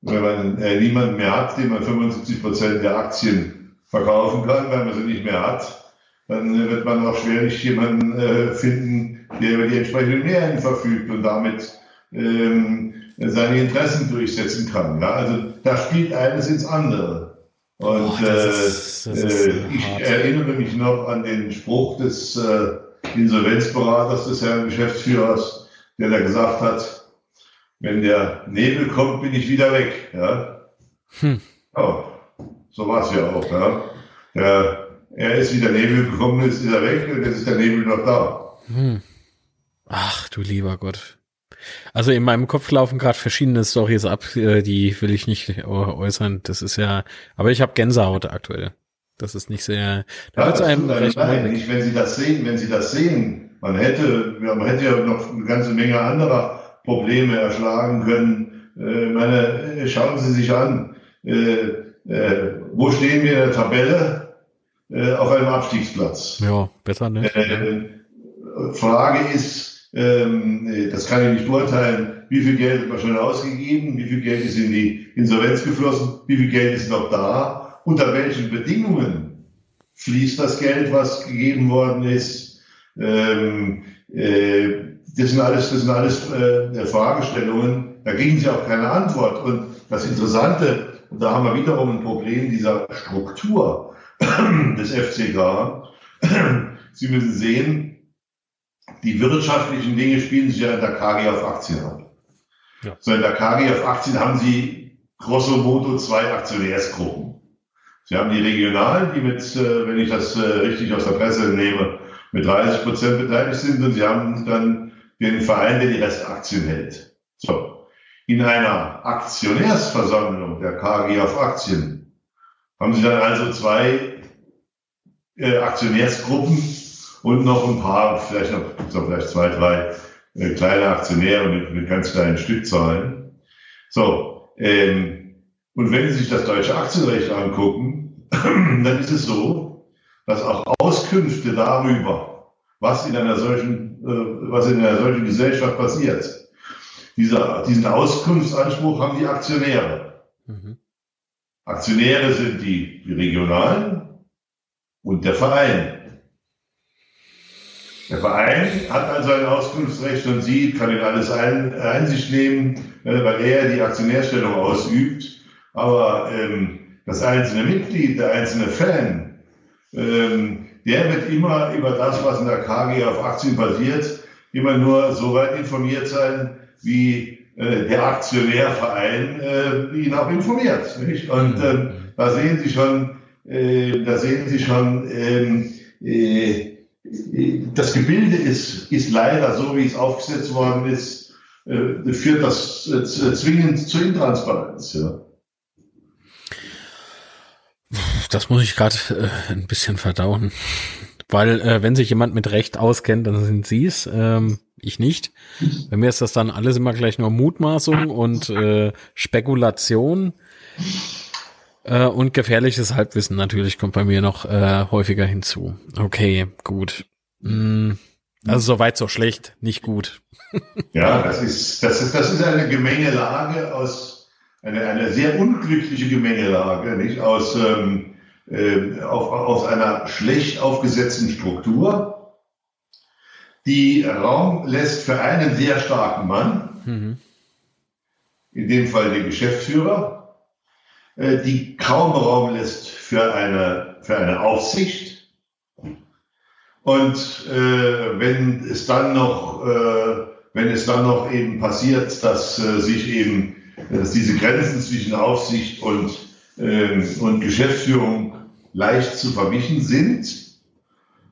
wenn 0.00 0.22
man 0.22 0.58
äh, 0.58 0.80
niemanden 0.80 1.16
mehr 1.16 1.36
hat, 1.36 1.58
dem 1.58 1.68
man 1.68 1.82
75 1.82 2.42
Prozent 2.42 2.82
der 2.82 2.96
Aktien 2.96 3.61
verkaufen 3.92 4.46
kann, 4.46 4.70
weil 4.70 4.86
man 4.86 4.94
sie 4.94 5.00
nicht 5.00 5.24
mehr 5.24 5.46
hat, 5.46 5.92
dann 6.26 6.68
wird 6.68 6.84
man 6.84 7.06
auch 7.06 7.16
schwerlich 7.16 7.62
jemanden 7.62 8.18
äh, 8.18 8.54
finden, 8.54 9.28
der 9.40 9.50
über 9.52 9.66
die 9.66 9.78
entsprechenden 9.78 10.22
Mehrheiten 10.24 10.60
verfügt 10.60 11.10
und 11.10 11.22
damit 11.22 11.78
ähm, 12.12 12.94
seine 13.18 13.60
Interessen 13.60 14.10
durchsetzen 14.10 14.72
kann. 14.72 15.00
Ja? 15.00 15.10
Also 15.12 15.52
da 15.62 15.76
spielt 15.76 16.14
eines 16.14 16.48
ins 16.48 16.64
andere. 16.64 17.36
Und 17.78 18.12
oh, 18.12 18.24
ist, 18.24 19.06
äh, 19.08 19.66
ich 19.74 19.84
erinnere 20.00 20.54
mich 20.54 20.74
noch 20.74 21.08
an 21.08 21.22
den 21.24 21.52
Spruch 21.52 21.98
des 21.98 22.36
äh, 22.36 22.78
Insolvenzberaters 23.14 24.26
des 24.26 24.40
Herrn 24.42 24.66
Geschäftsführers, 24.66 25.68
der 25.98 26.08
da 26.08 26.20
gesagt 26.20 26.62
hat, 26.62 27.10
wenn 27.80 28.00
der 28.00 28.46
Nebel 28.48 28.88
kommt, 28.88 29.20
bin 29.20 29.34
ich 29.34 29.48
wieder 29.48 29.70
weg. 29.72 29.92
Ja? 30.14 30.60
Hm. 31.20 31.40
Oh, 31.74 32.04
so 32.72 32.88
war 32.88 33.04
es 33.04 33.14
ja 33.14 33.30
auch. 33.30 33.50
Ja? 33.50 33.84
Der, 34.34 34.88
er 35.14 35.34
ist 35.36 35.54
wieder 35.54 35.70
Nebel 35.70 36.10
gekommen, 36.10 36.48
ist, 36.48 36.64
ist 36.64 36.72
er 36.72 36.82
weg 36.82 37.08
und 37.12 37.24
jetzt 37.24 37.38
ist 37.38 37.46
der 37.46 37.56
Nebel 37.56 37.84
noch 37.86 38.04
da. 38.04 38.56
Hm. 38.66 39.02
Ach 39.86 40.28
du 40.28 40.40
lieber 40.40 40.78
Gott. 40.78 41.18
Also 41.92 42.10
in 42.10 42.22
meinem 42.22 42.48
Kopf 42.48 42.70
laufen 42.70 42.98
gerade 42.98 43.18
verschiedene 43.18 43.64
Stories 43.64 44.04
ab, 44.04 44.36
äh, 44.36 44.62
die 44.62 45.00
will 45.00 45.12
ich 45.12 45.26
nicht 45.26 45.64
äußern. 45.64 46.40
Das 46.42 46.62
ist 46.62 46.76
ja, 46.76 47.04
aber 47.36 47.50
ich 47.50 47.60
habe 47.60 47.72
Gänsehaut 47.74 48.26
aktuell. 48.26 48.72
Das 49.18 49.34
ist 49.34 49.50
nicht 49.50 49.62
sehr. 49.62 50.04
Da 50.32 50.48
ja, 50.48 50.64
einem 50.64 50.90
recht 50.90 51.16
nicht, 51.44 51.68
wenn 51.68 51.82
Sie 51.82 51.92
das 51.92 52.16
sehen, 52.16 52.44
wenn 52.44 52.58
Sie 52.58 52.68
das 52.68 52.90
sehen, 52.90 53.50
man 53.60 53.76
hätte, 53.76 54.36
man 54.40 54.66
hätte 54.66 54.84
ja 54.84 54.96
noch 54.96 55.32
eine 55.32 55.44
ganze 55.44 55.72
Menge 55.72 56.00
anderer 56.00 56.80
Probleme 56.84 57.38
erschlagen 57.38 58.04
können. 58.04 58.72
Äh, 58.76 59.12
meine, 59.12 59.76
äh, 59.76 59.86
schauen 59.86 60.18
Sie 60.18 60.32
sich 60.32 60.52
an, 60.52 60.96
äh, 61.24 61.82
äh, 62.08 62.51
wo 62.72 62.90
stehen 62.90 63.22
wir 63.22 63.32
in 63.32 63.38
der 63.38 63.52
Tabelle? 63.52 64.34
Äh, 64.90 65.14
auf 65.14 65.30
einem 65.30 65.46
Abstiegsplatz. 65.46 66.38
Ja, 66.40 66.68
besser, 66.84 67.08
ne? 67.08 67.34
Äh, 67.34 68.74
Frage 68.74 69.32
ist, 69.32 69.90
ähm, 69.94 70.90
das 70.90 71.06
kann 71.06 71.24
ich 71.26 71.40
nicht 71.40 71.46
beurteilen. 71.46 72.24
Wie 72.28 72.42
viel 72.42 72.56
Geld 72.56 72.82
hat 72.82 72.88
man 72.88 72.98
schon 72.98 73.16
ausgegeben? 73.16 73.96
Wie 73.96 74.04
viel 74.04 74.20
Geld 74.20 74.44
ist 74.44 74.58
in 74.58 74.70
die 74.70 75.08
Insolvenz 75.16 75.64
geflossen? 75.64 76.20
Wie 76.26 76.36
viel 76.36 76.50
Geld 76.50 76.74
ist 76.74 76.90
noch 76.90 77.10
da? 77.10 77.80
Unter 77.84 78.12
welchen 78.12 78.50
Bedingungen 78.50 79.46
fließt 79.94 80.38
das 80.38 80.58
Geld, 80.60 80.92
was 80.92 81.26
gegeben 81.26 81.70
worden 81.70 82.04
ist? 82.04 82.60
Ähm, 82.98 83.84
äh, 84.12 84.92
das 85.16 85.30
sind 85.30 85.40
alles, 85.40 85.70
das 85.70 85.80
sind 85.80 85.90
alles 85.90 86.30
äh, 86.32 86.86
Fragestellungen. 86.86 87.94
Da 88.04 88.12
kriegen 88.12 88.38
Sie 88.38 88.48
auch 88.48 88.66
keine 88.66 88.90
Antwort. 88.90 89.44
Und 89.44 89.66
das 89.88 90.06
Interessante, 90.06 90.91
und 91.12 91.20
da 91.20 91.32
haben 91.32 91.44
wir 91.44 91.54
wiederum 91.54 91.90
ein 91.90 92.02
Problem 92.02 92.48
dieser 92.48 92.86
Struktur 92.90 93.94
des 94.78 94.92
FCK, 94.94 95.82
Sie 96.94 97.08
müssen 97.08 97.32
sehen, 97.32 98.14
die 99.02 99.20
wirtschaftlichen 99.20 99.94
Dinge 99.96 100.20
spielen 100.20 100.50
sich 100.50 100.60
ja 100.60 100.72
in 100.72 100.80
der 100.80 100.94
KG 100.94 101.28
auf 101.28 101.44
Aktien 101.44 101.84
ab. 101.84 102.14
Ja. 102.82 102.96
So 102.98 103.12
in 103.12 103.20
der 103.20 103.34
KG 103.34 103.70
auf 103.70 103.86
Aktien 103.86 104.18
haben 104.18 104.38
Sie 104.38 104.98
grosso 105.18 105.58
modo 105.58 105.98
zwei 105.98 106.32
Aktionärsgruppen. 106.32 107.40
Sie 108.04 108.16
haben 108.16 108.30
die 108.30 108.40
Regionalen, 108.40 109.12
die 109.14 109.20
mit, 109.20 109.40
äh, 109.54 109.86
wenn 109.86 109.98
ich 109.98 110.08
das 110.08 110.34
äh, 110.36 110.40
richtig 110.40 110.94
aus 110.94 111.04
der 111.04 111.12
Presse 111.12 111.50
nehme, 111.50 111.98
mit 112.32 112.46
30 112.46 112.84
Prozent 112.84 113.18
beteiligt 113.18 113.60
sind 113.60 113.84
und 113.84 113.92
Sie 113.92 114.02
haben 114.02 114.46
dann 114.46 114.92
den 115.20 115.42
Verein, 115.42 115.78
der 115.78 115.90
die 115.90 116.00
Restaktien 116.00 116.62
hält. 116.62 117.14
So. 117.36 117.71
In 118.32 118.40
einer 118.40 119.04
Aktionärsversammlung 119.04 120.58
der 120.58 120.78
KG 120.78 121.20
auf 121.20 121.38
Aktien 121.38 122.18
haben 122.80 122.94
Sie 122.94 123.02
dann 123.02 123.20
also 123.20 123.52
zwei 123.52 124.22
äh, 125.36 125.58
Aktionärsgruppen 125.58 126.56
und 127.24 127.44
noch 127.44 127.68
ein 127.68 127.82
paar, 127.82 128.18
vielleicht 128.18 128.52
noch, 128.52 128.62
so 128.88 129.04
vielleicht 129.04 129.28
zwei, 129.28 129.50
drei 129.50 129.94
äh, 130.34 130.54
kleine 130.54 130.96
Aktionäre 130.96 131.46
mit, 131.46 131.74
mit 131.74 131.90
ganz 131.90 132.12
kleinen 132.12 132.38
Stückzahlen. 132.38 133.38
So, 133.90 134.54
ähm, 134.56 135.34
und 135.74 135.92
wenn 135.92 136.08
Sie 136.08 136.14
sich 136.20 136.30
das 136.30 136.46
deutsche 136.46 136.74
Aktienrecht 136.74 137.30
angucken, 137.30 138.28
dann 138.30 138.98
ist 138.98 139.10
es 139.10 139.26
so, 139.26 139.92
dass 140.26 140.42
auch 140.42 140.64
Auskünfte 140.78 141.52
darüber, 141.52 142.54
was 142.80 143.06
in 143.06 143.14
einer 143.14 143.36
solchen, 143.36 144.02
äh, 144.02 144.50
was 144.50 144.70
in 144.70 144.78
einer 144.78 144.96
solchen 144.96 145.26
Gesellschaft 145.26 145.76
passiert, 145.76 146.41
dieser, 147.16 147.64
diesen 147.66 147.86
Auskunftsanspruch 147.86 149.00
haben 149.00 149.18
die 149.18 149.26
Aktionäre. 149.26 150.22
Mhm. 150.46 150.76
Aktionäre 151.64 152.32
sind 152.32 152.62
die, 152.62 153.02
die 153.04 153.12
Regionalen 153.12 154.02
und 155.02 155.24
der 155.24 155.34
Verein. 155.34 155.98
Der 158.10 158.18
Verein 158.18 158.68
hat 158.90 159.08
also 159.08 159.32
ein 159.32 159.46
Auskunftsrecht 159.46 160.26
und 160.26 160.42
Sie 160.42 160.72
kann 160.72 160.90
in 160.90 161.00
alles 161.00 161.30
ein, 161.30 161.72
Einsicht 161.74 162.30
nehmen, 162.30 162.74
äh, 163.04 163.24
weil 163.24 163.40
er 163.40 163.68
die 163.68 163.80
Aktionärstellung 163.80 164.54
ausübt. 164.54 165.40
Aber 165.72 166.30
ähm, 166.32 166.80
das 167.06 167.22
einzelne 167.22 167.64
Mitglied, 167.64 168.18
der 168.18 168.32
einzelne 168.32 168.66
Fan, 168.66 169.38
ähm, 169.94 170.66
der 170.84 171.12
wird 171.12 171.30
immer 171.30 171.72
über 171.74 171.92
das, 171.92 172.22
was 172.24 172.40
in 172.40 172.46
der 172.46 172.64
KG 172.64 173.04
auf 173.04 173.24
Aktien 173.24 173.56
passiert, 173.56 174.24
immer 174.52 174.76
nur 174.76 175.12
so 175.14 175.34
weit 175.34 175.58
informiert 175.58 176.08
sein, 176.08 176.58
wie 176.80 177.38
äh, 177.56 177.88
der 177.88 178.02
Aktionärverein 178.02 179.40
äh, 179.40 179.96
ihn 179.96 180.14
auch 180.14 180.30
informiert. 180.30 180.98
Nicht? 181.06 181.28
Und 181.28 181.62
ähm, 181.62 181.90
da 182.16 182.34
sehen 182.34 182.60
Sie 182.62 182.70
schon, 182.70 183.16
äh, 183.46 184.04
da 184.04 184.18
sehen 184.18 184.48
Sie 184.48 184.58
schon, 184.58 185.10
ähm, 185.10 185.72
äh, 186.02 186.78
das 187.74 187.92
Gebilde 187.92 188.36
ist, 188.36 188.90
ist 188.90 189.10
leider 189.10 189.56
so, 189.56 189.76
wie 189.76 189.86
es 189.86 189.96
aufgesetzt 189.96 190.54
worden 190.54 190.90
ist, 190.90 191.34
äh, 191.66 192.12
führt 192.12 192.42
das 192.42 192.88
äh, 192.88 193.04
zwingend 193.04 193.78
zur 193.78 194.02
Intransparenz. 194.02 194.94
Ja. 194.94 195.20
Das 198.30 198.48
muss 198.48 198.62
ich 198.62 198.76
gerade 198.76 198.96
äh, 199.10 199.52
ein 199.52 199.66
bisschen 199.66 199.98
verdauen. 199.98 200.52
Weil 201.28 201.60
äh, 201.60 201.82
wenn 201.82 201.96
sich 201.96 202.10
jemand 202.10 202.34
mit 202.34 202.50
Recht 202.50 202.78
auskennt, 202.78 203.26
dann 203.26 203.44
sind 203.44 203.66
Sie 203.66 203.86
es, 203.86 204.08
ähm, 204.12 204.58
ich 204.82 204.98
nicht. 204.98 205.32
Bei 205.90 205.96
mir 205.96 206.08
ist 206.08 206.20
das 206.20 206.32
dann 206.32 206.50
alles 206.50 206.76
immer 206.76 206.92
gleich 206.92 207.18
nur 207.18 207.30
Mutmaßung 207.30 208.10
und 208.10 208.50
äh, 208.50 208.92
Spekulation. 209.14 210.34
Äh, 211.84 212.06
und 212.06 212.34
gefährliches 212.34 212.94
Halbwissen 212.94 213.36
natürlich 213.36 213.78
kommt 213.78 213.94
bei 213.94 214.04
mir 214.04 214.20
noch 214.20 214.44
äh, 214.44 214.86
häufiger 214.90 215.24
hinzu. 215.24 215.76
Okay, 215.98 216.48
gut. 216.64 217.06
Mm, 217.40 217.92
also 218.46 218.74
soweit 218.74 218.96
so 218.96 219.08
schlecht, 219.08 219.56
nicht 219.60 219.82
gut. 219.82 220.22
ja, 220.92 221.22
das 221.22 221.42
ist, 221.42 221.82
das 221.82 222.02
ist, 222.02 222.14
das 222.14 222.32
ist 222.32 222.42
eine 222.42 222.68
Gemengelage 222.68 223.74
aus, 223.74 224.30
eine, 224.62 224.84
eine 224.86 225.12
sehr 225.12 225.38
unglückliche 225.38 226.08
Gemengelage, 226.08 226.96
nicht? 226.96 227.20
Aus, 227.20 227.56
ähm, 227.56 228.14
äh, 228.48 229.00
auf, 229.00 229.30
aus 229.30 229.66
einer 229.66 230.06
schlecht 230.08 230.60
aufgesetzten 230.60 231.30
Struktur, 231.30 232.11
die 233.66 234.04
Raum 234.04 234.66
lässt 234.66 235.04
für 235.04 235.20
einen 235.20 235.54
sehr 235.56 235.78
starken 235.78 236.28
Mann, 236.28 236.68
mhm. 236.84 237.16
in 238.52 238.68
dem 238.68 238.86
Fall 238.88 239.10
den 239.12 239.26
Geschäftsführer, 239.26 240.36
äh, 241.16 241.38
die 241.38 241.76
kaum 241.76 242.12
Raum 242.12 242.54
lässt 242.54 242.88
für 242.88 243.34
eine, 243.34 243.96
für 244.02 244.16
eine 244.18 244.40
Aufsicht. 244.40 245.28
Und 246.82 247.46
äh, 247.48 248.18
wenn 248.18 248.64
es 248.68 248.86
dann 248.86 249.12
noch, 249.12 249.64
äh, 249.64 250.26
wenn 250.52 250.68
es 250.68 250.86
dann 250.86 251.04
noch 251.04 251.30
eben 251.30 251.60
passiert, 251.60 252.22
dass 252.24 252.58
äh, 252.58 252.80
sich 252.80 253.08
eben, 253.08 253.56
dass 253.90 254.10
diese 254.10 254.36
Grenzen 254.36 254.80
zwischen 254.80 255.14
Aufsicht 255.14 255.80
und, 255.82 256.10
ähm, 256.58 257.08
und 257.20 257.40
Geschäftsführung 257.40 258.34
leicht 258.72 259.16
zu 259.16 259.30
verwischen 259.30 259.80
sind, 259.80 260.26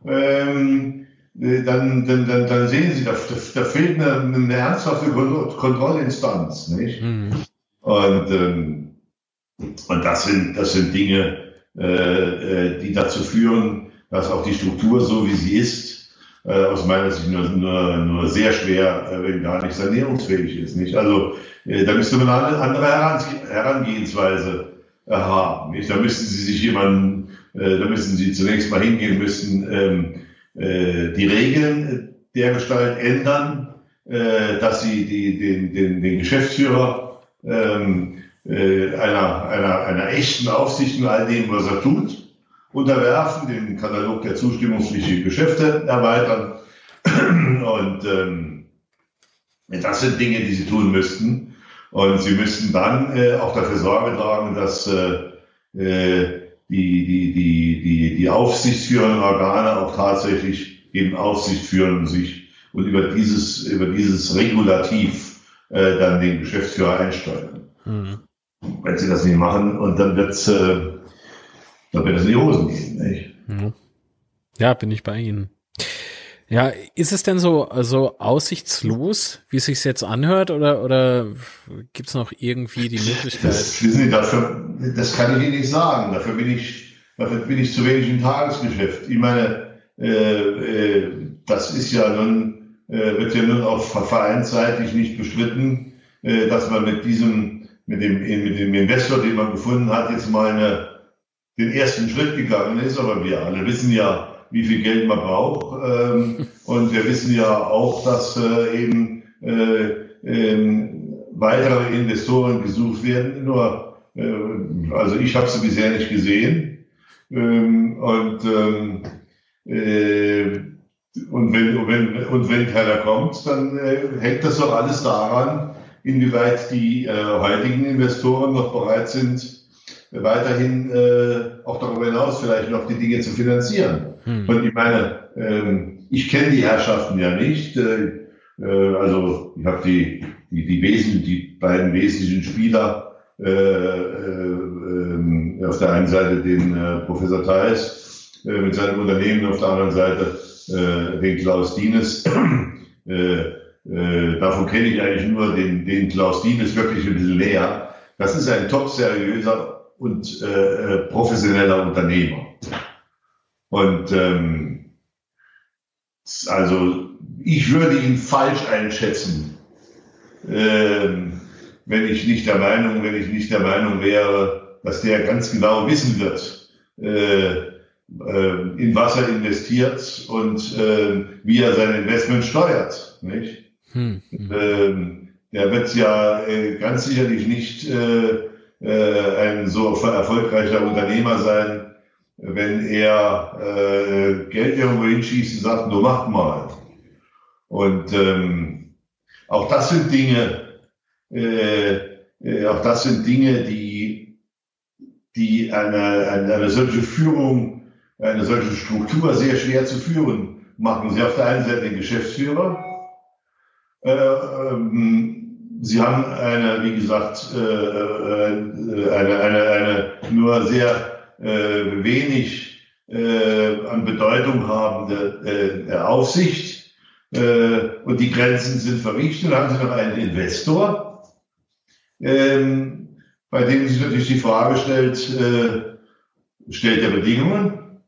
ähm, 0.07 1.00
äh, 1.00 1.00
dann, 1.35 2.07
dann, 2.07 2.27
dann, 2.27 2.47
dann 2.47 2.69
sehen 2.69 2.93
Sie, 2.95 3.05
da, 3.05 3.13
da 3.13 3.65
fehlt 3.65 4.01
eine, 4.01 4.35
eine 4.35 4.55
ernsthafte 4.55 5.11
Kontrollinstanz. 5.11 6.69
Nicht? 6.69 7.03
Mhm. 7.03 7.31
Und 7.83 8.31
ähm, 8.31 8.91
und 9.89 10.05
das 10.05 10.25
sind, 10.25 10.57
das 10.57 10.73
sind 10.73 10.95
Dinge, 10.95 11.39
äh, 11.79 11.85
äh, 11.85 12.79
die 12.79 12.93
dazu 12.93 13.23
führen, 13.23 13.93
dass 14.11 14.31
auch 14.31 14.45
die 14.45 14.55
Struktur, 14.55 15.01
so 15.01 15.27
wie 15.27 15.35
sie 15.35 15.59
ist, 15.59 16.11
äh, 16.45 16.65
aus 16.65 16.87
meiner 16.87 17.11
Sicht 17.11 17.29
nur, 17.29 17.49
nur, 17.51 17.97
nur 17.99 18.29
sehr 18.29 18.53
schwer, 18.53 19.11
äh, 19.13 19.23
wenn 19.23 19.43
gar 19.43 19.63
nicht 19.65 19.75
sanierungsfähig 19.75 20.59
ist. 20.59 20.77
Nicht? 20.77 20.97
Also 20.97 21.35
äh, 21.67 21.85
da 21.85 21.95
müsste 21.95 22.17
man 22.17 22.29
eine 22.29 22.57
andere 22.57 22.87
Herangehensweise 23.49 24.73
äh, 25.07 25.15
haben. 25.15 25.73
Nicht? 25.73 25.91
Da 25.91 25.97
müssten 25.97 26.27
Sie 26.27 26.43
sich 26.45 26.63
jemanden, 26.63 27.29
äh, 27.55 27.79
da 27.79 27.87
müssen 27.87 28.17
Sie 28.17 28.33
zunächst 28.33 28.71
mal 28.71 28.81
hingehen, 28.81 29.19
müssen 29.19 29.71
ähm, 29.71 30.15
äh, 30.61 31.13
die 31.15 31.27
Regeln 31.27 32.15
der 32.35 32.53
Gestalt 32.53 32.99
ändern, 32.99 33.75
äh, 34.05 34.59
dass 34.61 34.83
Sie 34.83 35.07
die, 35.07 35.39
den, 35.39 35.73
den, 35.73 36.03
den 36.03 36.19
Geschäftsführer 36.19 37.23
ähm, 37.43 38.19
äh, 38.45 38.95
einer, 38.95 39.49
einer, 39.49 39.81
einer 39.87 40.09
echten 40.11 40.49
Aufsicht 40.49 40.99
in 40.99 41.07
all 41.07 41.27
dem, 41.27 41.51
was 41.51 41.67
er 41.67 41.81
tut, 41.81 42.29
unterwerfen, 42.73 43.49
den 43.49 43.77
Katalog 43.79 44.23
der 44.23 44.37
zustimmungspflichtigen 44.37 45.25
Geschäfte 45.25 45.85
erweitern. 45.87 46.59
Und 47.05 48.05
ähm, 48.05 48.67
das 49.69 50.03
sind 50.03 50.21
Dinge, 50.21 50.41
die 50.41 50.55
sie 50.55 50.67
tun 50.67 50.93
müssten. 50.93 51.57
Und 51.91 52.21
sie 52.21 52.35
müssten 52.35 52.73
dann 52.73 53.17
äh, 53.17 53.35
auch 53.35 53.55
dafür 53.55 53.79
Sorge 53.79 54.17
tragen, 54.17 54.55
dass 54.55 54.87
äh, 54.87 55.31
äh 55.75 56.40
die, 56.71 57.05
die, 57.05 57.33
die, 57.33 57.83
die, 57.83 58.17
die 58.17 58.29
aufsichtsführenden 58.31 59.21
Organe 59.21 59.81
auch 59.81 59.95
tatsächlich 59.95 60.89
eben 60.93 61.17
Aufsicht 61.17 61.65
führen 61.65 61.99
und 61.99 62.07
sich 62.07 62.49
und 62.73 62.87
über 62.87 63.09
dieses, 63.09 63.65
über 63.65 63.87
dieses 63.87 64.35
Regulativ 64.37 65.41
äh, 65.71 65.99
dann 65.99 66.21
den 66.21 66.41
Geschäftsführer 66.41 67.01
einsteuern. 67.01 67.61
Mhm 67.85 68.21
wenn 68.83 68.99
sie 68.99 69.09
das 69.09 69.25
nicht 69.25 69.37
machen 69.37 69.79
und 69.79 69.99
dann 69.99 70.17
wird's, 70.17 70.49
äh, 70.49 70.93
dann 71.93 72.05
wird 72.05 72.17
es 72.17 72.23
in 72.25 72.29
die 72.29 72.37
Hosen 72.37 72.69
gehen. 72.69 72.97
Nicht? 72.99 73.35
Ja, 74.59 74.75
bin 74.75 74.91
ich 74.91 75.03
bei 75.03 75.19
Ihnen. 75.19 75.51
Ja, 76.51 76.73
ist 76.97 77.13
es 77.13 77.23
denn 77.23 77.39
so, 77.39 77.69
so 77.83 78.19
aussichtslos, 78.19 79.39
wie 79.51 79.59
es 79.59 79.67
sich 79.67 79.85
jetzt 79.85 80.03
anhört, 80.03 80.51
oder, 80.51 80.83
oder 80.83 81.29
gibt 81.93 82.09
es 82.09 82.15
noch 82.15 82.33
irgendwie 82.37 82.89
die 82.89 82.99
Möglichkeit? 82.99 83.53
Das, 83.53 83.81
wissen 83.81 83.93
Sie, 83.93 84.11
dafür, 84.11 84.69
das 84.97 85.17
kann 85.17 85.37
ich 85.37 85.47
Ihnen 85.47 85.59
nicht 85.59 85.71
sagen. 85.71 86.13
Dafür 86.13 86.35
bin 86.35 86.51
ich, 86.51 86.97
dafür 87.17 87.39
bin 87.39 87.59
ich 87.59 87.73
zu 87.73 87.87
wenig 87.87 88.11
im 88.11 88.21
Tagesgeschäft. 88.21 89.09
Ich 89.09 89.17
meine, 89.17 89.79
äh, 89.97 90.09
äh, 90.09 91.13
das 91.47 91.73
ist 91.73 91.93
ja 91.93 92.09
nun, 92.09 92.79
äh, 92.89 93.19
wird 93.19 93.33
ja 93.37 93.43
nun 93.43 93.63
auch 93.63 93.85
vereinsseitig 93.85 94.93
nicht 94.93 95.19
bestritten, 95.19 96.01
äh, 96.23 96.49
dass 96.49 96.69
man 96.69 96.85
mit 96.85 97.05
diesem 97.05 97.61
mit 97.87 98.03
dem, 98.03 98.21
mit 98.21 98.59
dem 98.59 98.75
Investor, 98.75 99.19
den 99.23 99.35
man 99.35 99.53
gefunden 99.53 99.91
hat, 99.91 100.11
jetzt 100.11 100.31
mal 100.31 100.53
eine, 100.53 100.89
den 101.59 101.73
ersten 101.73 102.09
Schritt 102.09 102.37
gegangen 102.37 102.79
ist. 102.81 102.99
Aber 102.99 103.25
wir 103.25 103.45
alle 103.45 103.67
wissen 103.67 103.93
ja, 103.93 104.30
wie 104.51 104.65
viel 104.65 104.83
Geld 104.83 105.09
man 105.09 105.19
braucht. 105.19 105.83
Ähm, 105.85 106.47
und 106.65 106.93
wir 106.93 107.05
wissen 107.05 107.35
ja 107.35 107.67
auch, 107.67 108.05
dass 108.05 108.37
äh, 108.37 108.83
eben 108.83 109.23
äh, 109.43 109.91
äh, 110.25 110.89
weitere 111.33 111.95
Investoren 111.97 112.63
gesucht 112.63 113.03
werden. 113.05 113.45
Nur, 113.45 113.97
äh, 114.15 114.93
also 114.93 115.17
ich 115.17 115.35
habe 115.37 115.49
sie 115.49 115.67
bisher 115.67 115.91
nicht 115.91 116.11
gesehen. 116.11 116.87
Ähm, 117.31 117.99
und 117.99 118.45
ähm, 118.45 119.03
äh, 119.67 120.59
und 121.31 121.53
wenn, 121.53 121.89
wenn, 121.89 122.27
und 122.27 122.49
wenn 122.49 122.73
keiner 122.73 122.99
kommt, 122.99 123.45
dann 123.47 123.77
äh, 123.79 123.99
hängt 124.21 124.45
das 124.45 124.59
doch 124.59 124.73
alles 124.73 125.03
daran, 125.03 125.75
inwieweit 126.05 126.71
die 126.71 127.07
äh, 127.07 127.25
heutigen 127.41 127.85
Investoren 127.85 128.55
noch 128.55 128.73
bereit 128.73 129.09
sind, 129.09 129.61
weiterhin 130.13 130.91
äh, 130.91 131.67
auch 131.67 131.81
darüber 131.81 132.07
hinaus 132.07 132.41
vielleicht 132.41 132.71
noch 132.71 132.87
die 132.87 132.95
Dinge 132.95 133.21
zu 133.21 133.31
finanzieren. 133.31 134.10
Hm. 134.25 134.49
Und 134.49 134.65
ich 134.65 134.75
meine, 134.75 135.31
ähm, 135.37 136.07
ich 136.11 136.29
kenne 136.29 136.51
die 136.51 136.63
Herrschaften 136.63 137.19
ja 137.19 137.37
nicht. 137.37 137.77
Äh, 137.77 138.21
äh, 138.61 138.95
also 138.97 139.55
ich 139.59 139.67
habe 139.67 139.83
die, 139.85 140.25
die, 140.51 140.67
die, 140.67 140.83
Wesen, 140.83 141.23
die 141.23 141.57
beiden 141.61 141.93
wesentlichen 141.93 142.43
Spieler 142.43 143.11
äh, 143.43 143.51
äh, 143.51 144.53
äh, 145.61 145.65
auf 145.65 145.79
der 145.79 145.93
einen 145.93 146.07
Seite 146.07 146.43
den 146.43 146.77
äh, 146.77 147.01
Professor 147.07 147.43
Theis 147.43 148.43
mit 148.45 148.75
seinem 148.75 149.01
Unternehmen, 149.01 149.47
auf 149.47 149.59
der 149.59 149.69
anderen 149.69 149.91
Seite 149.91 150.39
den 151.21 151.37
Klaus 151.39 151.75
Dienes. 151.75 152.25
davon 153.05 154.67
kenne 154.67 154.87
ich 154.87 155.03
eigentlich 155.03 155.29
nur 155.29 155.55
den, 155.55 155.85
den 155.85 156.09
Klaus 156.09 156.41
Dienes 156.41 156.75
wirklich 156.75 157.07
ein 157.07 157.15
bisschen 157.15 157.37
näher. 157.37 157.95
Das 158.17 158.35
ist 158.39 158.49
ein 158.49 158.71
top 158.71 158.89
seriöser 158.89 159.83
und 159.99 160.43
professioneller 161.11 161.83
Unternehmer. 161.83 162.47
Und 163.71 164.13
ähm, 164.13 164.91
also 166.47 167.11
ich 167.43 167.73
würde 167.73 167.99
ihn 168.01 168.17
falsch 168.17 168.67
einschätzen, 168.69 169.59
ähm, 170.49 171.41
wenn 171.87 172.07
ich 172.07 172.27
nicht 172.27 172.47
der 172.47 172.59
Meinung, 172.59 173.03
wenn 173.03 173.15
ich 173.15 173.29
nicht 173.29 173.51
der 173.51 173.61
Meinung 173.61 174.01
wäre, 174.01 174.79
dass 174.83 175.03
der 175.03 175.25
ganz 175.25 175.51
genau 175.51 175.87
wissen 175.89 176.21
wird, 176.21 176.69
äh, 177.01 177.71
äh, 178.27 178.77
in 178.77 178.95
was 178.95 179.17
er 179.17 179.29
investiert 179.29 180.27
und 180.29 180.77
äh, 180.79 181.25
wie 181.45 181.63
er 181.63 181.75
sein 181.75 181.95
Investment 181.95 182.45
steuert. 182.45 183.19
Nicht? 183.23 183.65
Hm, 183.93 184.23
hm. 184.31 184.53
Ähm, 184.53 185.29
der 185.53 185.73
wird 185.73 185.95
ja 185.95 186.45
äh, 186.47 186.77
ganz 186.77 187.07
sicherlich 187.07 187.47
nicht 187.47 187.89
äh, 187.89 188.49
äh, 188.81 189.37
ein 189.37 189.69
so 189.69 189.95
erfolgreicher 189.95 190.87
Unternehmer 190.87 191.39
sein, 191.39 191.90
wenn 192.43 192.87
er 192.87 193.59
äh, 193.61 194.51
Geld 194.51 194.79
irgendwo 194.79 195.05
hinschießt 195.05 195.57
und 195.57 195.71
sagt, 195.71 195.93
du 195.93 196.01
mach 196.01 196.27
mal. 196.29 196.69
Und 197.69 198.13
ähm, 198.13 198.95
auch 199.49 199.69
das 199.69 199.91
sind 199.91 200.11
Dinge, 200.13 200.81
äh, 201.31 201.97
äh, 202.43 202.67
auch 202.67 202.83
das 202.83 203.05
sind 203.05 203.27
Dinge, 203.27 203.65
die, 203.65 204.39
die 205.37 205.73
eine, 205.73 206.29
eine, 206.31 206.55
eine 206.55 206.71
solche 206.71 207.03
Führung, 207.03 207.83
eine 208.19 208.45
solche 208.45 208.73
Struktur 208.73 209.35
sehr 209.35 209.57
schwer 209.57 209.85
zu 209.85 209.99
führen 209.99 210.67
machen. 210.79 211.11
Sie 211.11 211.23
auf 211.23 211.37
der 211.37 211.47
einen 211.47 211.65
Seite 211.65 211.83
den 211.83 211.97
Geschäftsführer, 211.97 212.85
äh, 214.03 214.11
ähm, 214.11 215.37
Sie 215.83 216.01
haben 216.01 216.25
eine, 216.25 216.85
wie 216.85 216.97
gesagt, 216.97 217.55
äh, 217.55 217.59
äh, 217.59 219.11
eine, 219.11 219.41
eine, 219.41 219.71
eine 219.71 220.11
nur 220.31 220.67
sehr 220.67 221.10
äh, 221.41 222.05
wenig 222.05 222.81
äh, 223.09 223.87
an 223.87 224.05
Bedeutung 224.05 224.69
habende 224.69 225.87
äh, 225.89 225.93
Aufsicht 225.95 226.95
äh, 227.33 228.03
und 228.05 228.21
die 228.21 228.31
Grenzen 228.31 228.79
sind 228.79 229.01
verrichtet. 229.01 229.51
Dann 229.51 229.69
haben 229.69 229.77
Sie 229.77 229.85
noch 229.85 229.93
einen 229.93 230.19
Investor, 230.19 231.25
ähm, 232.21 233.19
bei 233.51 233.65
dem 233.65 233.89
sich 233.89 234.01
natürlich 234.01 234.29
die 234.29 234.39
Frage 234.39 234.79
stellt, 234.79 235.19
äh, 235.41 236.73
stellt 236.73 237.03
er 237.03 237.11
Bedingungen? 237.11 238.01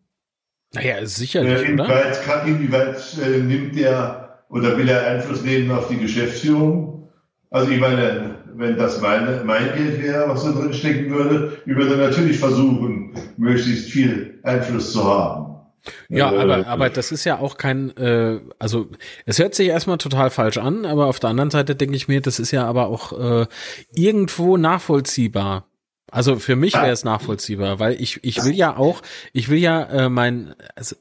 Naja, 0.74 1.04
sicherlich, 1.04 1.52
äh, 1.52 1.72
inwieweit, 1.72 2.22
kann, 2.22 2.48
inwieweit 2.48 3.18
äh, 3.22 3.38
nimmt 3.38 3.76
er 3.76 4.44
oder 4.48 4.76
will 4.76 4.88
er 4.88 5.06
Einfluss 5.06 5.42
nehmen 5.42 5.70
auf 5.70 5.88
die 5.88 5.98
Geschäftsführung? 5.98 7.10
Also 7.50 7.70
ich 7.70 7.80
meine, 7.80 8.36
wenn 8.54 8.76
das 8.76 9.00
meine, 9.00 9.42
mein 9.44 9.74
Geld 9.74 10.02
wäre, 10.02 10.28
was 10.28 10.44
da 10.44 10.52
drin 10.52 10.72
stecken 10.72 11.10
würde, 11.10 11.58
ich 11.66 11.74
würde 11.74 11.96
natürlich 11.96 12.38
versuchen, 12.38 13.01
möglichst 13.36 13.90
viel 13.90 14.40
Einfluss 14.42 14.92
zu 14.92 15.04
haben. 15.04 15.52
Ja, 16.08 16.30
aber, 16.30 16.66
aber 16.66 16.90
das 16.90 17.10
ist 17.10 17.24
ja 17.24 17.38
auch 17.38 17.56
kein, 17.56 17.96
äh, 17.96 18.40
also 18.58 18.88
es 19.26 19.38
hört 19.38 19.54
sich 19.54 19.68
erstmal 19.68 19.98
total 19.98 20.30
falsch 20.30 20.58
an, 20.58 20.84
aber 20.84 21.06
auf 21.06 21.18
der 21.18 21.30
anderen 21.30 21.50
Seite 21.50 21.74
denke 21.74 21.96
ich 21.96 22.06
mir, 22.06 22.20
das 22.20 22.38
ist 22.38 22.52
ja 22.52 22.64
aber 22.66 22.86
auch 22.86 23.12
äh, 23.18 23.46
irgendwo 23.94 24.56
nachvollziehbar. 24.56 25.66
Also 26.12 26.36
für 26.36 26.56
mich 26.56 26.74
wäre 26.74 26.90
es 26.90 27.04
nachvollziehbar, 27.04 27.78
weil 27.80 27.94
ich 28.00 28.22
ich 28.22 28.44
will 28.44 28.54
ja 28.54 28.76
auch, 28.76 29.00
ich 29.32 29.48
will 29.48 29.58
ja 29.58 29.82
äh, 29.84 30.08
mein, 30.10 30.54
also, 30.76 30.94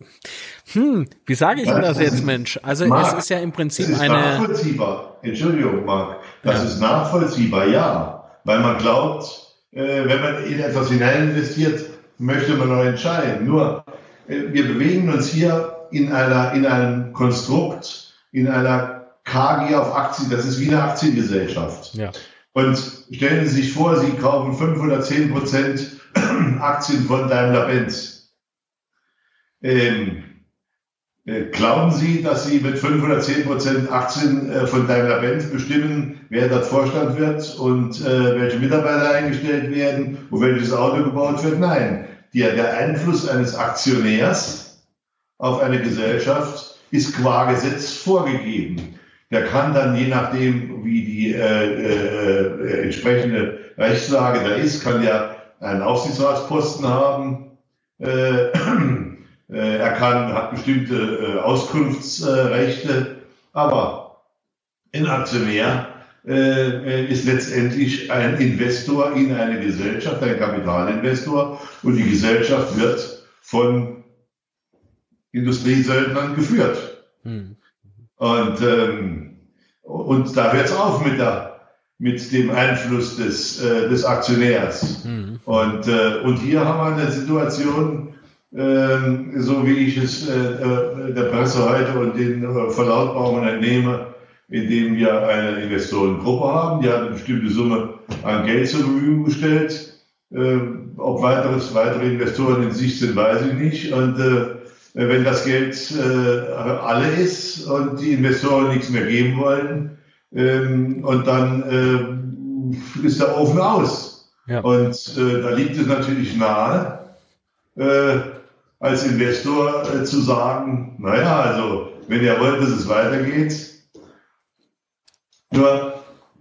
hm, 0.72 1.09
wie 1.26 1.36
sage 1.36 1.62
ich 1.62 1.68
denn 1.68 1.82
das 1.82 1.99
jetzt, 1.99 2.24
Mensch? 2.24 2.57
Also 2.64 2.88
Marc, 2.88 3.18
es 3.18 3.26
ist 3.26 3.30
ja 3.30 3.39
im 3.39 3.51
Prinzip 3.51 3.88
das 3.88 3.95
ist 3.95 4.01
eine. 4.01 4.14
Nachvollziehbar. 4.14 5.18
Entschuldigung, 5.22 5.84
Marc. 5.84 6.22
Das 6.43 6.59
ja. 6.59 6.64
ist 6.64 6.80
nachvollziehbar, 6.80 7.68
ja, 7.68 8.24
weil 8.45 8.59
man 8.62 8.78
glaubt, 8.78 9.26
äh, 9.74 10.05
wenn 10.05 10.22
man 10.22 10.45
in 10.45 10.62
etwas 10.62 10.89
hinein 10.89 11.32
investiert, 11.32 11.82
möchte 12.22 12.55
man 12.55 12.69
noch 12.69 12.84
entscheiden. 12.84 13.47
Nur 13.47 13.84
äh, 14.28 14.53
wir 14.53 14.67
bewegen 14.67 15.11
uns 15.11 15.28
hier 15.28 15.88
in 15.91 16.11
einer 16.11 16.53
in 16.53 16.65
einem 16.65 17.13
Konstrukt, 17.13 18.13
in 18.32 18.47
einer 18.47 19.07
KG 19.24 19.76
auf 19.76 19.95
Aktien. 19.95 20.30
Das 20.30 20.45
ist 20.45 20.59
wie 20.59 20.69
eine 20.69 20.84
Aktiengesellschaft. 20.84 21.93
Ja. 21.95 22.11
Und 22.53 22.78
stellen 23.11 23.47
Sie 23.47 23.61
sich 23.61 23.74
vor, 23.74 23.97
Sie 23.97 24.11
kaufen 24.11 24.53
510 24.53 25.34
Prozent 25.34 25.88
Aktien 26.59 27.05
von 27.05 27.28
Daimler-Benz. 27.30 28.34
Ähm, 29.61 30.24
äh, 31.26 31.43
glauben 31.51 31.91
Sie, 31.91 32.24
dass 32.24 32.47
Sie 32.47 32.59
mit 32.59 32.78
510 32.78 33.45
Prozent 33.45 33.91
Aktien 33.91 34.51
äh, 34.51 34.67
von 34.67 34.88
Daimler-Benz 34.88 35.45
bestimmen, 35.45 36.22
wer 36.30 36.49
dort 36.49 36.65
Vorstand 36.65 37.17
wird 37.17 37.55
und 37.57 38.01
äh, 38.01 38.39
welche 38.39 38.59
Mitarbeiter 38.59 39.11
eingestellt 39.11 39.74
werden 39.74 40.17
und 40.30 40.41
welches 40.41 40.74
Auto 40.74 41.03
gebaut 41.03 41.43
wird? 41.43 41.59
Nein. 41.59 42.07
Der, 42.34 42.55
der 42.55 42.77
Einfluss 42.77 43.27
eines 43.27 43.55
Aktionärs 43.55 44.84
auf 45.38 45.59
eine 45.59 45.82
Gesellschaft 45.82 46.77
ist 46.91 47.15
qua 47.15 47.51
Gesetz 47.51 47.93
vorgegeben. 47.93 48.99
Der 49.32 49.45
kann 49.45 49.73
dann, 49.73 49.95
je 49.95 50.07
nachdem, 50.07 50.84
wie 50.84 51.05
die 51.05 51.34
äh, 51.34 51.39
äh, 51.39 52.84
entsprechende 52.84 53.59
Rechtslage 53.77 54.41
da 54.41 54.55
ist, 54.55 54.84
kann 54.84 55.01
der 55.01 55.36
einen 55.59 55.82
Aufsichtsratsposten 55.82 56.88
haben. 56.88 57.57
Äh, 57.99 58.51
äh, 59.49 59.77
er 59.77 59.91
kann, 59.93 60.34
hat 60.34 60.51
bestimmte 60.51 60.95
äh, 60.95 61.39
Auskunftsrechte, 61.39 63.21
aber 63.53 64.21
ein 64.93 65.07
Aktionär 65.07 65.88
äh, 65.97 66.01
ist 66.24 67.26
letztendlich 67.26 68.11
ein 68.11 68.38
Investor 68.38 69.15
in 69.15 69.34
eine 69.34 69.59
Gesellschaft, 69.59 70.22
ein 70.22 70.38
Kapitalinvestor 70.38 71.59
und 71.82 71.95
die 71.95 72.07
Gesellschaft 72.07 72.78
wird 72.80 73.24
von 73.41 74.03
Industriesöldnern 75.32 76.36
geführt. 76.36 77.03
Hm. 77.24 77.55
Und, 78.22 78.61
ähm, 78.61 79.38
und 79.82 80.38
da 80.38 80.53
hört 80.53 80.65
es 80.65 80.74
auf 80.74 81.03
mit, 81.03 81.17
der, 81.17 81.59
mit 81.97 82.32
dem 82.32 82.51
Einfluss 82.51 83.17
des, 83.17 83.59
äh, 83.63 83.89
des 83.89 84.05
Aktionärs. 84.05 85.03
Mhm. 85.03 85.39
Und, 85.45 85.88
äh, 85.88 86.19
und 86.24 86.38
hier 86.38 86.63
haben 86.63 86.78
wir 86.78 87.01
eine 87.01 87.11
Situation, 87.11 88.13
äh, 88.53 89.39
so 89.39 89.65
wie 89.65 89.74
ich 89.74 89.97
es 89.97 90.30
äh, 90.30 90.34
äh, 90.34 91.13
der 91.13 91.24
Presse 91.24 91.67
heute 91.67 91.97
und 91.97 92.15
den 92.15 92.43
äh, 92.43 92.69
Verlautbarungen 92.69 93.47
entnehme, 93.47 94.13
indem 94.52 94.97
wir 94.97 95.28
eine 95.28 95.62
Investorengruppe 95.62 96.45
haben, 96.45 96.82
die 96.82 96.89
hat 96.89 97.02
eine 97.02 97.12
bestimmte 97.12 97.49
Summe 97.49 97.95
an 98.24 98.45
Geld 98.45 98.70
zur 98.70 98.82
Verfügung 98.82 99.24
gestellt. 99.24 99.97
Äh, 100.32 100.58
ob 100.97 101.22
weiteres, 101.22 101.74
weitere 101.74 102.14
Investoren 102.14 102.64
in 102.64 102.72
Sicht 102.72 102.99
sind, 102.99 103.16
weiß 103.16 103.41
ich 103.47 103.54
nicht. 103.54 103.93
Und 103.93 104.20
äh, 104.20 104.41
äh, 104.93 105.08
wenn 105.08 105.24
das 105.24 105.45
Geld 105.45 105.76
äh, 105.91 106.52
alle 106.54 107.08
ist 107.14 107.66
und 107.66 107.99
die 107.99 108.12
Investoren 108.14 108.70
nichts 108.70 108.89
mehr 108.89 109.06
geben 109.06 109.38
wollen, 109.39 109.97
ähm, 110.34 111.04
und 111.04 111.28
dann 111.28 111.64
äh, 113.04 113.06
ist 113.06 113.20
der 113.20 113.38
Ofen 113.38 113.60
aus. 113.60 114.32
Ja. 114.47 114.60
Und 114.62 115.18
äh, 115.18 115.41
da 115.41 115.49
liegt 115.52 115.78
es 115.78 115.88
natürlich 115.88 116.38
nahe, 116.38 116.99
äh, 117.78 118.18
als 118.80 119.06
Investor 119.06 119.84
äh, 119.93 120.04
zu 120.04 120.22
sagen, 120.22 120.95
naja, 120.99 121.41
also 121.41 121.89
wenn 122.08 122.24
ihr 122.24 122.39
wollt, 122.39 122.62
dass 122.62 122.70
es 122.70 122.89
weitergeht, 122.89 123.70
nur 125.52 125.93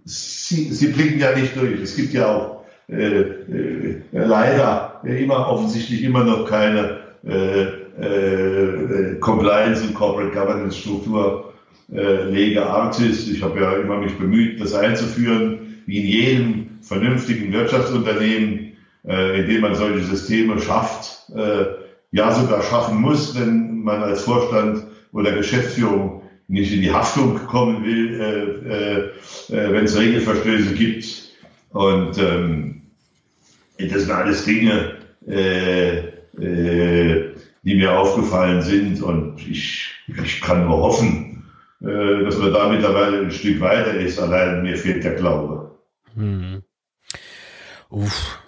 sie, 0.05 0.71
sie 0.71 0.87
blicken 0.87 1.19
ja 1.19 1.35
nicht 1.35 1.55
durch. 1.55 1.81
Es 1.81 1.95
gibt 1.95 2.13
ja 2.13 2.27
auch 2.27 2.63
äh, 2.89 3.21
äh, 3.21 4.01
leider 4.11 5.01
immer 5.03 5.47
offensichtlich 5.47 6.03
immer 6.03 6.23
noch 6.23 6.49
keine 6.49 6.97
äh, 7.25 7.81
äh, 8.01 9.15
Compliance 9.19 9.83
und 9.83 9.93
Corporate 9.93 10.31
Governance 10.31 10.77
Struktur 10.77 11.53
äh, 11.93 12.23
lege 12.29 12.65
artis. 12.65 13.27
Ich 13.27 13.43
habe 13.43 13.59
ja 13.59 13.73
immer 13.73 13.97
mich 13.97 14.17
bemüht, 14.17 14.61
das 14.61 14.73
einzuführen, 14.73 15.83
wie 15.85 15.99
in 15.99 16.07
jedem 16.07 16.69
vernünftigen 16.81 17.51
Wirtschaftsunternehmen, 17.53 18.73
äh, 19.07 19.41
in 19.41 19.47
dem 19.47 19.61
man 19.61 19.75
solche 19.75 20.03
Systeme 20.03 20.59
schafft, 20.59 21.29
äh, 21.35 21.65
ja 22.11 22.31
sogar 22.31 22.61
schaffen 22.63 23.01
muss, 23.01 23.39
wenn 23.39 23.83
man 23.83 24.03
als 24.03 24.23
Vorstand 24.23 24.83
oder 25.13 25.31
Geschäftsführung 25.31 26.20
nicht 26.51 26.73
in 26.73 26.81
die 26.81 26.91
Haftung 26.91 27.35
kommen 27.47 27.83
will, 27.85 28.19
äh, 28.19 29.53
äh, 29.53 29.55
äh 29.55 29.73
wenn 29.73 29.85
es 29.85 29.97
Regelverstöße 29.97 30.73
gibt. 30.73 31.31
Und 31.69 32.17
ähm, 32.17 32.81
das 33.77 34.01
sind 34.01 34.11
alles 34.11 34.43
Dinge, 34.43 34.97
äh, 35.27 35.99
äh, 36.37 37.35
die 37.63 37.75
mir 37.75 37.97
aufgefallen 37.97 38.61
sind. 38.61 39.01
Und 39.01 39.47
ich, 39.47 39.91
ich 40.23 40.41
kann 40.41 40.65
nur 40.65 40.77
hoffen, 40.77 41.43
dass 41.79 42.37
man 42.37 42.53
da 42.53 42.69
mittlerweile 42.69 43.21
ein 43.21 43.31
Stück 43.31 43.59
weiter 43.59 43.95
ist. 43.95 44.19
Allein 44.19 44.61
mir 44.61 44.77
fehlt 44.77 45.03
der 45.03 45.15
Glaube. 45.15 45.71
Hm. 46.15 46.61
Uff. 47.89 48.39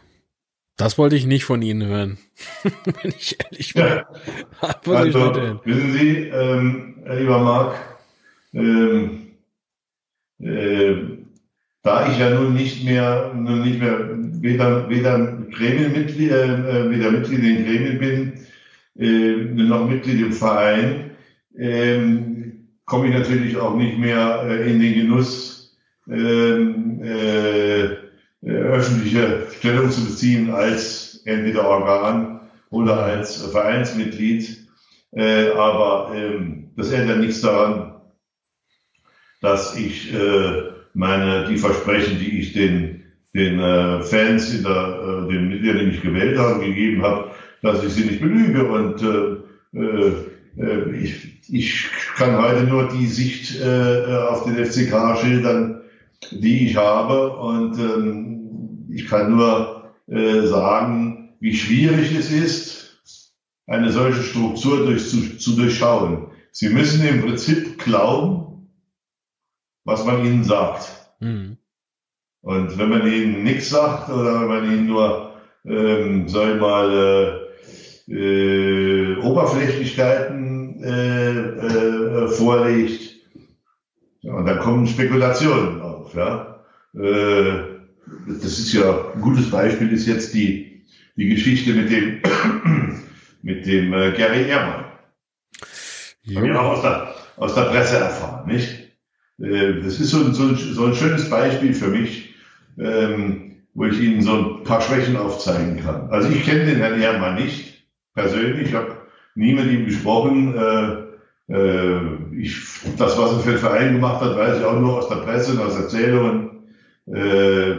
Das 0.78 0.97
wollte 0.97 1.16
ich 1.16 1.26
nicht 1.26 1.45
von 1.45 1.62
Ihnen 1.62 1.88
hören, 1.88 2.18
wenn 2.64 3.12
ich 3.12 3.38
ehrlich 3.43 3.74
bin. 3.74 3.86
Ja. 3.86 4.08
Also, 4.62 5.62
wissen 5.66 5.93
Sie, 5.93 6.28
ähm, 6.28 7.04
lieber 7.06 7.39
Marc, 7.39 7.92
ähm, 8.54 9.28
äh, 10.39 10.93
da 11.84 12.10
ich 12.10 12.18
ja 12.18 12.30
nun 12.30 12.54
nicht 12.54 12.86
mehr, 12.86 13.34
nun 13.36 13.62
nicht 13.62 13.80
mehr 13.80 14.10
weder, 14.41 14.89
weder 14.89 15.38
Gremienmitglied, 15.51 16.32
äh, 16.32 16.89
weder 16.89 17.12
Mitglied 17.12 17.43
in 17.43 17.66
Gremien 17.66 17.99
bin, 17.99 18.34
äh, 18.99 19.64
noch 19.64 19.89
Mitglied 19.89 20.22
im 20.22 20.34
Verein, 20.34 21.12
äh, 21.58 21.99
komme 22.86 23.08
ich 23.08 23.14
natürlich 23.14 23.58
auch 23.58 23.76
nicht 23.76 23.97
mehr 23.97 24.45
äh, 24.47 24.72
in 24.72 24.80
den 24.80 24.93
Genuss, 24.93 25.78
ähm, 26.10 27.01
äh, 27.01 27.84
äh, 27.84 28.51
öffentliche 28.51 29.47
Stellung 29.58 29.89
zu 29.89 30.06
beziehen 30.06 30.51
als 30.51 31.22
entweder 31.26 31.68
Organ 31.68 32.41
oder 32.70 33.04
als 33.04 33.41
Vereinsmitglied. 33.41 34.68
Äh, 35.12 35.51
aber 35.51 36.12
ähm, 36.16 36.72
das 36.76 36.91
ändert 36.91 37.20
nichts 37.20 37.41
daran, 37.41 37.92
dass 39.43 39.77
ich 39.77 40.11
äh, 40.11 40.63
meine 40.95 41.45
die 41.47 41.57
Versprechen, 41.57 42.17
die 42.17 42.39
ich 42.39 42.53
den 42.53 43.03
den 43.33 43.59
äh, 43.59 44.01
Fans 44.03 44.53
in 44.53 44.63
der, 44.63 45.25
äh, 45.27 45.31
den 45.31 45.49
Mitgliedern, 45.49 45.79
die 45.79 45.85
mich 45.85 46.01
gewählt 46.01 46.37
haben, 46.37 46.61
gegeben 46.61 47.01
habe, 47.01 47.31
dass 47.61 47.83
ich 47.83 47.93
sie 47.93 48.05
nicht 48.05 48.21
belüge. 48.21 48.67
Und 48.67 49.01
äh, 49.01 49.79
äh, 49.79 50.13
äh 50.57 50.95
ich, 50.97 51.41
ich 51.49 51.89
kann 52.15 52.37
heute 52.37 52.63
nur 52.63 52.89
die 52.89 53.07
Sicht 53.07 53.59
äh, 53.59 54.15
auf 54.29 54.43
den 54.43 54.63
FCK 54.63 55.17
schildern, 55.19 55.81
die 56.31 56.67
ich 56.67 56.77
habe. 56.77 57.35
Und 57.37 57.79
ähm, 57.79 58.87
ich 58.91 59.07
kann 59.07 59.35
nur 59.35 59.93
äh, 60.07 60.41
sagen, 60.41 61.35
wie 61.39 61.55
schwierig 61.55 62.15
es 62.15 62.31
ist, 62.31 63.01
eine 63.65 63.91
solche 63.91 64.21
Struktur 64.21 64.85
durch, 64.85 65.09
zu, 65.09 65.37
zu 65.37 65.55
durchschauen. 65.55 66.27
Sie 66.51 66.69
müssen 66.69 67.07
im 67.07 67.21
Prinzip 67.21 67.79
glauben, 67.83 68.42
was 69.86 70.05
man 70.05 70.25
ihnen 70.25 70.43
sagt. 70.43 70.88
Mhm. 71.19 71.57
Und 72.41 72.77
wenn 72.77 72.89
man 72.89 73.07
ihnen 73.07 73.43
nichts 73.43 73.69
sagt 73.69 74.09
oder 74.09 74.41
wenn 74.41 74.47
man 74.47 74.65
ihnen 74.65 74.88
nur, 74.88 75.34
ähm, 75.65 76.27
sag 76.27 76.55
ich 76.55 76.61
mal, 76.61 77.43
äh, 78.09 78.13
äh, 78.13 79.17
Oberflächlichkeiten 79.17 80.84
äh, 80.84 81.31
äh, 81.31 82.27
vorlegt, 82.27 83.13
ja, 84.21 84.34
und 84.34 84.45
dann 84.45 84.59
kommen 84.59 84.88
Spekulationen 84.88 85.81
auf. 85.81 86.13
Ja? 86.15 86.63
Äh, 86.95 87.73
das 88.27 88.59
ist 88.59 88.73
ja 88.73 89.11
ein 89.13 89.21
gutes 89.21 89.49
Beispiel 89.49 89.91
ist 89.91 90.07
jetzt 90.07 90.34
die, 90.34 90.86
die 91.15 91.29
Geschichte 91.29 91.73
mit 91.73 91.91
dem, 91.91 92.21
mit 93.41 93.65
dem 93.65 93.93
äh, 93.93 94.11
Gary 94.11 94.47
Ehrmann. 94.47 94.86
Ja. 96.23 96.39
Haben 96.39 96.47
wir 96.47 96.61
auch 96.61 96.71
aus 96.73 96.81
der, 96.81 97.15
aus 97.38 97.55
der 97.55 97.63
Presse 97.63 97.97
erfahren, 97.97 98.47
nicht? 98.47 98.82
Äh, 99.43 99.81
das 99.81 99.99
ist 99.99 100.09
so, 100.09 100.31
so, 100.31 100.55
so 100.55 100.85
ein 100.85 100.95
schönes 100.95 101.29
Beispiel 101.29 101.73
für 101.73 101.89
mich, 101.89 102.35
ähm, 102.79 103.57
wo 103.73 103.85
ich 103.85 103.99
Ihnen 103.99 104.21
so 104.21 104.59
ein 104.59 104.63
paar 104.63 104.81
Schwächen 104.81 105.17
aufzeigen 105.17 105.81
kann. 105.83 106.09
Also 106.09 106.29
ich 106.29 106.43
kenne 106.43 106.65
den 106.65 106.77
Herrn 106.77 107.01
Ehrmann 107.01 107.35
nicht 107.35 107.83
persönlich, 108.13 108.69
ich 108.69 108.73
habe 108.73 108.97
nie 109.35 109.53
mit 109.53 109.71
ihm 109.71 109.85
gesprochen. 109.85 110.55
Äh, 110.55 111.53
äh, 111.53 111.99
ich, 112.37 112.55
das, 112.97 113.17
was 113.17 113.31
er 113.33 113.39
für 113.39 113.51
den 113.51 113.59
Verein 113.59 113.93
gemacht 113.93 114.21
hat, 114.21 114.37
weiß 114.37 114.59
ich 114.59 114.63
auch 114.63 114.79
nur 114.79 114.97
aus 114.97 115.09
der 115.09 115.17
Presse 115.17 115.53
und 115.53 115.59
aus 115.59 115.75
Erzählungen. 115.75 116.49
Äh, 117.07 117.73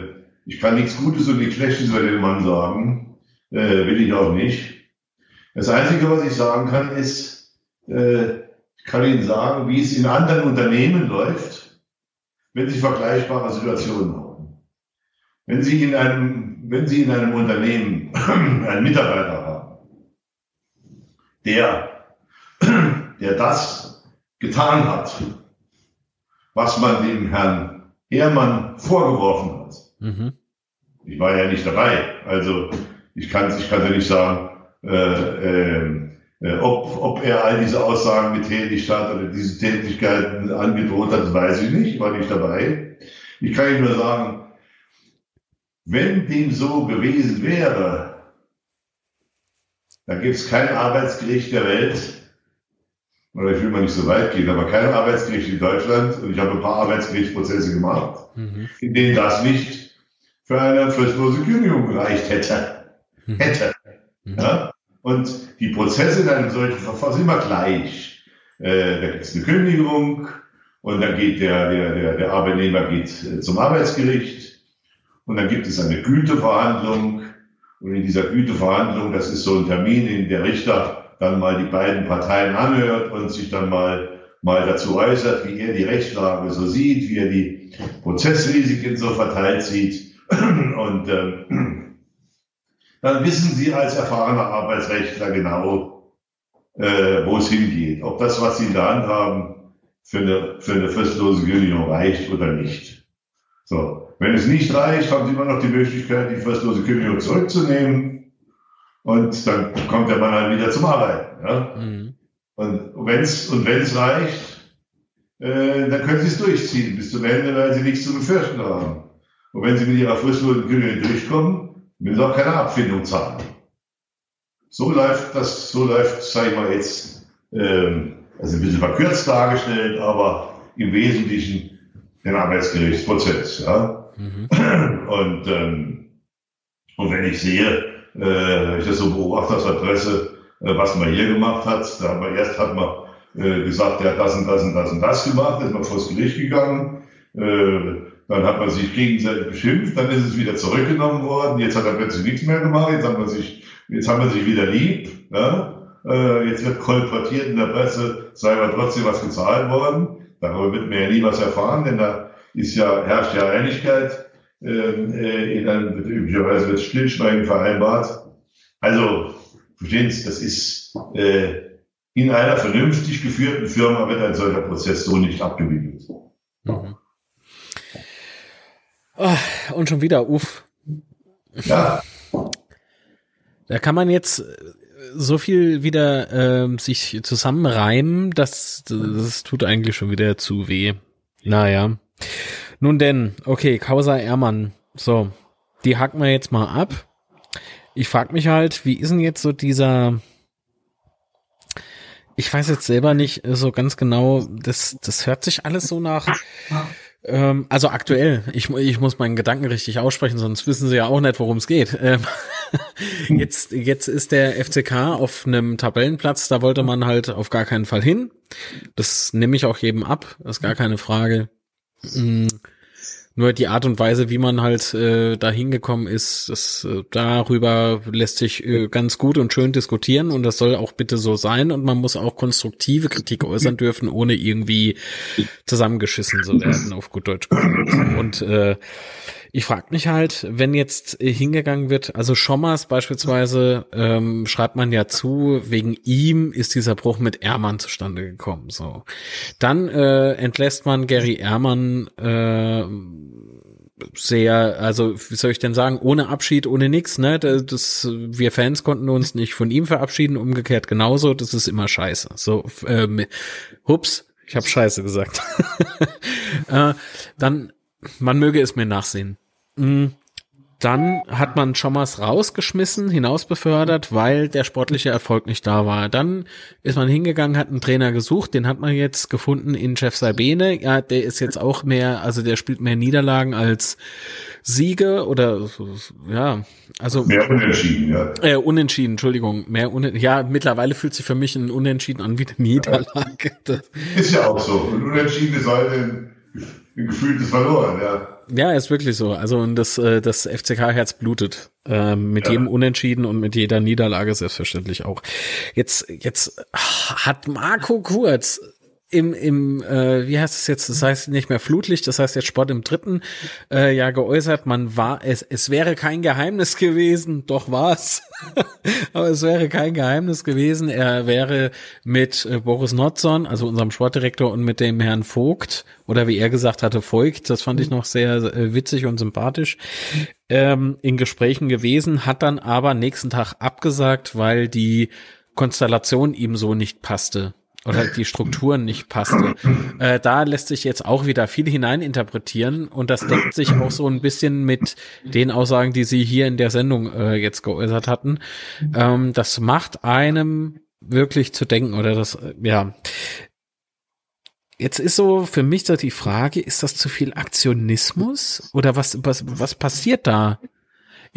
ich 0.45 0.59
kann 0.59 0.75
nichts 0.75 0.97
Gutes 0.97 1.27
und 1.27 1.39
nichts 1.39 1.55
Schlechtes 1.55 1.89
über 1.89 2.01
den 2.01 2.21
Mann 2.21 2.43
sagen, 2.43 3.17
äh, 3.51 3.57
will 3.57 4.01
ich 4.01 4.13
auch 4.13 4.33
nicht. 4.33 4.75
Das 5.55 5.69
Einzige, 5.69 6.11
was 6.11 6.25
ich 6.25 6.33
sagen 6.33 6.69
kann, 6.69 6.95
ist, 6.95 7.57
äh, 7.87 8.44
kann 8.83 9.03
Ihnen 9.03 9.23
sagen, 9.23 9.67
wie 9.69 9.81
es 9.81 9.97
in 9.97 10.05
anderen 10.05 10.43
Unternehmen 10.43 11.07
läuft, 11.07 11.79
wenn 12.53 12.69
Sie 12.69 12.79
vergleichbare 12.79 13.51
Situationen 13.51 14.15
haben. 14.15 14.61
Wenn 15.45 15.63
Sie 15.63 15.83
in 15.83 15.95
einem, 15.95 16.57
wenn 16.69 16.87
Sie 16.87 17.03
in 17.03 17.11
einem 17.11 17.33
Unternehmen 17.33 18.13
einen 18.15 18.83
Mitarbeiter 18.83 19.45
haben, 19.45 19.77
der, 21.45 22.05
der 23.19 23.33
das 23.35 24.03
getan 24.39 24.87
hat, 24.87 25.15
was 26.53 26.79
man 26.79 27.07
dem 27.07 27.29
Herrn 27.29 27.91
Ehrmann 28.09 28.79
vorgeworfen 28.79 29.65
hat. 29.65 29.75
Mhm. 29.99 30.33
Ich 31.05 31.19
war 31.19 31.35
ja 31.35 31.47
nicht 31.47 31.65
dabei, 31.65 32.23
also 32.25 32.71
ich 33.13 33.29
kann 33.29 33.55
ich 33.57 33.69
kann 33.69 33.83
ja 33.83 33.89
nicht 33.89 34.07
sagen, 34.07 34.49
äh, 34.83 34.95
äh, 34.95 35.77
äh, 35.77 36.04
ob, 36.41 37.01
ob 37.01 37.23
er 37.23 37.43
all 37.43 37.61
diese 37.61 37.83
Aussagen 37.83 38.41
getätigt 38.41 38.89
hat 38.89 39.15
oder 39.15 39.29
diese 39.29 39.59
Tätigkeiten 39.59 40.51
angedroht 40.51 41.11
hat, 41.11 41.33
weiß 41.33 41.63
ich 41.63 41.71
nicht, 41.71 41.99
war 41.99 42.15
nicht 42.15 42.29
dabei. 42.29 42.97
Ich 43.39 43.55
kann 43.55 43.69
Ihnen 43.69 43.85
nur 43.85 43.95
sagen, 43.95 44.41
wenn 45.85 46.27
dem 46.27 46.51
so 46.51 46.85
gewesen 46.85 47.43
wäre, 47.43 48.15
dann 50.07 50.21
gibt 50.21 50.35
es 50.35 50.49
kein 50.49 50.69
Arbeitsgericht 50.69 51.51
der 51.51 51.65
Welt, 51.65 52.21
oder 53.33 53.51
ich 53.51 53.61
will 53.61 53.69
mal 53.69 53.81
nicht 53.81 53.93
so 53.93 54.07
weit 54.07 54.33
gehen, 54.33 54.49
aber 54.49 54.69
kein 54.69 54.93
Arbeitsgericht 54.93 55.49
in 55.49 55.59
Deutschland, 55.59 56.17
und 56.21 56.31
ich 56.31 56.39
habe 56.39 56.51
ein 56.51 56.61
paar 56.61 56.75
Arbeitsgerichtsprozesse 56.75 57.73
gemacht, 57.73 58.35
mhm. 58.35 58.69
in 58.81 58.93
denen 58.93 59.15
das 59.15 59.43
nicht 59.43 59.95
für 60.43 60.61
eine 60.61 60.91
fristlose 60.91 61.41
Kündigung 61.43 61.87
gereicht 61.87 62.29
hätte. 62.29 62.85
Mhm. 63.25 63.37
Hätte. 63.37 63.73
Mhm. 64.23 64.35
Ja? 64.39 64.74
Und 65.05 65.59
die 65.59 65.69
Prozesse 65.69 66.23
in 66.23 66.29
einem 66.29 66.49
solchen 66.49 66.79
Verfahren 66.79 67.13
sind 67.13 67.21
immer 67.21 67.37
gleich. 67.37 68.23
Äh, 68.57 69.01
da 69.01 69.07
gibt 69.11 69.23
es 69.23 69.35
eine 69.35 69.43
Kündigung 69.43 70.27
und 70.81 70.99
dann 70.99 71.15
geht 71.15 71.39
der, 71.41 71.69
der, 71.69 71.93
der, 71.93 72.17
der 72.17 72.33
Arbeitnehmer 72.33 72.85
geht 72.85 73.11
äh, 73.23 73.39
zum 73.39 73.59
Arbeitsgericht 73.59 74.61
und 75.27 75.35
dann 75.35 75.47
gibt 75.47 75.67
es 75.67 75.79
eine 75.79 76.01
Güteverhandlung. 76.01 77.21
Und 77.81 77.95
in 77.95 78.01
dieser 78.01 78.23
Güteverhandlung, 78.23 79.13
das 79.13 79.31
ist 79.31 79.43
so 79.43 79.59
ein 79.59 79.67
Termin, 79.67 80.07
in 80.07 80.27
der 80.27 80.43
Richter 80.43 81.15
dann 81.19 81.39
mal 81.39 81.63
die 81.63 81.69
beiden 81.69 82.07
Parteien 82.07 82.55
anhört 82.55 83.11
und 83.11 83.31
sich 83.31 83.51
dann 83.51 83.69
mal, 83.69 84.21
mal 84.41 84.65
dazu 84.65 84.97
äußert, 84.97 85.47
wie 85.47 85.59
er 85.59 85.75
die 85.75 85.83
Rechtslage 85.83 86.49
so 86.49 86.65
sieht, 86.65 87.07
wie 87.09 87.17
er 87.19 87.29
die 87.29 87.73
Prozessrisiken 88.01 88.97
so 88.97 89.11
verteilt 89.11 89.61
sieht. 89.61 90.15
Und 90.31 91.07
ähm, 91.07 91.84
dann 93.05 93.23
wissen 93.23 93.53
Sie 93.55 93.71
als 93.71 93.95
erfahrener 93.95 94.47
Arbeitsrechtler 94.47 95.29
genau, 95.29 96.11
äh, 96.73 97.25
wo 97.25 97.37
es 97.37 97.49
hingeht. 97.49 98.01
Ob 98.01 98.17
das, 98.17 98.41
was 98.41 98.57
Sie 98.57 98.65
in 98.65 98.73
der 98.73 98.89
Hand 98.89 99.05
haben, 99.05 99.55
für 100.03 100.19
eine, 100.19 100.55
für 100.59 100.73
eine 100.73 100.89
fristlose 100.89 101.45
Kündigung 101.45 101.89
reicht 101.89 102.31
oder 102.31 102.47
nicht. 102.53 103.05
So. 103.63 104.09
Wenn 104.17 104.33
es 104.33 104.47
nicht 104.47 104.73
reicht, 104.73 105.11
haben 105.11 105.27
Sie 105.27 105.33
immer 105.33 105.45
noch 105.45 105.59
die 105.59 105.67
Möglichkeit, 105.67 106.31
die 106.31 106.41
fristlose 106.41 106.81
Kündigung 106.81 107.19
zurückzunehmen. 107.19 108.31
Und 109.03 109.45
dann 109.45 109.73
kommt 109.87 110.09
der 110.09 110.17
Mann 110.17 110.31
halt 110.31 110.57
wieder 110.57 110.71
zum 110.71 110.85
Arbeiten. 110.85 111.45
Ja? 111.45 111.75
Mhm. 111.75 112.15
Und 112.55 113.05
wenn 113.05 113.19
es 113.19 113.49
und 113.49 113.67
wenn's 113.67 113.95
reicht, 113.95 114.73
äh, 115.39 115.89
dann 115.89 116.01
können 116.01 116.21
Sie 116.21 116.27
es 116.27 116.39
durchziehen 116.39 116.95
bis 116.95 117.11
zum 117.11 117.23
Ende, 117.23 117.53
weil 117.53 117.73
Sie 117.75 117.81
nichts 117.81 118.03
zu 118.03 118.15
befürchten 118.15 118.59
haben. 118.59 119.03
Und 119.53 119.61
wenn 119.61 119.77
Sie 119.77 119.85
mit 119.85 119.99
Ihrer 119.99 120.15
fristlosen 120.15 120.67
Kündigung 120.67 121.03
durchkommen, 121.03 121.64
müssen 121.99 122.15
Sie 122.17 122.25
auch 122.25 122.35
keine 122.35 122.53
Abfindung 122.53 123.05
zahlen. 123.05 123.43
So 124.69 124.91
läuft 124.91 125.33
das, 125.35 125.71
so 125.71 125.85
läuft, 125.85 126.21
sage 126.23 126.49
ich 126.49 126.55
mal 126.55 126.73
jetzt, 126.73 127.27
ähm, 127.53 128.17
also 128.39 128.57
ein 128.57 128.61
bisschen 128.61 128.79
verkürzt 128.79 129.27
dargestellt, 129.27 129.99
aber 129.99 130.59
im 130.75 130.91
Wesentlichen 130.91 131.79
den 132.25 132.35
Arbeitsgerichtsprozess. 132.35 133.59
Ja? 133.65 134.09
Mhm. 134.17 134.49
Und, 135.07 135.47
ähm, 135.47 136.05
und 136.97 137.11
wenn 137.11 137.25
ich 137.25 137.39
sehe, 137.39 137.85
äh, 138.15 138.79
ich 138.79 138.85
das 138.85 138.97
so 138.97 139.11
beobachte 139.11 139.55
aus 139.55 139.63
der 139.65 139.73
Presse, 139.73 140.37
äh, 140.61 140.75
was 140.75 140.95
man 140.95 141.13
hier 141.13 141.27
gemacht 141.27 141.65
hat, 141.65 141.85
da 142.01 142.09
haben 142.09 142.21
wir 142.21 142.35
erst 142.37 142.57
hat 142.57 142.75
man 142.75 142.89
äh, 143.35 143.63
gesagt, 143.63 144.01
der 144.01 144.11
hat 144.11 144.19
das 144.19 144.35
und 144.35 144.47
das 144.47 144.63
und 144.63 144.75
das 144.75 144.91
und 144.91 145.01
das 145.01 145.23
gemacht, 145.25 145.63
ist 145.63 145.73
man 145.73 145.83
vors 145.83 146.09
Gericht 146.09 146.37
gegangen, 146.37 147.03
äh, 147.35 148.14
dann 148.27 148.43
hat 148.43 148.59
man 148.59 148.69
sich 148.69 148.93
gegenseitig 148.93 149.47
beschimpft, 149.47 149.97
dann 149.97 150.09
ist 150.09 150.25
es 150.25 150.37
wieder 150.37 150.55
zurückgenommen 150.55 151.23
worden, 151.23 151.59
jetzt 151.59 151.75
hat 151.75 151.85
er 151.85 151.93
plötzlich 151.93 152.25
nichts 152.25 152.47
mehr 152.47 152.59
gemacht, 152.59 152.91
jetzt 152.91 153.07
hat 153.07 153.17
man 153.17 153.27
sich, 153.27 153.63
jetzt 153.87 154.07
haben 154.07 154.23
wir 154.23 154.29
sich 154.29 154.45
wieder 154.45 154.65
lieb, 154.65 155.09
ja? 155.31 155.99
äh, 156.05 156.49
jetzt 156.49 156.65
wird 156.65 156.79
kolportiert 156.79 157.47
in 157.47 157.57
der 157.57 157.67
Presse, 157.67 158.31
sei 158.33 158.53
aber 158.53 158.73
trotzdem 158.73 159.05
was 159.05 159.21
gezahlt 159.21 159.69
worden, 159.69 160.27
darüber 160.41 160.73
wird 160.73 160.89
man 160.89 161.01
ja 161.01 161.09
nie 161.09 161.23
was 161.23 161.41
erfahren, 161.41 161.83
denn 161.83 161.97
da 161.97 162.31
ist 162.53 162.75
ja, 162.75 163.03
herrscht 163.05 163.35
ja 163.35 163.49
Einigkeit. 163.49 164.25
Ähm, 164.61 165.11
äh, 165.13 165.59
in 165.59 165.67
einem, 165.67 165.99
üblicherweise 165.99 166.69
wird 166.69 166.79
Stillschweigen 166.79 167.45
vereinbart. 167.45 168.25
Also, 168.79 169.35
Verstehen 169.77 170.09
Sie, 170.09 170.23
das 170.23 170.41
ist 170.41 170.95
äh, 171.15 171.61
in 172.13 172.31
einer 172.31 172.57
vernünftig 172.57 173.21
geführten 173.21 173.67
Firma 173.67 174.07
wird 174.07 174.21
ein 174.21 174.35
solcher 174.35 174.61
Prozess 174.61 175.05
so 175.05 175.17
nicht 175.17 175.41
abgewickelt. 175.41 176.07
Mhm. 176.63 176.94
Oh, 179.17 179.37
und 179.73 179.89
schon 179.89 180.01
wieder, 180.01 180.29
uff. 180.29 180.65
Ja. 181.53 182.01
Da 183.67 183.79
kann 183.79 183.95
man 183.95 184.09
jetzt 184.09 184.43
so 185.13 185.37
viel 185.37 185.83
wieder 185.83 186.31
äh, 186.65 186.77
sich 186.77 187.19
zusammenreimen, 187.23 188.31
dass 188.31 188.83
das 188.87 189.43
tut 189.43 189.63
eigentlich 189.63 189.95
schon 189.95 190.11
wieder 190.11 190.37
zu 190.37 190.67
weh. 190.67 190.93
Naja. 191.43 191.97
Nun 192.79 192.99
denn, 192.99 193.35
okay, 193.45 193.77
Causa 193.77 194.17
Ermann. 194.17 194.73
So, 194.95 195.31
die 195.85 195.97
hacken 195.97 196.19
wir 196.19 196.31
jetzt 196.31 196.51
mal 196.51 196.67
ab. 196.67 197.07
Ich 197.93 198.09
frag 198.09 198.33
mich 198.33 198.47
halt, 198.47 198.85
wie 198.85 198.99
ist 198.99 199.09
denn 199.09 199.19
jetzt 199.19 199.41
so 199.41 199.53
dieser 199.53 200.19
ich 202.35 202.53
weiß 202.53 202.67
jetzt 202.67 202.85
selber 202.85 203.13
nicht 203.13 203.43
so 203.45 203.71
ganz 203.71 203.95
genau, 203.95 204.45
das, 204.49 204.97
das 205.01 205.25
hört 205.25 205.43
sich 205.43 205.65
alles 205.65 205.87
so 205.87 205.99
nach 205.99 206.27
ähm, 207.27 207.65
also 207.69 207.89
aktuell, 207.89 208.43
ich, 208.53 208.69
ich 208.69 208.99
muss 208.99 209.19
meinen 209.19 209.35
Gedanken 209.35 209.65
richtig 209.65 209.99
aussprechen, 209.99 210.37
sonst 210.37 210.67
wissen 210.67 210.87
sie 210.89 210.97
ja 210.97 211.07
auch 211.07 211.19
nicht, 211.21 211.39
worum 211.39 211.57
es 211.57 211.67
geht. 211.67 211.97
Ähm, 212.01 212.21
jetzt, 213.29 213.71
jetzt 213.71 214.07
ist 214.07 214.31
der 214.31 214.63
FCK 214.63 214.91
auf 214.91 215.45
einem 215.47 215.77
Tabellenplatz, 215.77 216.47
da 216.47 216.61
wollte 216.61 216.83
man 216.83 217.05
halt 217.05 217.29
auf 217.29 217.49
gar 217.49 217.65
keinen 217.65 217.85
Fall 217.85 218.03
hin. 218.03 218.31
Das 218.95 219.33
nehme 219.33 219.55
ich 219.55 219.65
auch 219.65 219.77
jedem 219.77 220.03
ab, 220.03 220.37
ist 220.43 220.61
gar 220.61 220.75
keine 220.75 220.97
Frage. 220.97 221.49
Mhm. 222.13 222.47
Nur 223.37 223.51
die 223.51 223.67
Art 223.67 223.83
und 223.83 223.99
Weise, 223.99 224.29
wie 224.29 224.37
man 224.37 224.61
halt 224.61 224.93
äh, 224.93 225.35
da 225.35 225.51
hingekommen 225.51 226.07
ist, 226.07 226.47
das, 226.47 226.87
äh, 226.89 227.03
darüber 227.11 228.01
lässt 228.09 228.37
sich 228.37 228.65
äh, 228.65 228.87
ganz 228.87 229.17
gut 229.17 229.37
und 229.37 229.51
schön 229.51 229.73
diskutieren 229.73 230.31
und 230.31 230.43
das 230.43 230.57
soll 230.57 230.73
auch 230.73 230.93
bitte 230.93 231.17
so 231.17 231.35
sein 231.35 231.73
und 231.73 231.83
man 231.83 231.97
muss 231.97 232.15
auch 232.15 232.37
konstruktive 232.37 233.09
Kritik 233.09 233.43
äußern 233.43 233.75
dürfen, 233.75 234.07
ohne 234.07 234.35
irgendwie 234.35 234.97
zusammengeschissen 235.65 236.43
zu 236.43 236.61
werden, 236.61 236.93
auf 236.93 237.09
gut 237.09 237.27
Deutsch. 237.27 237.49
Und 238.17 238.41
äh, 238.41 238.77
ich 239.55 239.63
frage 239.63 239.85
mich 239.91 240.07
halt, 240.07 240.45
wenn 240.49 240.73
jetzt 240.73 241.21
äh, 241.21 241.31
hingegangen 241.31 241.89
wird, 241.89 242.13
also 242.13 242.35
Schommers 242.35 242.87
beispielsweise 242.87 243.85
ähm, 243.93 244.45
schreibt 244.47 244.75
man 244.75 244.91
ja 244.91 245.07
zu, 245.07 245.61
wegen 245.63 245.95
ihm 246.03 246.51
ist 246.51 246.75
dieser 246.75 246.93
Bruch 246.93 247.19
mit 247.19 247.41
Ehrmann 247.41 247.79
zustande 247.79 248.23
gekommen. 248.23 248.69
So, 248.69 249.05
dann 249.57 249.87
äh, 249.87 250.33
entlässt 250.33 250.85
man 250.85 251.07
Gary 251.07 251.35
Ehrmann 251.35 252.09
äh, 252.17 252.83
sehr, 254.13 254.77
also 254.77 255.15
wie 255.29 255.35
soll 255.35 255.51
ich 255.51 255.59
denn 255.59 255.73
sagen, 255.73 255.99
ohne 255.99 256.27
Abschied, 256.27 256.67
ohne 256.67 256.89
nix, 256.89 257.17
ne? 257.17 257.39
Das, 257.39 258.09
wir 258.11 258.51
Fans 258.51 258.83
konnten 258.83 259.07
uns 259.07 259.35
nicht 259.35 259.53
von 259.53 259.71
ihm 259.71 259.85
verabschieden, 259.85 260.35
umgekehrt 260.35 260.89
genauso. 260.89 261.33
Das 261.33 261.53
ist 261.53 261.69
immer 261.69 261.87
scheiße. 261.87 262.27
So, 262.35 262.65
ähm, 262.87 263.25
hups, 263.87 264.27
ich 264.45 264.57
habe 264.57 264.67
Scheiße 264.67 265.01
gesagt. 265.01 265.41
äh, 266.67 266.93
dann, 267.37 267.71
man 268.19 268.37
möge 268.37 268.59
es 268.59 268.75
mir 268.75 268.85
nachsehen. 268.85 269.37
Mm, 269.75 270.07
dann 270.79 271.21
hat 271.29 271.55
man 271.55 271.73
Schommers 271.73 272.19
rausgeschmissen, 272.19 273.09
hinausbefördert, 273.09 274.13
weil 274.13 274.49
der 274.49 274.63
sportliche 274.65 275.09
Erfolg 275.09 275.47
nicht 275.47 275.65
da 275.65 275.85
war. 275.85 276.09
Dann 276.09 276.45
ist 276.83 276.97
man 276.97 277.07
hingegangen, 277.07 277.57
hat 277.57 277.69
einen 277.69 277.79
Trainer 277.81 278.11
gesucht, 278.11 278.53
den 278.53 278.67
hat 278.67 278.79
man 278.79 278.93
jetzt 278.93 279.29
gefunden 279.29 279.73
in 279.73 279.95
Chef 279.95 280.15
Sabine. 280.15 280.79
Ja, 280.81 281.01
der 281.01 281.23
ist 281.23 281.39
jetzt 281.39 281.59
auch 281.59 281.83
mehr, 281.83 282.21
also 282.21 282.41
der 282.41 282.57
spielt 282.57 282.81
mehr 282.81 282.97
Niederlagen 282.97 283.53
als 283.53 283.97
Siege 284.63 285.25
oder 285.25 285.67
ja, 286.29 286.65
also 286.99 287.23
mehr 287.23 287.49
unentschieden, 287.49 288.09
ja. 288.09 288.33
Äh, 288.41 288.55
unentschieden, 288.57 289.13
Entschuldigung, 289.13 289.65
mehr 289.69 289.93
unentschieden. 289.93 290.23
Ja, 290.23 290.43
mittlerweile 290.43 290.93
fühlt 290.93 291.13
sich 291.13 291.25
für 291.25 291.35
mich 291.35 291.55
ein 291.55 291.71
Unentschieden 291.71 292.21
an 292.21 292.37
wie 292.37 292.45
eine 292.45 292.55
Niederlage. 292.57 293.57
Ja. 293.67 293.79
Ist 294.17 294.33
ja 294.33 294.47
auch 294.47 294.59
so. 294.59 294.91
Ein 294.93 295.03
Unentschieden 295.03 295.55
ist 295.55 295.67
heute 295.67 295.91
ein, 295.91 296.35
ein 296.97 297.07
gefühltes 297.07 297.49
Verloren, 297.49 298.01
ja. 298.01 298.34
Ja, 298.53 298.71
ist 298.73 298.89
wirklich 298.89 299.15
so. 299.17 299.33
Also 299.33 299.57
und 299.59 299.75
das, 299.75 299.97
äh, 299.97 300.21
das 300.21 300.47
FCK-Herz 300.47 301.13
blutet. 301.13 301.71
Ähm, 301.87 302.31
mit 302.31 302.45
ja. 302.45 302.53
jedem 302.53 302.67
Unentschieden 302.67 303.25
und 303.25 303.39
mit 303.39 303.55
jeder 303.55 303.79
Niederlage 303.79 304.33
selbstverständlich 304.33 305.05
auch. 305.05 305.21
Jetzt, 305.75 306.07
jetzt 306.09 306.65
hat 306.73 307.47
Marco 307.47 308.01
Kurz 308.01 308.59
im, 309.09 309.33
im 309.33 309.83
äh, 309.83 310.27
wie 310.27 310.39
heißt 310.39 310.55
es 310.55 310.67
jetzt, 310.67 310.89
das 310.89 311.03
heißt 311.03 311.27
nicht 311.27 311.49
mehr 311.49 311.59
Flutlicht, 311.59 312.07
das 312.07 312.17
heißt 312.17 312.35
jetzt 312.35 312.47
Sport 312.47 312.71
im 312.71 312.81
dritten 312.81 313.21
äh, 313.71 313.95
Jahr 313.95 314.11
geäußert, 314.11 314.65
man 314.65 314.97
war, 314.97 315.19
es, 315.23 315.43
es 315.43 315.69
wäre 315.69 315.93
kein 315.93 316.23
Geheimnis 316.23 316.75
gewesen, 316.75 317.45
doch 317.45 317.69
war 317.69 317.93
es, 317.93 318.23
aber 319.13 319.27
es 319.27 319.43
wäre 319.43 319.69
kein 319.69 319.93
Geheimnis 319.93 320.43
gewesen, 320.43 320.89
er 320.89 321.27
wäre 321.27 321.69
mit 322.03 322.45
äh, 322.45 322.59
Boris 322.59 322.93
Notzon, 322.93 323.45
also 323.45 323.67
unserem 323.67 323.91
Sportdirektor 323.91 324.51
und 324.51 324.63
mit 324.63 324.79
dem 324.79 324.99
Herrn 324.99 325.23
Vogt, 325.23 325.85
oder 326.07 326.27
wie 326.27 326.39
er 326.39 326.49
gesagt 326.49 326.81
hatte, 326.81 327.01
Voigt, 327.01 327.49
das 327.51 327.61
fand 327.61 327.79
ich 327.79 327.91
noch 327.91 328.05
sehr 328.05 328.37
äh, 328.37 328.73
witzig 328.73 329.05
und 329.05 329.19
sympathisch, 329.19 329.77
ähm, 330.49 330.97
in 331.03 331.15
Gesprächen 331.15 331.69
gewesen, 331.69 332.25
hat 332.25 332.41
dann 332.41 332.57
aber 332.57 332.95
nächsten 332.95 333.29
Tag 333.29 333.53
abgesagt, 333.59 334.35
weil 334.35 334.67
die 334.67 335.09
Konstellation 335.53 336.33
ihm 336.33 336.55
so 336.55 336.73
nicht 336.73 337.03
passte 337.03 337.53
oder 337.85 338.07
die 338.07 338.25
Strukturen 338.25 338.83
nicht 338.83 339.09
passte. 339.09 339.55
Äh, 339.99 340.19
da 340.19 340.43
lässt 340.43 340.67
sich 340.67 340.83
jetzt 340.83 341.05
auch 341.05 341.25
wieder 341.25 341.47
viel 341.47 341.69
hineininterpretieren 341.69 342.87
und 342.87 343.09
das 343.09 343.25
deckt 343.27 343.53
sich 343.53 343.71
auch 343.73 343.91
so 343.91 344.09
ein 344.09 344.21
bisschen 344.21 344.63
mit 344.63 344.95
den 345.23 345.51
Aussagen, 345.51 345.93
die 345.93 346.03
Sie 346.03 346.23
hier 346.23 346.47
in 346.47 346.57
der 346.57 346.71
Sendung 346.71 347.13
äh, 347.13 347.35
jetzt 347.35 347.61
geäußert 347.61 348.07
hatten. 348.07 348.39
Ähm, 348.93 349.33
das 349.33 349.59
macht 349.59 350.03
einem 350.03 350.79
wirklich 350.99 351.53
zu 351.53 351.65
denken 351.65 351.93
oder 351.93 352.15
das, 352.15 352.35
äh, 352.35 352.55
ja. 352.61 352.95
Jetzt 354.77 354.99
ist 354.99 355.15
so 355.15 355.45
für 355.45 355.63
mich 355.63 355.85
so 355.85 355.95
die 355.95 356.11
Frage, 356.11 356.59
ist 356.59 356.83
das 356.83 356.95
zu 356.95 357.07
viel 357.07 357.33
Aktionismus 357.33 358.69
oder 358.73 358.95
was, 358.95 359.19
was, 359.23 359.45
was 359.47 359.75
passiert 359.75 360.27
da? 360.27 360.59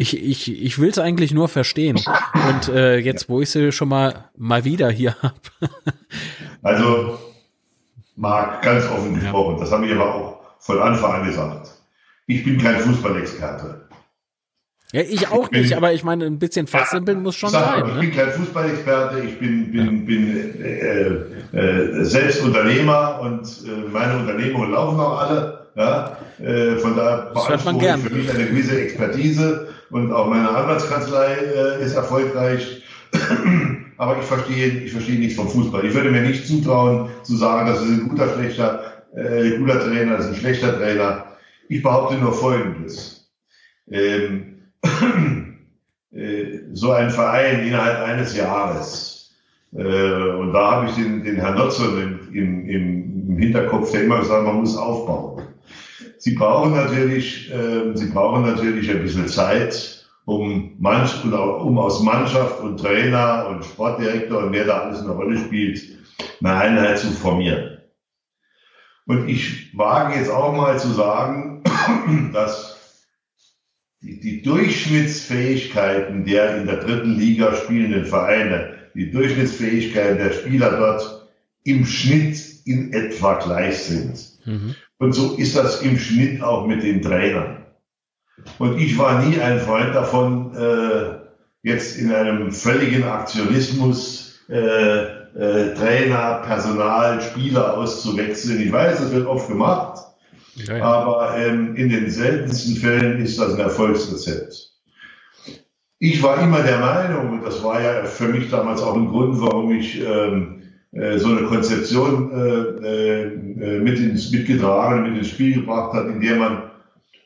Ich, 0.01 0.17
ich, 0.17 0.63
ich 0.63 0.79
will 0.79 0.89
es 0.89 0.97
eigentlich 0.97 1.33
nur 1.33 1.49
verstehen. 1.49 1.97
Und 1.97 2.69
äh, 2.69 2.99
jetzt, 2.99 3.27
wo 3.27 3.41
ich 3.41 3.49
sie 3.49 3.73
schon 3.73 3.89
mal 3.89 4.29
mal 4.37 4.63
wieder 4.63 4.89
hier 4.89 5.13
habe. 5.21 5.35
also, 6.63 7.19
Marc, 8.15 8.61
ganz 8.61 8.85
offen 8.89 9.15
gesprochen, 9.15 9.55
ja. 9.55 9.59
das 9.59 9.71
habe 9.73 9.85
ich 9.85 9.91
aber 9.91 10.15
auch 10.15 10.39
von 10.59 10.79
Anfang 10.79 11.15
an 11.15 11.25
gesagt. 11.25 11.71
Ich 12.27 12.45
bin 12.45 12.57
kein 12.57 12.79
Fußballexperte. 12.79 13.89
Ja, 14.93 15.01
ich 15.01 15.27
auch 15.27 15.43
ich 15.43 15.49
bin, 15.49 15.61
nicht, 15.63 15.75
aber 15.75 15.91
ich 15.91 16.05
meine, 16.05 16.27
ein 16.27 16.39
bisschen 16.39 16.65
fachsimpeln 16.65 17.21
muss 17.21 17.35
schon 17.35 17.49
sein. 17.49 17.83
Ich 17.85 17.93
ne? 17.95 17.99
bin 17.99 18.11
kein 18.13 18.31
Fußballexperte, 18.31 19.19
ich 19.19 19.37
bin, 19.37 19.69
bin, 19.69 19.85
ja. 19.85 20.05
bin 20.05 20.63
äh, 20.63 21.57
äh, 21.57 22.03
selbst 22.05 22.41
Unternehmer 22.41 23.19
und 23.21 23.41
äh, 23.41 23.89
meine 23.91 24.17
Unternehmungen 24.17 24.71
laufen 24.71 24.97
auch 24.97 25.19
alle. 25.19 25.67
Ja? 25.75 26.17
Äh, 26.41 26.77
von 26.77 26.95
daher 26.95 27.31
beanspruche 27.33 27.85
ich 27.85 28.01
für 28.01 28.15
mich 28.15 28.31
eine 28.33 28.45
gewisse 28.45 28.81
Expertise 28.81 29.68
und 29.91 30.11
auch 30.11 30.29
meine 30.29 30.49
Anwaltskanzlei 30.49 31.33
äh, 31.33 31.83
ist 31.83 31.95
erfolgreich. 31.95 32.83
Aber 33.97 34.17
ich 34.17 34.25
verstehe, 34.25 34.67
ich 34.67 34.91
verstehe 34.91 35.19
nichts 35.19 35.35
vom 35.35 35.49
Fußball. 35.49 35.85
Ich 35.85 35.93
würde 35.93 36.11
mir 36.11 36.21
nicht 36.21 36.47
zutrauen, 36.47 37.09
zu 37.23 37.35
sagen, 37.35 37.67
das 37.67 37.81
ist 37.81 37.89
ein 37.89 38.07
guter, 38.07 38.33
schlechter, 38.33 39.03
äh, 39.15 39.57
guter 39.57 39.79
Trainer, 39.79 40.17
das 40.17 40.25
ist 40.25 40.31
ein 40.31 40.39
schlechter 40.39 40.77
Trainer. 40.77 41.25
Ich 41.67 41.83
behaupte 41.83 42.15
nur 42.15 42.33
Folgendes. 42.33 43.29
Ähm, 43.91 44.61
äh, 46.11 46.59
so 46.73 46.91
ein 46.91 47.09
Verein 47.09 47.67
innerhalb 47.67 48.07
eines 48.07 48.37
Jahres, 48.37 49.19
äh, 49.73 49.83
und 49.83 50.53
da 50.53 50.71
habe 50.71 50.89
ich 50.89 50.95
den, 50.95 51.23
den 51.23 51.35
Herrn 51.35 51.57
Notzer 51.57 51.85
im, 52.01 52.33
im, 52.33 52.69
im 52.69 53.37
Hinterkopf, 53.37 53.91
der 53.91 54.03
immer 54.03 54.19
gesagt, 54.19 54.45
man 54.45 54.55
muss 54.55 54.75
aufbauen. 54.75 55.38
Sie 56.19 56.35
brauchen 56.35 56.73
natürlich, 56.73 57.49
äh, 57.51 57.95
Sie 57.95 58.07
brauchen 58.07 58.43
natürlich 58.43 58.89
ein 58.91 59.01
bisschen 59.01 59.27
Zeit, 59.29 60.05
um, 60.25 60.75
manch, 60.77 61.23
um 61.23 61.79
aus 61.79 62.03
Mannschaft 62.03 62.59
und 62.59 62.77
Trainer 62.77 63.47
und 63.49 63.63
Sportdirektor 63.63 64.43
und 64.43 64.51
wer 64.51 64.65
da 64.65 64.81
alles 64.81 64.99
eine 64.99 65.11
Rolle 65.11 65.39
spielt, 65.39 65.81
eine 66.41 66.55
Einheit 66.55 66.99
zu 66.99 67.11
formieren. 67.11 67.77
Und 69.05 69.29
ich 69.29 69.75
wage 69.75 70.19
jetzt 70.19 70.29
auch 70.29 70.53
mal 70.53 70.77
zu 70.77 70.89
sagen, 70.89 71.63
dass 72.33 73.05
die, 74.01 74.19
die 74.19 74.41
Durchschnittsfähigkeiten 74.41 76.25
der 76.25 76.57
in 76.57 76.67
der 76.67 76.81
dritten 76.81 77.17
Liga 77.17 77.55
spielenden 77.55 78.05
Vereine, 78.05 78.75
die 78.93 79.09
Durchschnittsfähigkeiten 79.09 80.17
der 80.17 80.33
Spieler 80.33 80.71
dort 80.77 81.29
im 81.63 81.85
Schnitt 81.85 82.39
in 82.65 82.91
etwa 82.91 83.35
gleich 83.35 83.77
sind. 83.77 84.39
Mhm. 84.45 84.75
Und 84.99 85.13
so 85.13 85.35
ist 85.35 85.55
das 85.55 85.81
im 85.81 85.97
Schnitt 85.97 86.43
auch 86.43 86.67
mit 86.67 86.83
den 86.83 87.01
Trainern. 87.01 87.65
Und 88.57 88.77
ich 88.77 88.97
war 88.97 89.23
nie 89.23 89.39
ein 89.39 89.59
Freund 89.59 89.95
davon, 89.95 90.55
äh, 90.55 91.19
jetzt 91.63 91.97
in 91.97 92.13
einem 92.13 92.51
völligen 92.51 93.03
Aktionismus 93.03 94.39
äh, 94.49 95.19
äh, 95.35 95.73
Trainer, 95.75 96.41
Personal, 96.45 97.21
Spieler 97.21 97.77
auszuwechseln. 97.77 98.61
Ich 98.61 98.71
weiß, 98.71 98.99
das 98.99 99.11
wird 99.11 99.27
oft 99.27 99.47
gemacht, 99.47 99.99
ja, 100.55 100.83
aber 100.83 101.37
ähm, 101.37 101.75
in 101.75 101.89
den 101.89 102.09
seltensten 102.09 102.75
Fällen 102.75 103.21
ist 103.21 103.39
das 103.39 103.53
ein 103.53 103.59
Erfolgsrezept. 103.59 104.73
ich 105.99 106.23
war 106.23 106.41
immer 106.41 106.61
der 106.61 106.79
Meinung, 106.79 107.29
und 107.33 107.45
das 107.45 107.63
war 107.63 107.81
ja 107.81 108.03
für 108.05 108.27
mich 108.27 108.49
damals 108.49 108.81
auch 108.81 108.95
ein 108.95 109.09
Grund, 109.09 109.39
warum 109.39 109.71
ich 109.71 110.01
ähm, 110.01 110.58
äh, 110.58 110.58
so 110.91 111.27
eine 111.29 111.43
Konzeption 111.43 112.31
äh, 112.31 113.23
äh, 113.23 113.79
mit 113.79 113.99
ins, 113.99 114.31
mitgetragen, 114.31 115.03
mit 115.03 115.17
ins 115.19 115.29
Spiel 115.29 115.53
gebracht 115.53 115.93
hat, 115.93 116.07
in 116.07 116.19
der 116.19 116.35
man 116.35 116.63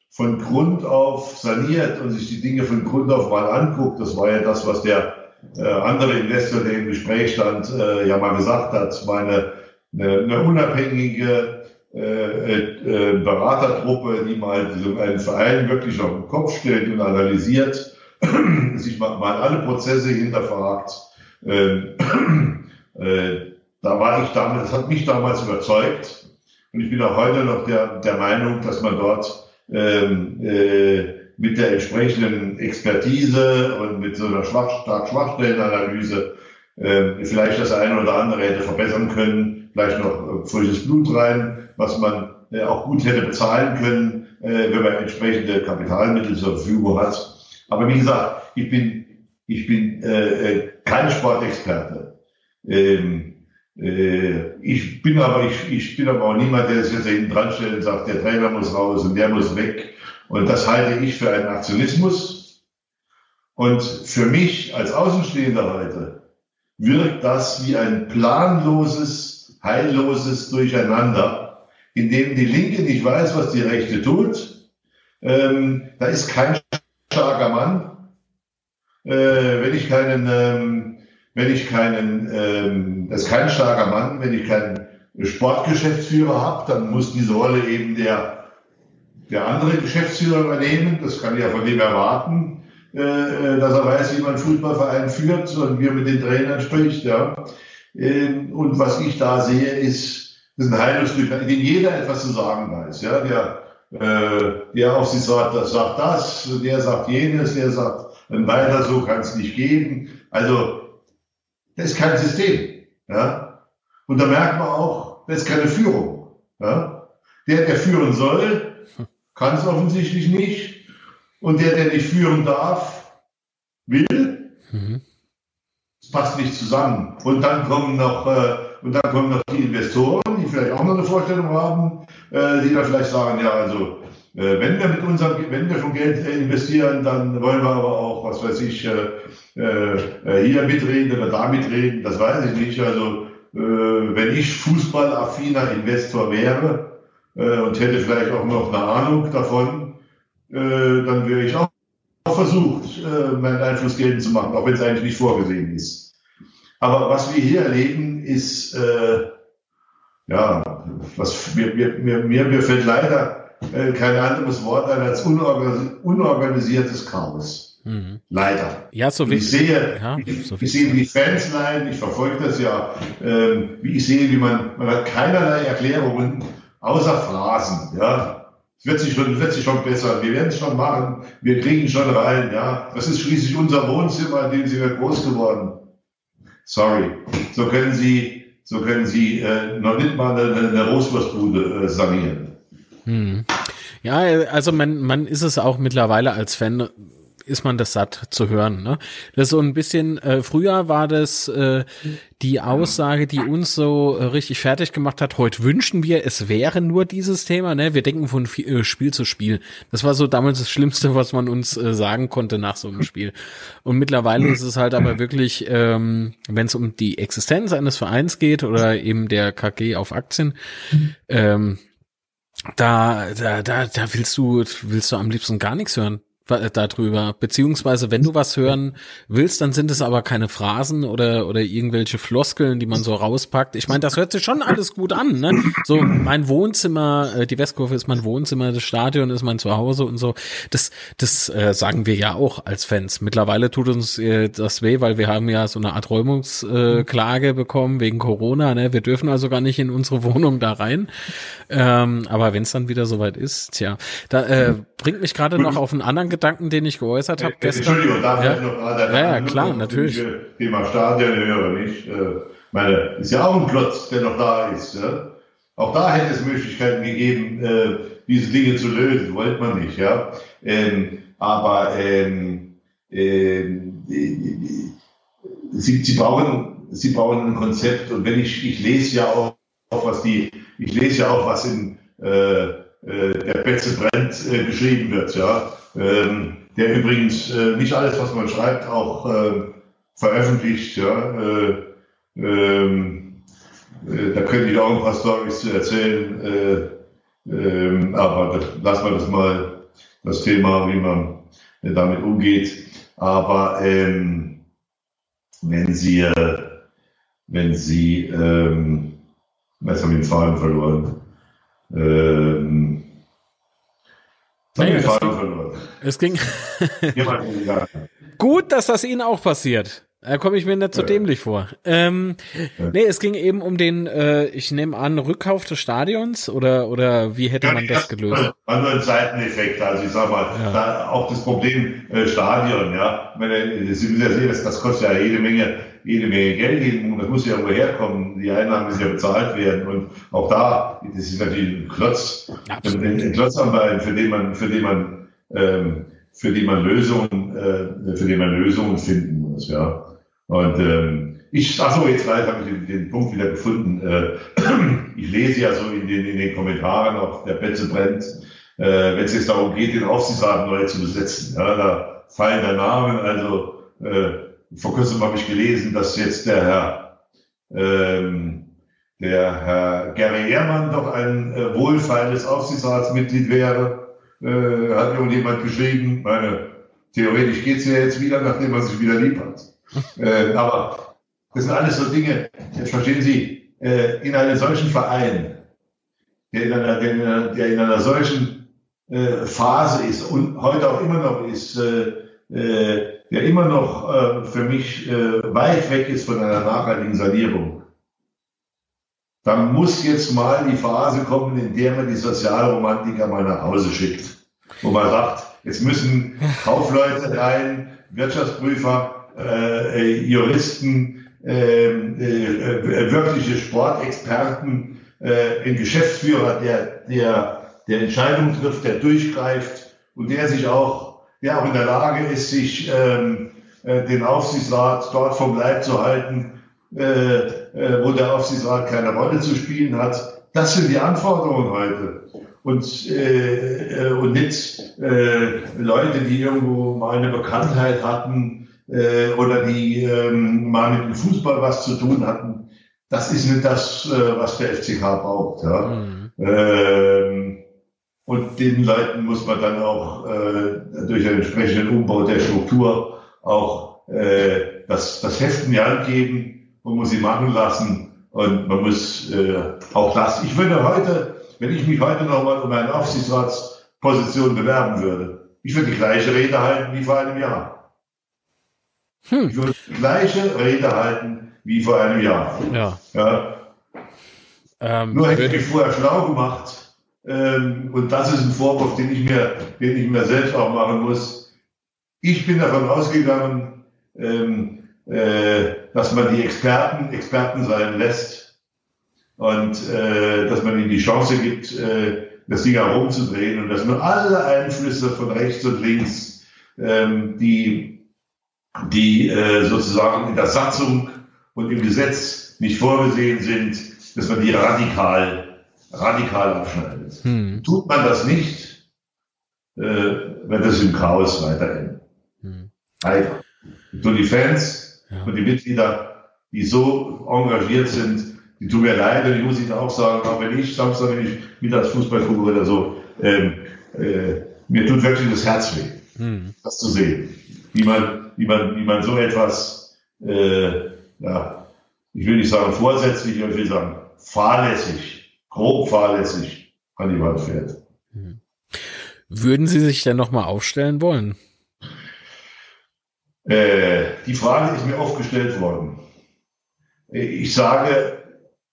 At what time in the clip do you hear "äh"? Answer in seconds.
5.57-5.64, 7.72-8.07, 11.93-11.99, 11.99-13.18, 22.99-23.52, 30.41-31.03, 36.77-37.25, 40.43-40.47, 42.51-42.63, 44.41-44.71, 50.03-50.51, 50.51-50.69, 53.29-53.32, 79.03-79.61, 92.93-93.01, 93.01-93.59, 103.91-104.75, 128.28-128.57, 132.32-132.61, 136.25-136.31, 138.86-139.59, 139.59-140.43, 143.53-143.59, 147.36-147.59, 150.49-150.55, 153.03-153.34, 158.73-159.27, 163.38-163.42, 189.39-189.80, 191.86-191.88, 200.19-200.41, 201.47-201.83, 204.17-204.25, 208.57-208.83, 211.77-211.93, 237.37-237.47, 241.47-241.73, 244.17-244.49, 247.49-247.53, 254.43-254.75, 257.53-257.57, 262.07-262.36, 267.63-267.97, 282.23-282.82, 283.05-283.33, 284.51-284.65, 287.51-287.75, 289.29-289.51, 291.39-291.75, 294.07-294.33, 296.41-297.51, 297.53-298.15, 301.81-301.91, 306.21-306.57, 324.07-324.45, 332.09-332.25, 347.55-348.17, 354.05-354.37, 358.77-359.15, 364.03-364.52, 371.53-371.76, 374.41-374.93, 380.17-380.53, 383.80-384.28, 389.09-389.45, 391.78-392.13, 392.53-393.12, 394.13-394.45, 395.09-395.41, 409.36-410.19, 412.19-412.45, 412.45-413.11, 415.19-415.63, 423.83-424.05, 426.95-427.03, 427.03-428.03, 433.11-434.07, 434.07-434.13, 434.99-435.59, 438.87-439.33, 444.11-444.37, 450.28-450.82, 454.07-454.86, 459.32-459.74, 485.05-485.76, 489.89-490.47, 491.78-492.28, 509.78-509.84, 523.98-524.41, 530.26-530.91, 543.45-544.05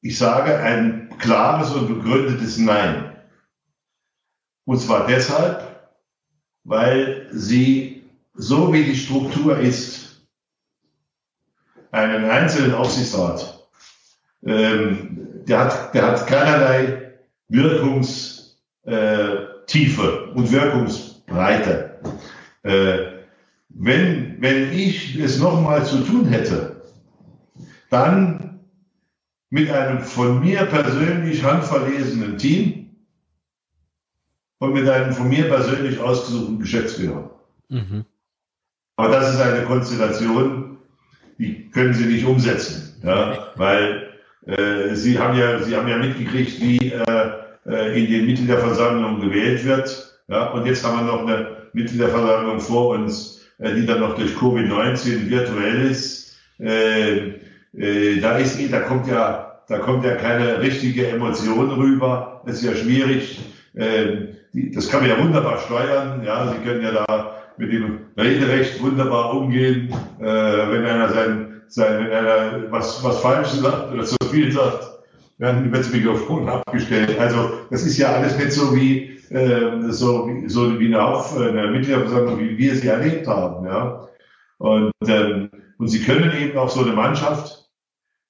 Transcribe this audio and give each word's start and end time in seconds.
ich 0.01 0.16
sage 0.16 0.57
ein 0.59 1.15
klares 1.19 1.70
und 1.73 1.89
begründetes 1.89 2.57
Nein. 2.59 3.16
Und 4.65 4.78
zwar 4.78 5.07
deshalb, 5.07 5.90
weil 6.65 7.28
sie 7.32 8.05
so 8.35 8.73
wie 8.73 8.85
die 8.85 8.97
Struktur 8.97 9.59
ist, 9.59 10.27
einen 11.90 12.24
einzelnen 12.24 12.73
Aufsichtsrat, 12.73 13.69
ähm, 14.47 15.30
der, 15.49 15.59
hat, 15.61 15.95
der 15.95 16.07
hat 16.07 16.27
keinerlei 16.27 17.12
Wirkungstiefe 17.49 18.53
äh, 18.85 20.31
und 20.35 20.53
Wirkungsbreite. 20.53 22.01
Äh, 22.62 22.99
wenn, 23.69 24.37
wenn 24.41 24.73
ich 24.73 25.19
es 25.19 25.39
nochmal 25.39 25.85
zu 25.85 26.05
tun 26.05 26.27
hätte, 26.27 26.83
dann 27.89 28.61
mit 29.49 29.71
einem 29.71 30.01
von 30.01 30.41
mir 30.41 30.65
persönlich 30.67 31.43
handverlesenen 31.45 32.39
Team, 32.39 32.81
und 34.61 34.75
mit 34.75 34.89
einem 34.89 35.12
von 35.12 35.29
mir 35.29 35.49
persönlich 35.49 35.99
ausgesuchten 35.99 36.61
Geschäftsführer. 36.61 37.31
Mhm. 37.69 38.05
Aber 38.97 39.09
das 39.09 39.35
ist 39.35 39.41
eine 39.41 39.65
Konstellation, 39.65 40.79
die 41.39 41.71
können 41.71 41.95
Sie 41.95 42.05
nicht 42.05 42.27
umsetzen, 42.27 43.01
ja, 43.03 43.53
weil 43.57 44.10
äh, 44.47 44.95
Sie 44.95 45.19
haben 45.19 45.39
ja, 45.39 45.62
Sie 45.62 45.77
haben 45.77 45.89
ja 45.89 45.99
mitgekriegt, 45.99 46.61
wie 46.61 46.93
äh, 46.93 47.31
äh 47.67 47.99
in 48.03 48.11
den 48.11 48.27
Mitgliederversammlungen 48.27 49.21
gewählt 49.21 49.65
wird, 49.65 50.21
ja, 50.29 50.47
und 50.51 50.67
jetzt 50.67 50.85
haben 50.85 50.99
wir 50.99 51.12
noch 51.12 51.27
eine 51.27 51.57
Mitgliederversammlung 51.73 52.61
vor 52.61 52.91
uns, 52.97 53.45
äh, 53.59 53.75
die 53.75 53.85
dann 53.85 54.01
noch 54.01 54.15
durch 54.17 54.33
Covid-19 54.33 55.29
virtuell 55.29 55.91
ist. 55.91 56.37
Äh, 56.61 57.35
äh, 57.77 58.21
da 58.21 58.37
ist, 58.39 58.59
da 58.73 58.81
kommt 58.81 59.09
ja, 59.09 59.61
da 59.69 59.79
kommt 59.79 60.05
ja 60.05 60.15
keine 60.15 60.61
richtige 60.61 61.09
Emotion 61.09 61.71
rüber. 61.71 62.43
Das 62.47 62.57
ist 62.57 62.65
ja 62.65 62.75
schwierig. 62.75 63.41
Äh, 63.75 64.29
die, 64.53 64.71
das 64.71 64.89
kann 64.89 65.01
man 65.01 65.11
ja 65.11 65.23
wunderbar 65.23 65.59
steuern. 65.59 66.23
Ja, 66.25 66.53
Sie 66.53 66.65
können 66.65 66.83
ja 66.83 66.93
da 66.93 67.37
mit 67.57 67.73
dem 67.73 67.99
Rederecht 68.17 68.83
wunderbar 68.83 69.35
umgehen, 69.35 69.93
äh, 70.21 70.25
wenn 70.25 70.85
einer 70.85 71.09
sein, 71.09 71.49
sein, 71.73 72.05
wenn 72.05 72.13
einer 72.13 72.71
was, 72.71 73.03
was 73.05 73.21
Falsches 73.21 73.61
sagt 73.61 73.93
oder 73.93 74.05
zu 74.05 74.17
viel 74.31 74.53
sagt, 74.53 74.91
dann 75.39 75.73
wird 75.73 75.85
das 75.85 75.93
Mikrofon 75.93 76.49
abgestellt. 76.49 77.19
Also 77.19 77.53
das 77.71 77.85
ist 77.85 77.99
ja 77.99 78.13
alles 78.13 78.37
nicht 78.39 78.53
so 78.53 78.75
wie 78.77 79.19
äh, 79.31 79.91
so, 79.91 80.29
so 80.47 80.79
wie 80.79 80.87
eine, 80.87 81.03
Auf, 81.03 81.37
eine 81.39 81.69
Mitgliederversammlung, 81.69 82.39
wie 82.39 82.59
wir 82.59 82.75
sie 82.75 82.89
erlebt 82.89 83.27
haben. 83.27 83.65
Ja. 83.67 84.09
Und, 84.59 84.93
ähm, 85.07 85.51
und 85.79 85.89
sie 85.89 86.03
können 86.03 86.33
eben 86.37 86.59
auch 86.59 86.69
so 86.69 86.83
eine 86.83 86.93
Mannschaft, 86.93 87.71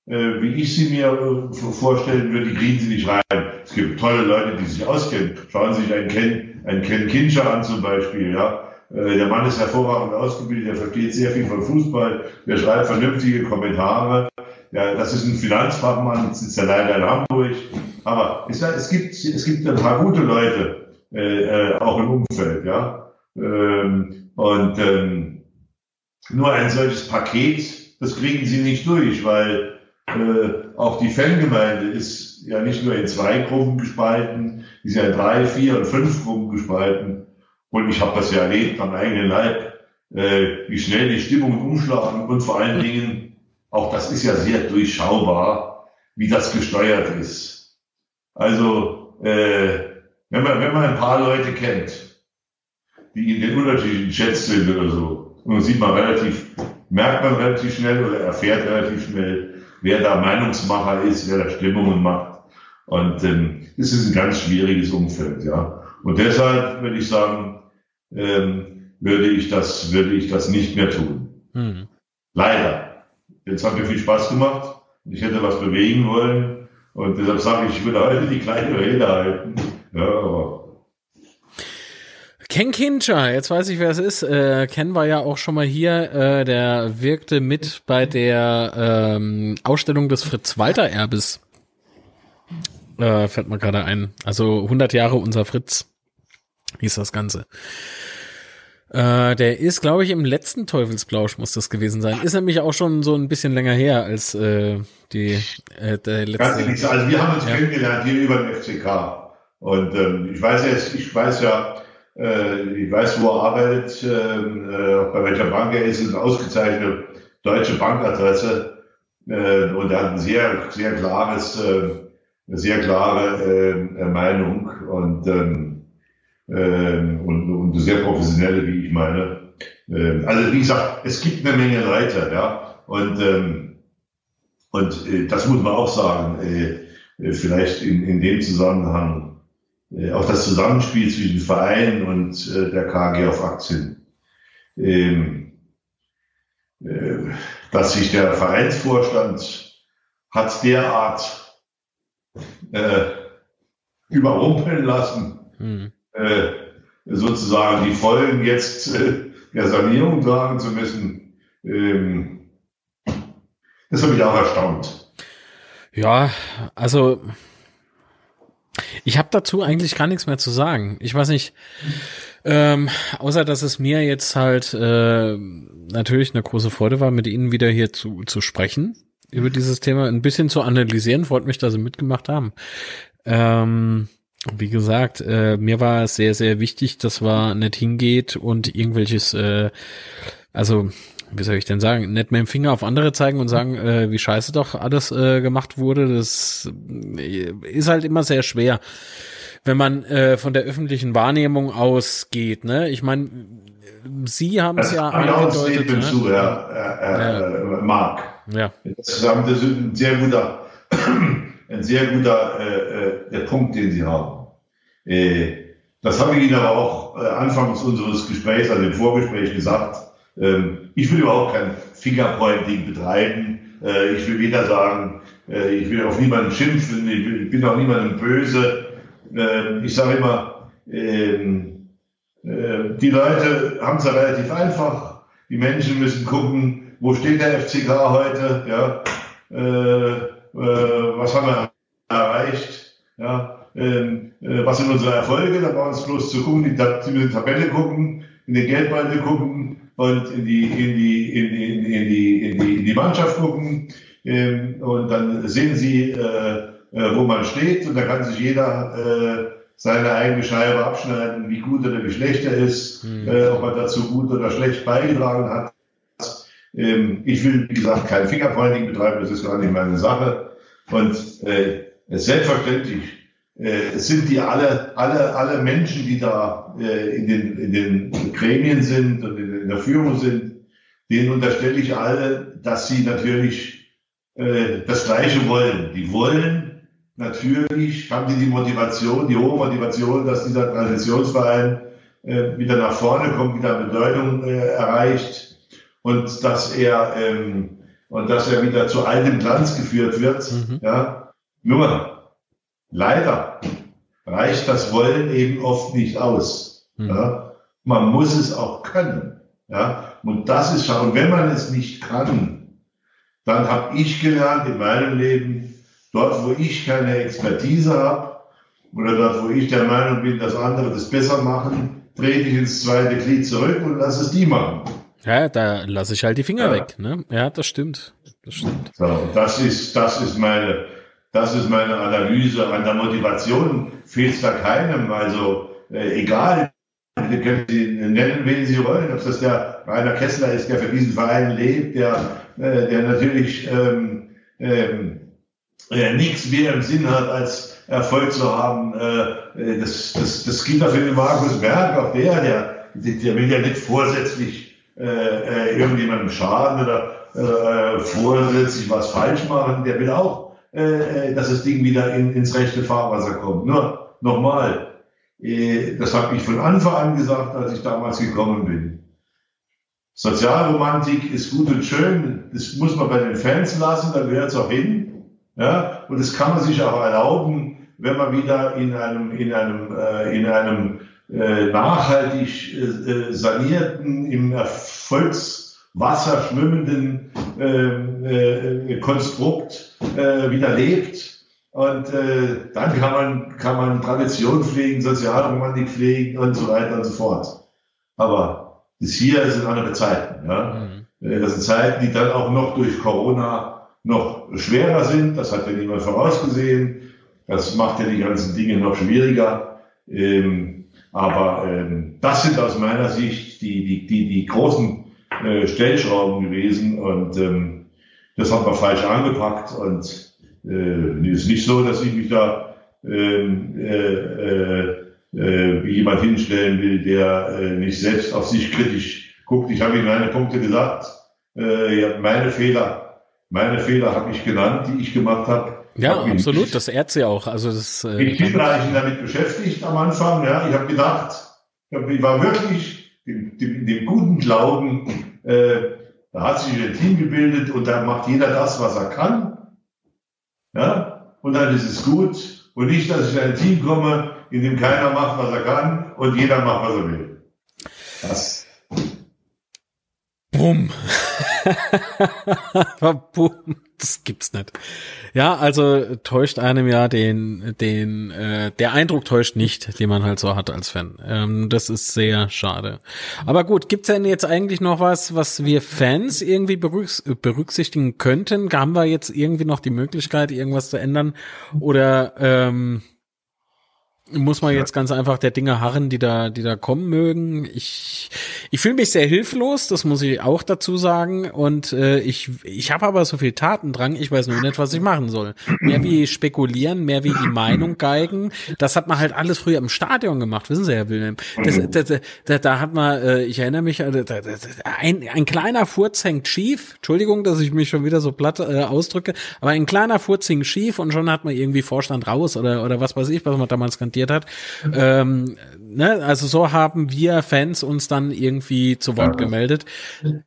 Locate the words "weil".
29.25-29.79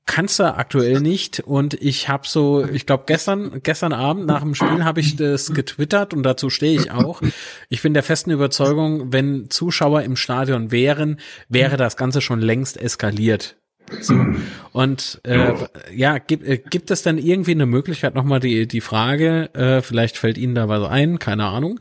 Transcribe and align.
Kannst 0.06 0.40
du 0.40 0.56
aktuell 0.56 1.02
nicht. 1.02 1.40
Und 1.40 1.74
ich 1.76 2.10
habe 2.10 2.28
so, 2.28 2.66
ich 2.66 2.86
glaube 2.86 3.04
gestern, 3.08 3.62
gestern 3.64 3.94
Abend 3.94 4.26
nach 4.26 4.42
dem 4.42 4.56
Spiel 4.56 4.84
habe 4.84 5.00
ich 5.00 5.16
das 5.16 5.54
getwittert 5.54 6.14
und 6.14 6.24
dazu 6.24 6.50
stehe 6.50 6.80
ich 6.80 6.92
auch. 6.92 7.22
Ich 7.70 7.82
bin 7.82 7.94
der 7.94 8.04
festen 8.04 8.32
Überzeugung, 8.32 9.12
wenn 9.12 9.50
Zuschauer 9.50 10.04
im 10.04 10.16
Stadion 10.16 10.72
wären, 10.72 11.20
wäre 11.50 11.78
das 11.78 11.98
Ganze 11.98 12.22
schon 12.22 12.42
längst 12.42 12.78
eskaliert 12.78 13.58
So. 14.00 14.26
Und 14.72 15.22
äh, 15.24 15.54
ja, 15.94 16.18
gibt, 16.18 16.48
äh, 16.48 16.58
gibt 16.58 16.90
es 16.92 17.04
dann 17.04 17.18
irgendwie 17.18 17.52
eine 17.52 17.66
Möglichkeit, 17.66 18.16
nochmal 18.16 18.40
die, 18.40 18.68
die 18.68 18.82
Frage, 18.82 19.54
äh, 19.54 19.82
vielleicht 19.82 20.18
fällt 20.18 20.38
Ihnen 20.38 20.56
da 20.56 20.68
was 20.68 20.90
ein, 20.90 21.20
keine 21.20 21.46
Ahnung, 21.46 21.80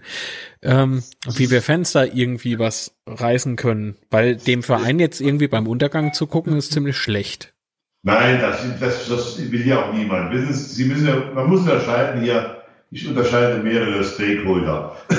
ähm, 0.63 1.03
wie 1.27 1.51
wir 1.51 1.63
Fans 1.63 1.93
da 1.93 2.05
irgendwie 2.05 2.59
was 2.59 2.95
reißen 3.07 3.57
können. 3.57 3.97
Weil 4.11 4.37
dem 4.37 4.63
Verein 4.63 4.99
jetzt 4.99 5.21
irgendwie 5.21 5.49
beim 5.49 5.67
Untergang 5.67 6.13
zu 6.13 6.27
gucken, 6.27 6.57
ist 6.57 6.73
ziemlich 6.73 6.97
schlecht. 6.97 7.55
Nein, 8.03 8.41
das, 8.41 8.63
das, 8.81 9.09
das 9.09 9.51
will 9.53 9.67
ja 9.67 9.85
auch 9.85 9.93
niemand. 9.93 10.33
Wissen 10.33 10.53
Sie, 10.53 10.75
Sie 10.75 10.85
müssen 10.85 11.07
ja, 11.07 11.31
man 11.35 11.49
muss 11.49 11.61
unterscheiden 11.61 12.23
hier, 12.23 12.63
ich 12.91 13.09
unterscheide 13.09 13.63
mehrere 13.63 14.03
Stakeholder. 14.05 14.97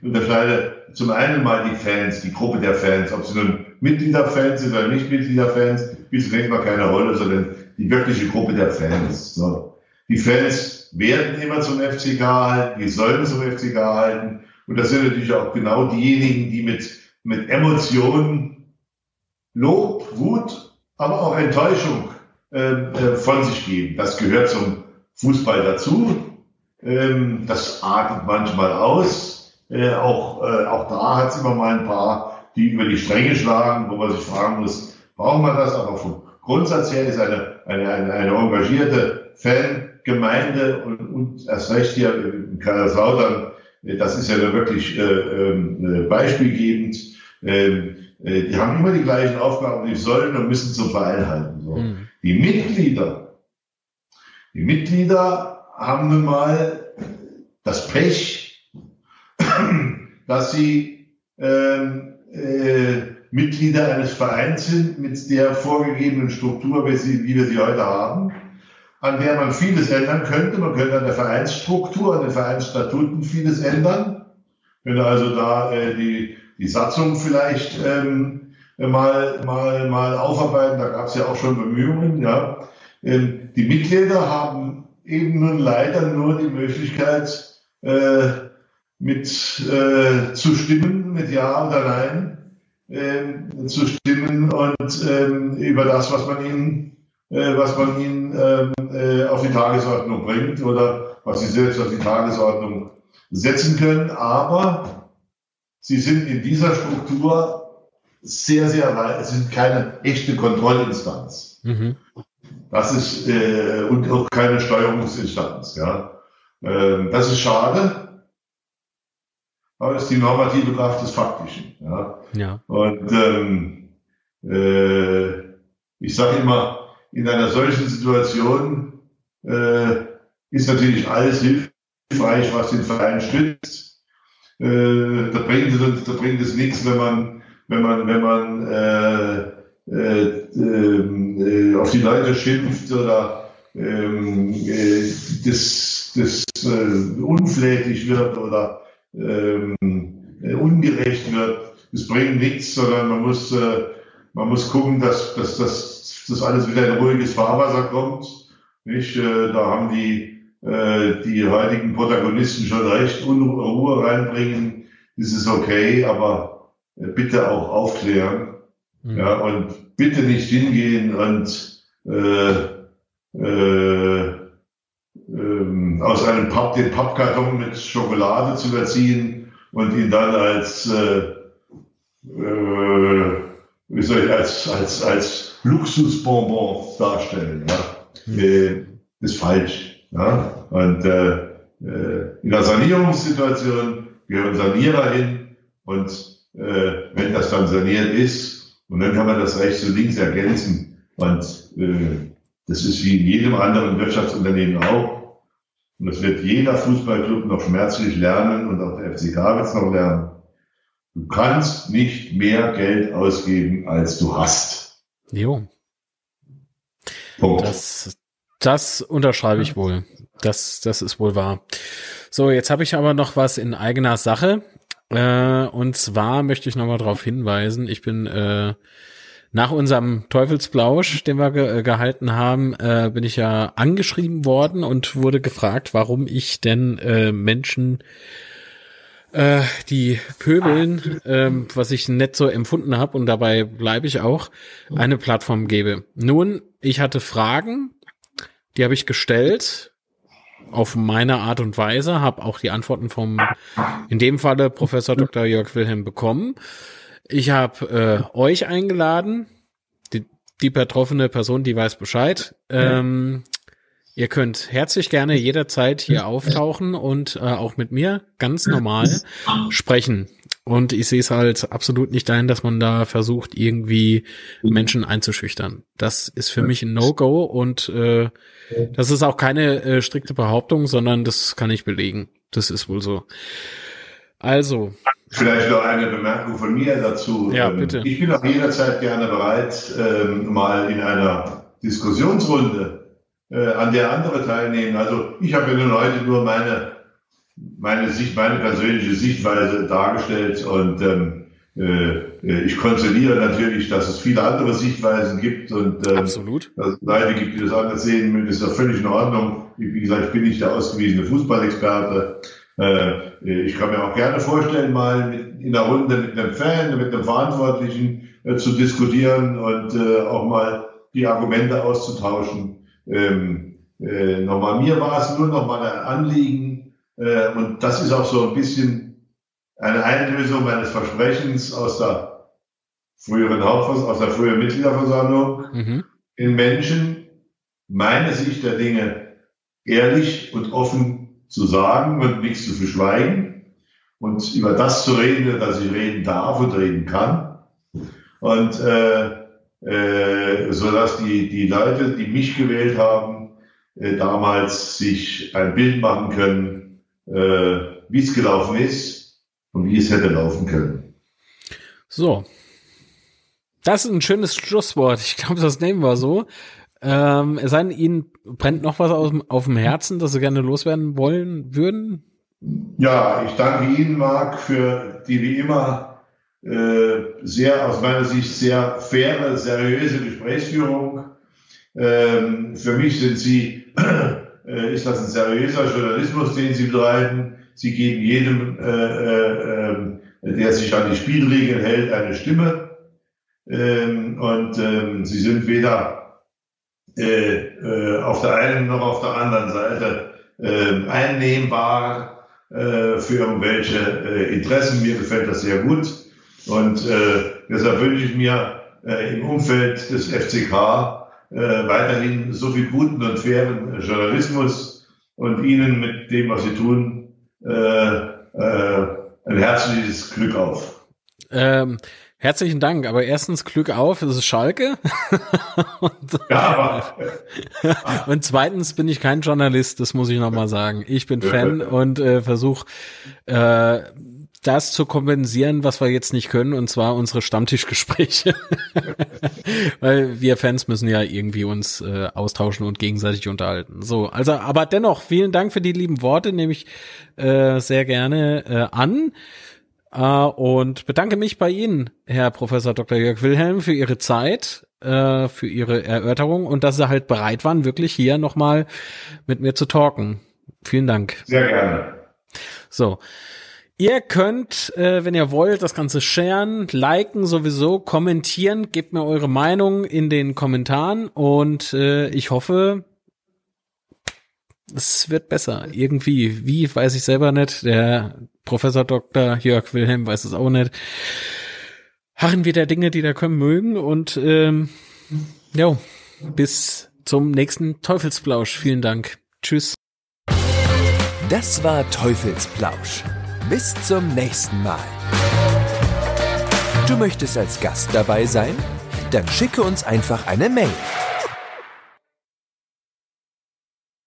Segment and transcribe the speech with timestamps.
[0.00, 4.62] ich unterscheide zum einen mal die Fans, die Gruppe der Fans, ob sie nun Mitgliederfans
[4.62, 9.34] sind oder nicht Mitgliederfans, spielt zunächst mal keine Rolle, sondern die wirkliche Gruppe der Fans.
[9.34, 9.78] So.
[10.08, 14.40] Die Fans werden immer zum FCK halten, die sollen zum FCK halten.
[14.66, 16.88] Und das sind natürlich auch genau diejenigen, die mit,
[17.24, 18.74] mit Emotionen,
[19.54, 22.10] Lob, Wut, aber auch Enttäuschung
[22.52, 23.96] äh, äh, von sich geben.
[23.96, 24.84] Das gehört zum
[25.14, 26.16] Fußball dazu.
[26.82, 29.58] Ähm, das artet manchmal aus.
[29.68, 33.34] Äh, auch, äh, auch da hat es immer mal ein paar, die über die Stränge
[33.34, 35.74] schlagen, wo man sich fragen muss, brauchen wir das?
[35.74, 41.92] Aber vom Grundsatz her ist eine, eine, eine, eine engagierte Fangemeinde und, und erst recht
[41.92, 43.52] hier in Kaiserslautern,
[43.84, 46.96] äh, das ist ja wirklich äh, äh, beispielgebend.
[47.42, 51.60] Ähm, äh, die haben immer die gleichen Aufgaben, die sollen und müssen zum Verein halten.
[51.62, 51.76] So.
[51.76, 52.08] Mhm.
[52.22, 53.34] Die Mitglieder,
[54.54, 56.84] die Mitglieder haben nun mal
[57.64, 58.72] das Pech,
[60.26, 61.08] dass sie
[61.38, 68.32] ähm, äh, Mitglieder eines Vereins sind mit der vorgegebenen Struktur, wie, wir sie heute haben,
[69.00, 70.60] an der man vieles ändern könnte.
[70.60, 74.26] Man könnte an der Vereinsstruktur, an den Vereinsstatuten vieles ändern.
[74.84, 80.78] Könnte also da äh, die die Satzung vielleicht ähm, mal, mal, mal aufarbeiten.
[80.78, 82.22] Da gab es ja auch schon Bemühungen.
[82.22, 82.68] Ja.
[83.02, 88.28] Ähm, die Mitglieder haben eben nun leider nur die Möglichkeit, äh,
[89.00, 92.33] mit äh, zu stimmen, mit Ja oder Nein
[92.88, 96.96] äh, zu stimmen und ähm, über das, was man ihnen,
[97.30, 101.90] äh, was man ihnen ähm, äh, auf die Tagesordnung bringt oder was sie selbst auf
[101.90, 102.90] die Tagesordnung
[103.30, 104.10] setzen können.
[104.10, 105.04] Aber
[105.86, 107.90] Sie sind in dieser Struktur
[108.22, 111.60] sehr, sehr weit, es sind keine echte Kontrollinstanz.
[111.62, 111.96] Mhm.
[112.70, 116.22] Das ist, äh, und auch keine Steuerungsinstanz, ja.
[116.62, 118.13] Ähm, das ist schade,
[119.84, 122.18] aber es ist die normative Kraft des Faktischen, ja.
[122.34, 122.60] ja.
[122.66, 123.88] Und, ähm,
[124.42, 125.38] äh,
[126.00, 128.94] ich sage immer, in einer solchen Situation
[129.46, 130.06] äh,
[130.50, 133.94] ist natürlich alles hilfreich, was den Verein stützt
[134.60, 139.40] äh, da bringt es, da bringt es nichts, wenn man, wenn man, wenn man äh,
[139.90, 145.02] äh, äh, auf die Leute schimpft oder ähm, äh,
[145.44, 148.83] das, das äh, unflätig wird oder
[149.16, 151.74] ähm, äh, ungerecht wird.
[151.92, 153.84] Das bringt nichts, sondern man muss, äh,
[154.32, 158.26] man muss gucken, dass, dass, dass das alles wieder in ruhiges Fahrwasser kommt.
[158.84, 159.16] Nicht?
[159.16, 160.34] Äh, da haben die
[160.64, 164.84] äh, die heutigen Protagonisten schon recht Unruhe reinbringen,
[165.16, 168.54] das ist okay, aber äh, bitte auch aufklären.
[169.02, 169.18] Mhm.
[169.18, 172.50] Ja, und bitte nicht hingehen und äh,
[173.34, 173.93] äh,
[175.64, 181.18] ähm, aus einem Papp, den Pappkarton mit Schokolade zu erziehen und ihn dann als, äh,
[182.28, 183.32] äh,
[183.88, 187.66] wie soll ich, als, als, als Luxusbonbon darstellen.
[187.68, 187.78] Ja?
[188.26, 188.38] Mhm.
[188.38, 188.84] Äh,
[189.20, 190.06] ist falsch.
[190.10, 190.66] Ja?
[190.70, 191.36] Und äh,
[191.84, 196.10] äh, in der Sanierungssituation gehören Sanierer hin und
[196.54, 198.54] äh, wenn das dann saniert ist,
[198.88, 200.98] und dann kann man das rechts und links ergänzen.
[201.16, 201.42] Und
[201.76, 202.30] äh,
[202.66, 205.23] das ist wie in jedem anderen Wirtschaftsunternehmen auch.
[205.98, 209.92] Und das wird jeder Fußballclub noch schmerzlich lernen und auch der FCK wird es noch
[209.92, 210.30] lernen.
[211.14, 215.04] Du kannst nicht mehr Geld ausgeben, als du hast.
[215.30, 215.68] Jo.
[217.38, 217.62] Punkt.
[217.62, 218.16] Das,
[218.58, 220.04] das unterschreibe ich wohl.
[220.40, 221.62] Das, das ist wohl wahr.
[222.30, 224.62] So, jetzt habe ich aber noch was in eigener Sache.
[225.10, 228.74] Äh, und zwar möchte ich nochmal darauf hinweisen, ich bin äh,
[229.54, 234.84] nach unserem Teufelsblausch, den wir ge äh, gehalten haben, äh, bin ich ja angeschrieben worden
[234.84, 238.04] und wurde gefragt, warum ich denn äh, Menschen
[239.32, 244.50] äh, die pöbeln, ähm, was ich nicht so empfunden habe und dabei bleibe ich auch,
[244.94, 246.04] eine Plattform gebe.
[246.14, 247.94] Nun, ich hatte Fragen
[248.76, 249.92] die habe ich gestellt
[250.70, 253.40] auf meine Art und Weise, habe auch die Antworten vom,
[254.08, 255.44] in dem Falle Professor Dr.
[255.44, 256.54] Jörg Wilhelm bekommen.
[257.28, 259.46] Ich habe äh, euch eingeladen,
[260.12, 260.26] die,
[260.60, 262.54] die betroffene Person, die weiß Bescheid.
[262.68, 263.44] Ähm,
[264.14, 269.08] ihr könnt herzlich gerne jederzeit hier auftauchen und äh, auch mit mir ganz normal
[269.70, 270.28] sprechen.
[270.66, 274.24] Und ich sehe es halt absolut nicht dahin, dass man da versucht, irgendwie
[274.62, 275.82] Menschen einzuschüchtern.
[275.98, 278.30] Das ist für mich ein No-Go und äh,
[278.94, 282.30] das ist auch keine äh, strikte Behauptung, sondern das kann ich belegen.
[282.50, 283.26] Das ist wohl so.
[284.44, 284.92] Also.
[285.30, 287.50] Vielleicht noch eine Bemerkung von mir dazu.
[287.52, 288.02] Ja, bitte.
[288.04, 293.06] Ich bin auch jederzeit gerne bereit, ähm, mal in einer Diskussionsrunde,
[293.50, 294.96] äh, an der andere teilnehmen.
[294.96, 296.94] Also ich habe ja nun heute nur meine
[297.78, 301.44] meine Sicht, meine persönliche Sichtweise dargestellt und ähm,
[301.76, 306.72] äh, ich konsoliere natürlich, dass es viele andere Sichtweisen gibt und ähm, Absolut.
[306.76, 309.66] dass es Leute gibt, die das anders sehen ist ja völlig in Ordnung.
[309.76, 312.40] Wie gesagt, ich bin nicht der ausgewiesene Fußballexperte.
[312.78, 317.12] Äh, ich kann mir auch gerne vorstellen, mal in einer Runde mit einem Fan, mit
[317.12, 322.86] einem Verantwortlichen äh, zu diskutieren und äh, auch mal die Argumente auszutauschen.
[323.06, 328.12] Ähm, äh, nochmal, mir war es nur noch mal ein Anliegen, äh, und das ist
[328.12, 329.28] auch so ein bisschen
[329.76, 332.50] eine Einlösung meines Versprechens aus der
[333.16, 336.04] früheren Hauptversammlung, aus der früheren Mitgliederversammlung, mhm.
[336.36, 337.26] in Menschen
[337.88, 339.36] meine Sicht der Dinge
[339.84, 343.66] ehrlich und offen zu sagen und nichts zu verschweigen
[344.18, 347.58] und über das zu reden, dass ich reden darf und reden kann.
[348.40, 349.44] Und äh,
[349.86, 353.50] äh, so dass die, die Leute, die mich gewählt haben,
[353.96, 360.10] äh, damals sich ein Bild machen können, äh, wie es gelaufen ist und wie es
[360.10, 361.14] hätte laufen können.
[362.08, 362.44] So.
[363.82, 365.20] Das ist ein schönes Schlusswort.
[365.20, 366.46] Ich glaube, das nehmen wir so.
[367.04, 370.62] Ähm, es sei denn, Ihnen brennt noch was auf, auf dem Herzen, das Sie gerne
[370.62, 372.24] loswerden wollen würden?
[372.96, 376.22] Ja, ich danke Ihnen, Marc, für die wie immer
[376.62, 381.26] äh, sehr, aus meiner Sicht, sehr faire, seriöse Gesprächsführung.
[381.94, 383.84] Ähm, für mich sind Sie
[384.66, 387.56] äh, ist das ein seriöser Journalismus, den Sie betreiben.
[387.74, 392.90] Sie geben jedem, äh, äh, ähm, der sich an die Spielregeln hält, eine Stimme.
[393.68, 396.23] Ähm, und ähm, Sie sind weder
[397.16, 403.98] äh, äh, auf der einen noch auf der anderen Seite äh, einnehmbar äh, für irgendwelche
[403.98, 405.02] äh, Interessen.
[405.02, 406.08] Mir gefällt das sehr gut.
[406.66, 410.72] Und äh, deshalb wünsche ich mir äh, im Umfeld des FCK
[411.50, 417.34] äh, weiterhin so viel guten und fairen Journalismus und Ihnen mit dem, was Sie tun,
[417.64, 419.06] äh, äh,
[419.46, 421.06] ein herzliches Glück auf.
[421.50, 421.98] Ähm,
[422.44, 424.98] herzlichen Dank, aber erstens Glück auf, es ist Schalke.
[426.00, 426.12] und,
[426.50, 426.60] ja,
[427.82, 431.04] aber, und zweitens bin ich kein Journalist, das muss ich nochmal sagen.
[431.08, 432.84] Ich bin Fan und äh, versuche
[433.46, 434.00] äh,
[434.62, 438.54] das zu kompensieren, was wir jetzt nicht können, und zwar unsere Stammtischgespräche.
[440.00, 444.02] Weil wir Fans müssen ja irgendwie uns äh, austauschen und gegenseitig unterhalten.
[444.02, 446.86] So, also, aber dennoch, vielen Dank für die lieben Worte, nehme ich
[447.36, 449.32] äh, sehr gerne äh, an.
[450.16, 453.18] Uh, und bedanke mich bei Ihnen, Herr Professor Dr.
[453.18, 457.84] Jörg Wilhelm, für Ihre Zeit, uh, für Ihre Erörterung und dass Sie halt bereit waren,
[457.84, 458.86] wirklich hier nochmal
[459.46, 460.38] mit mir zu talken.
[460.84, 461.42] Vielen Dank.
[461.46, 462.14] Sehr gerne.
[462.90, 463.18] So.
[463.96, 469.48] Ihr könnt, äh, wenn ihr wollt, das Ganze sharen, liken sowieso, kommentieren, gebt mir eure
[469.48, 473.04] Meinung in den Kommentaren und äh, ich hoffe,
[474.92, 475.88] es wird besser.
[475.92, 476.66] Irgendwie.
[476.66, 477.84] Wie, weiß ich selber nicht.
[477.84, 479.58] Der Professor Dr.
[479.58, 480.90] Jörg Wilhelm weiß es auch nicht.
[482.36, 484.88] Harren wir der Dinge, die da kommen mögen und ähm,
[485.74, 485.96] ja,
[486.40, 488.76] bis zum nächsten Teufelsplausch.
[488.78, 489.38] Vielen Dank.
[489.62, 489.94] Tschüss.
[491.48, 493.22] Das war Teufelsplausch
[493.70, 494.98] bis zum nächsten Mal.
[497.06, 498.74] Du möchtest als Gast dabei sein?
[499.30, 500.90] Dann schicke uns einfach eine Mail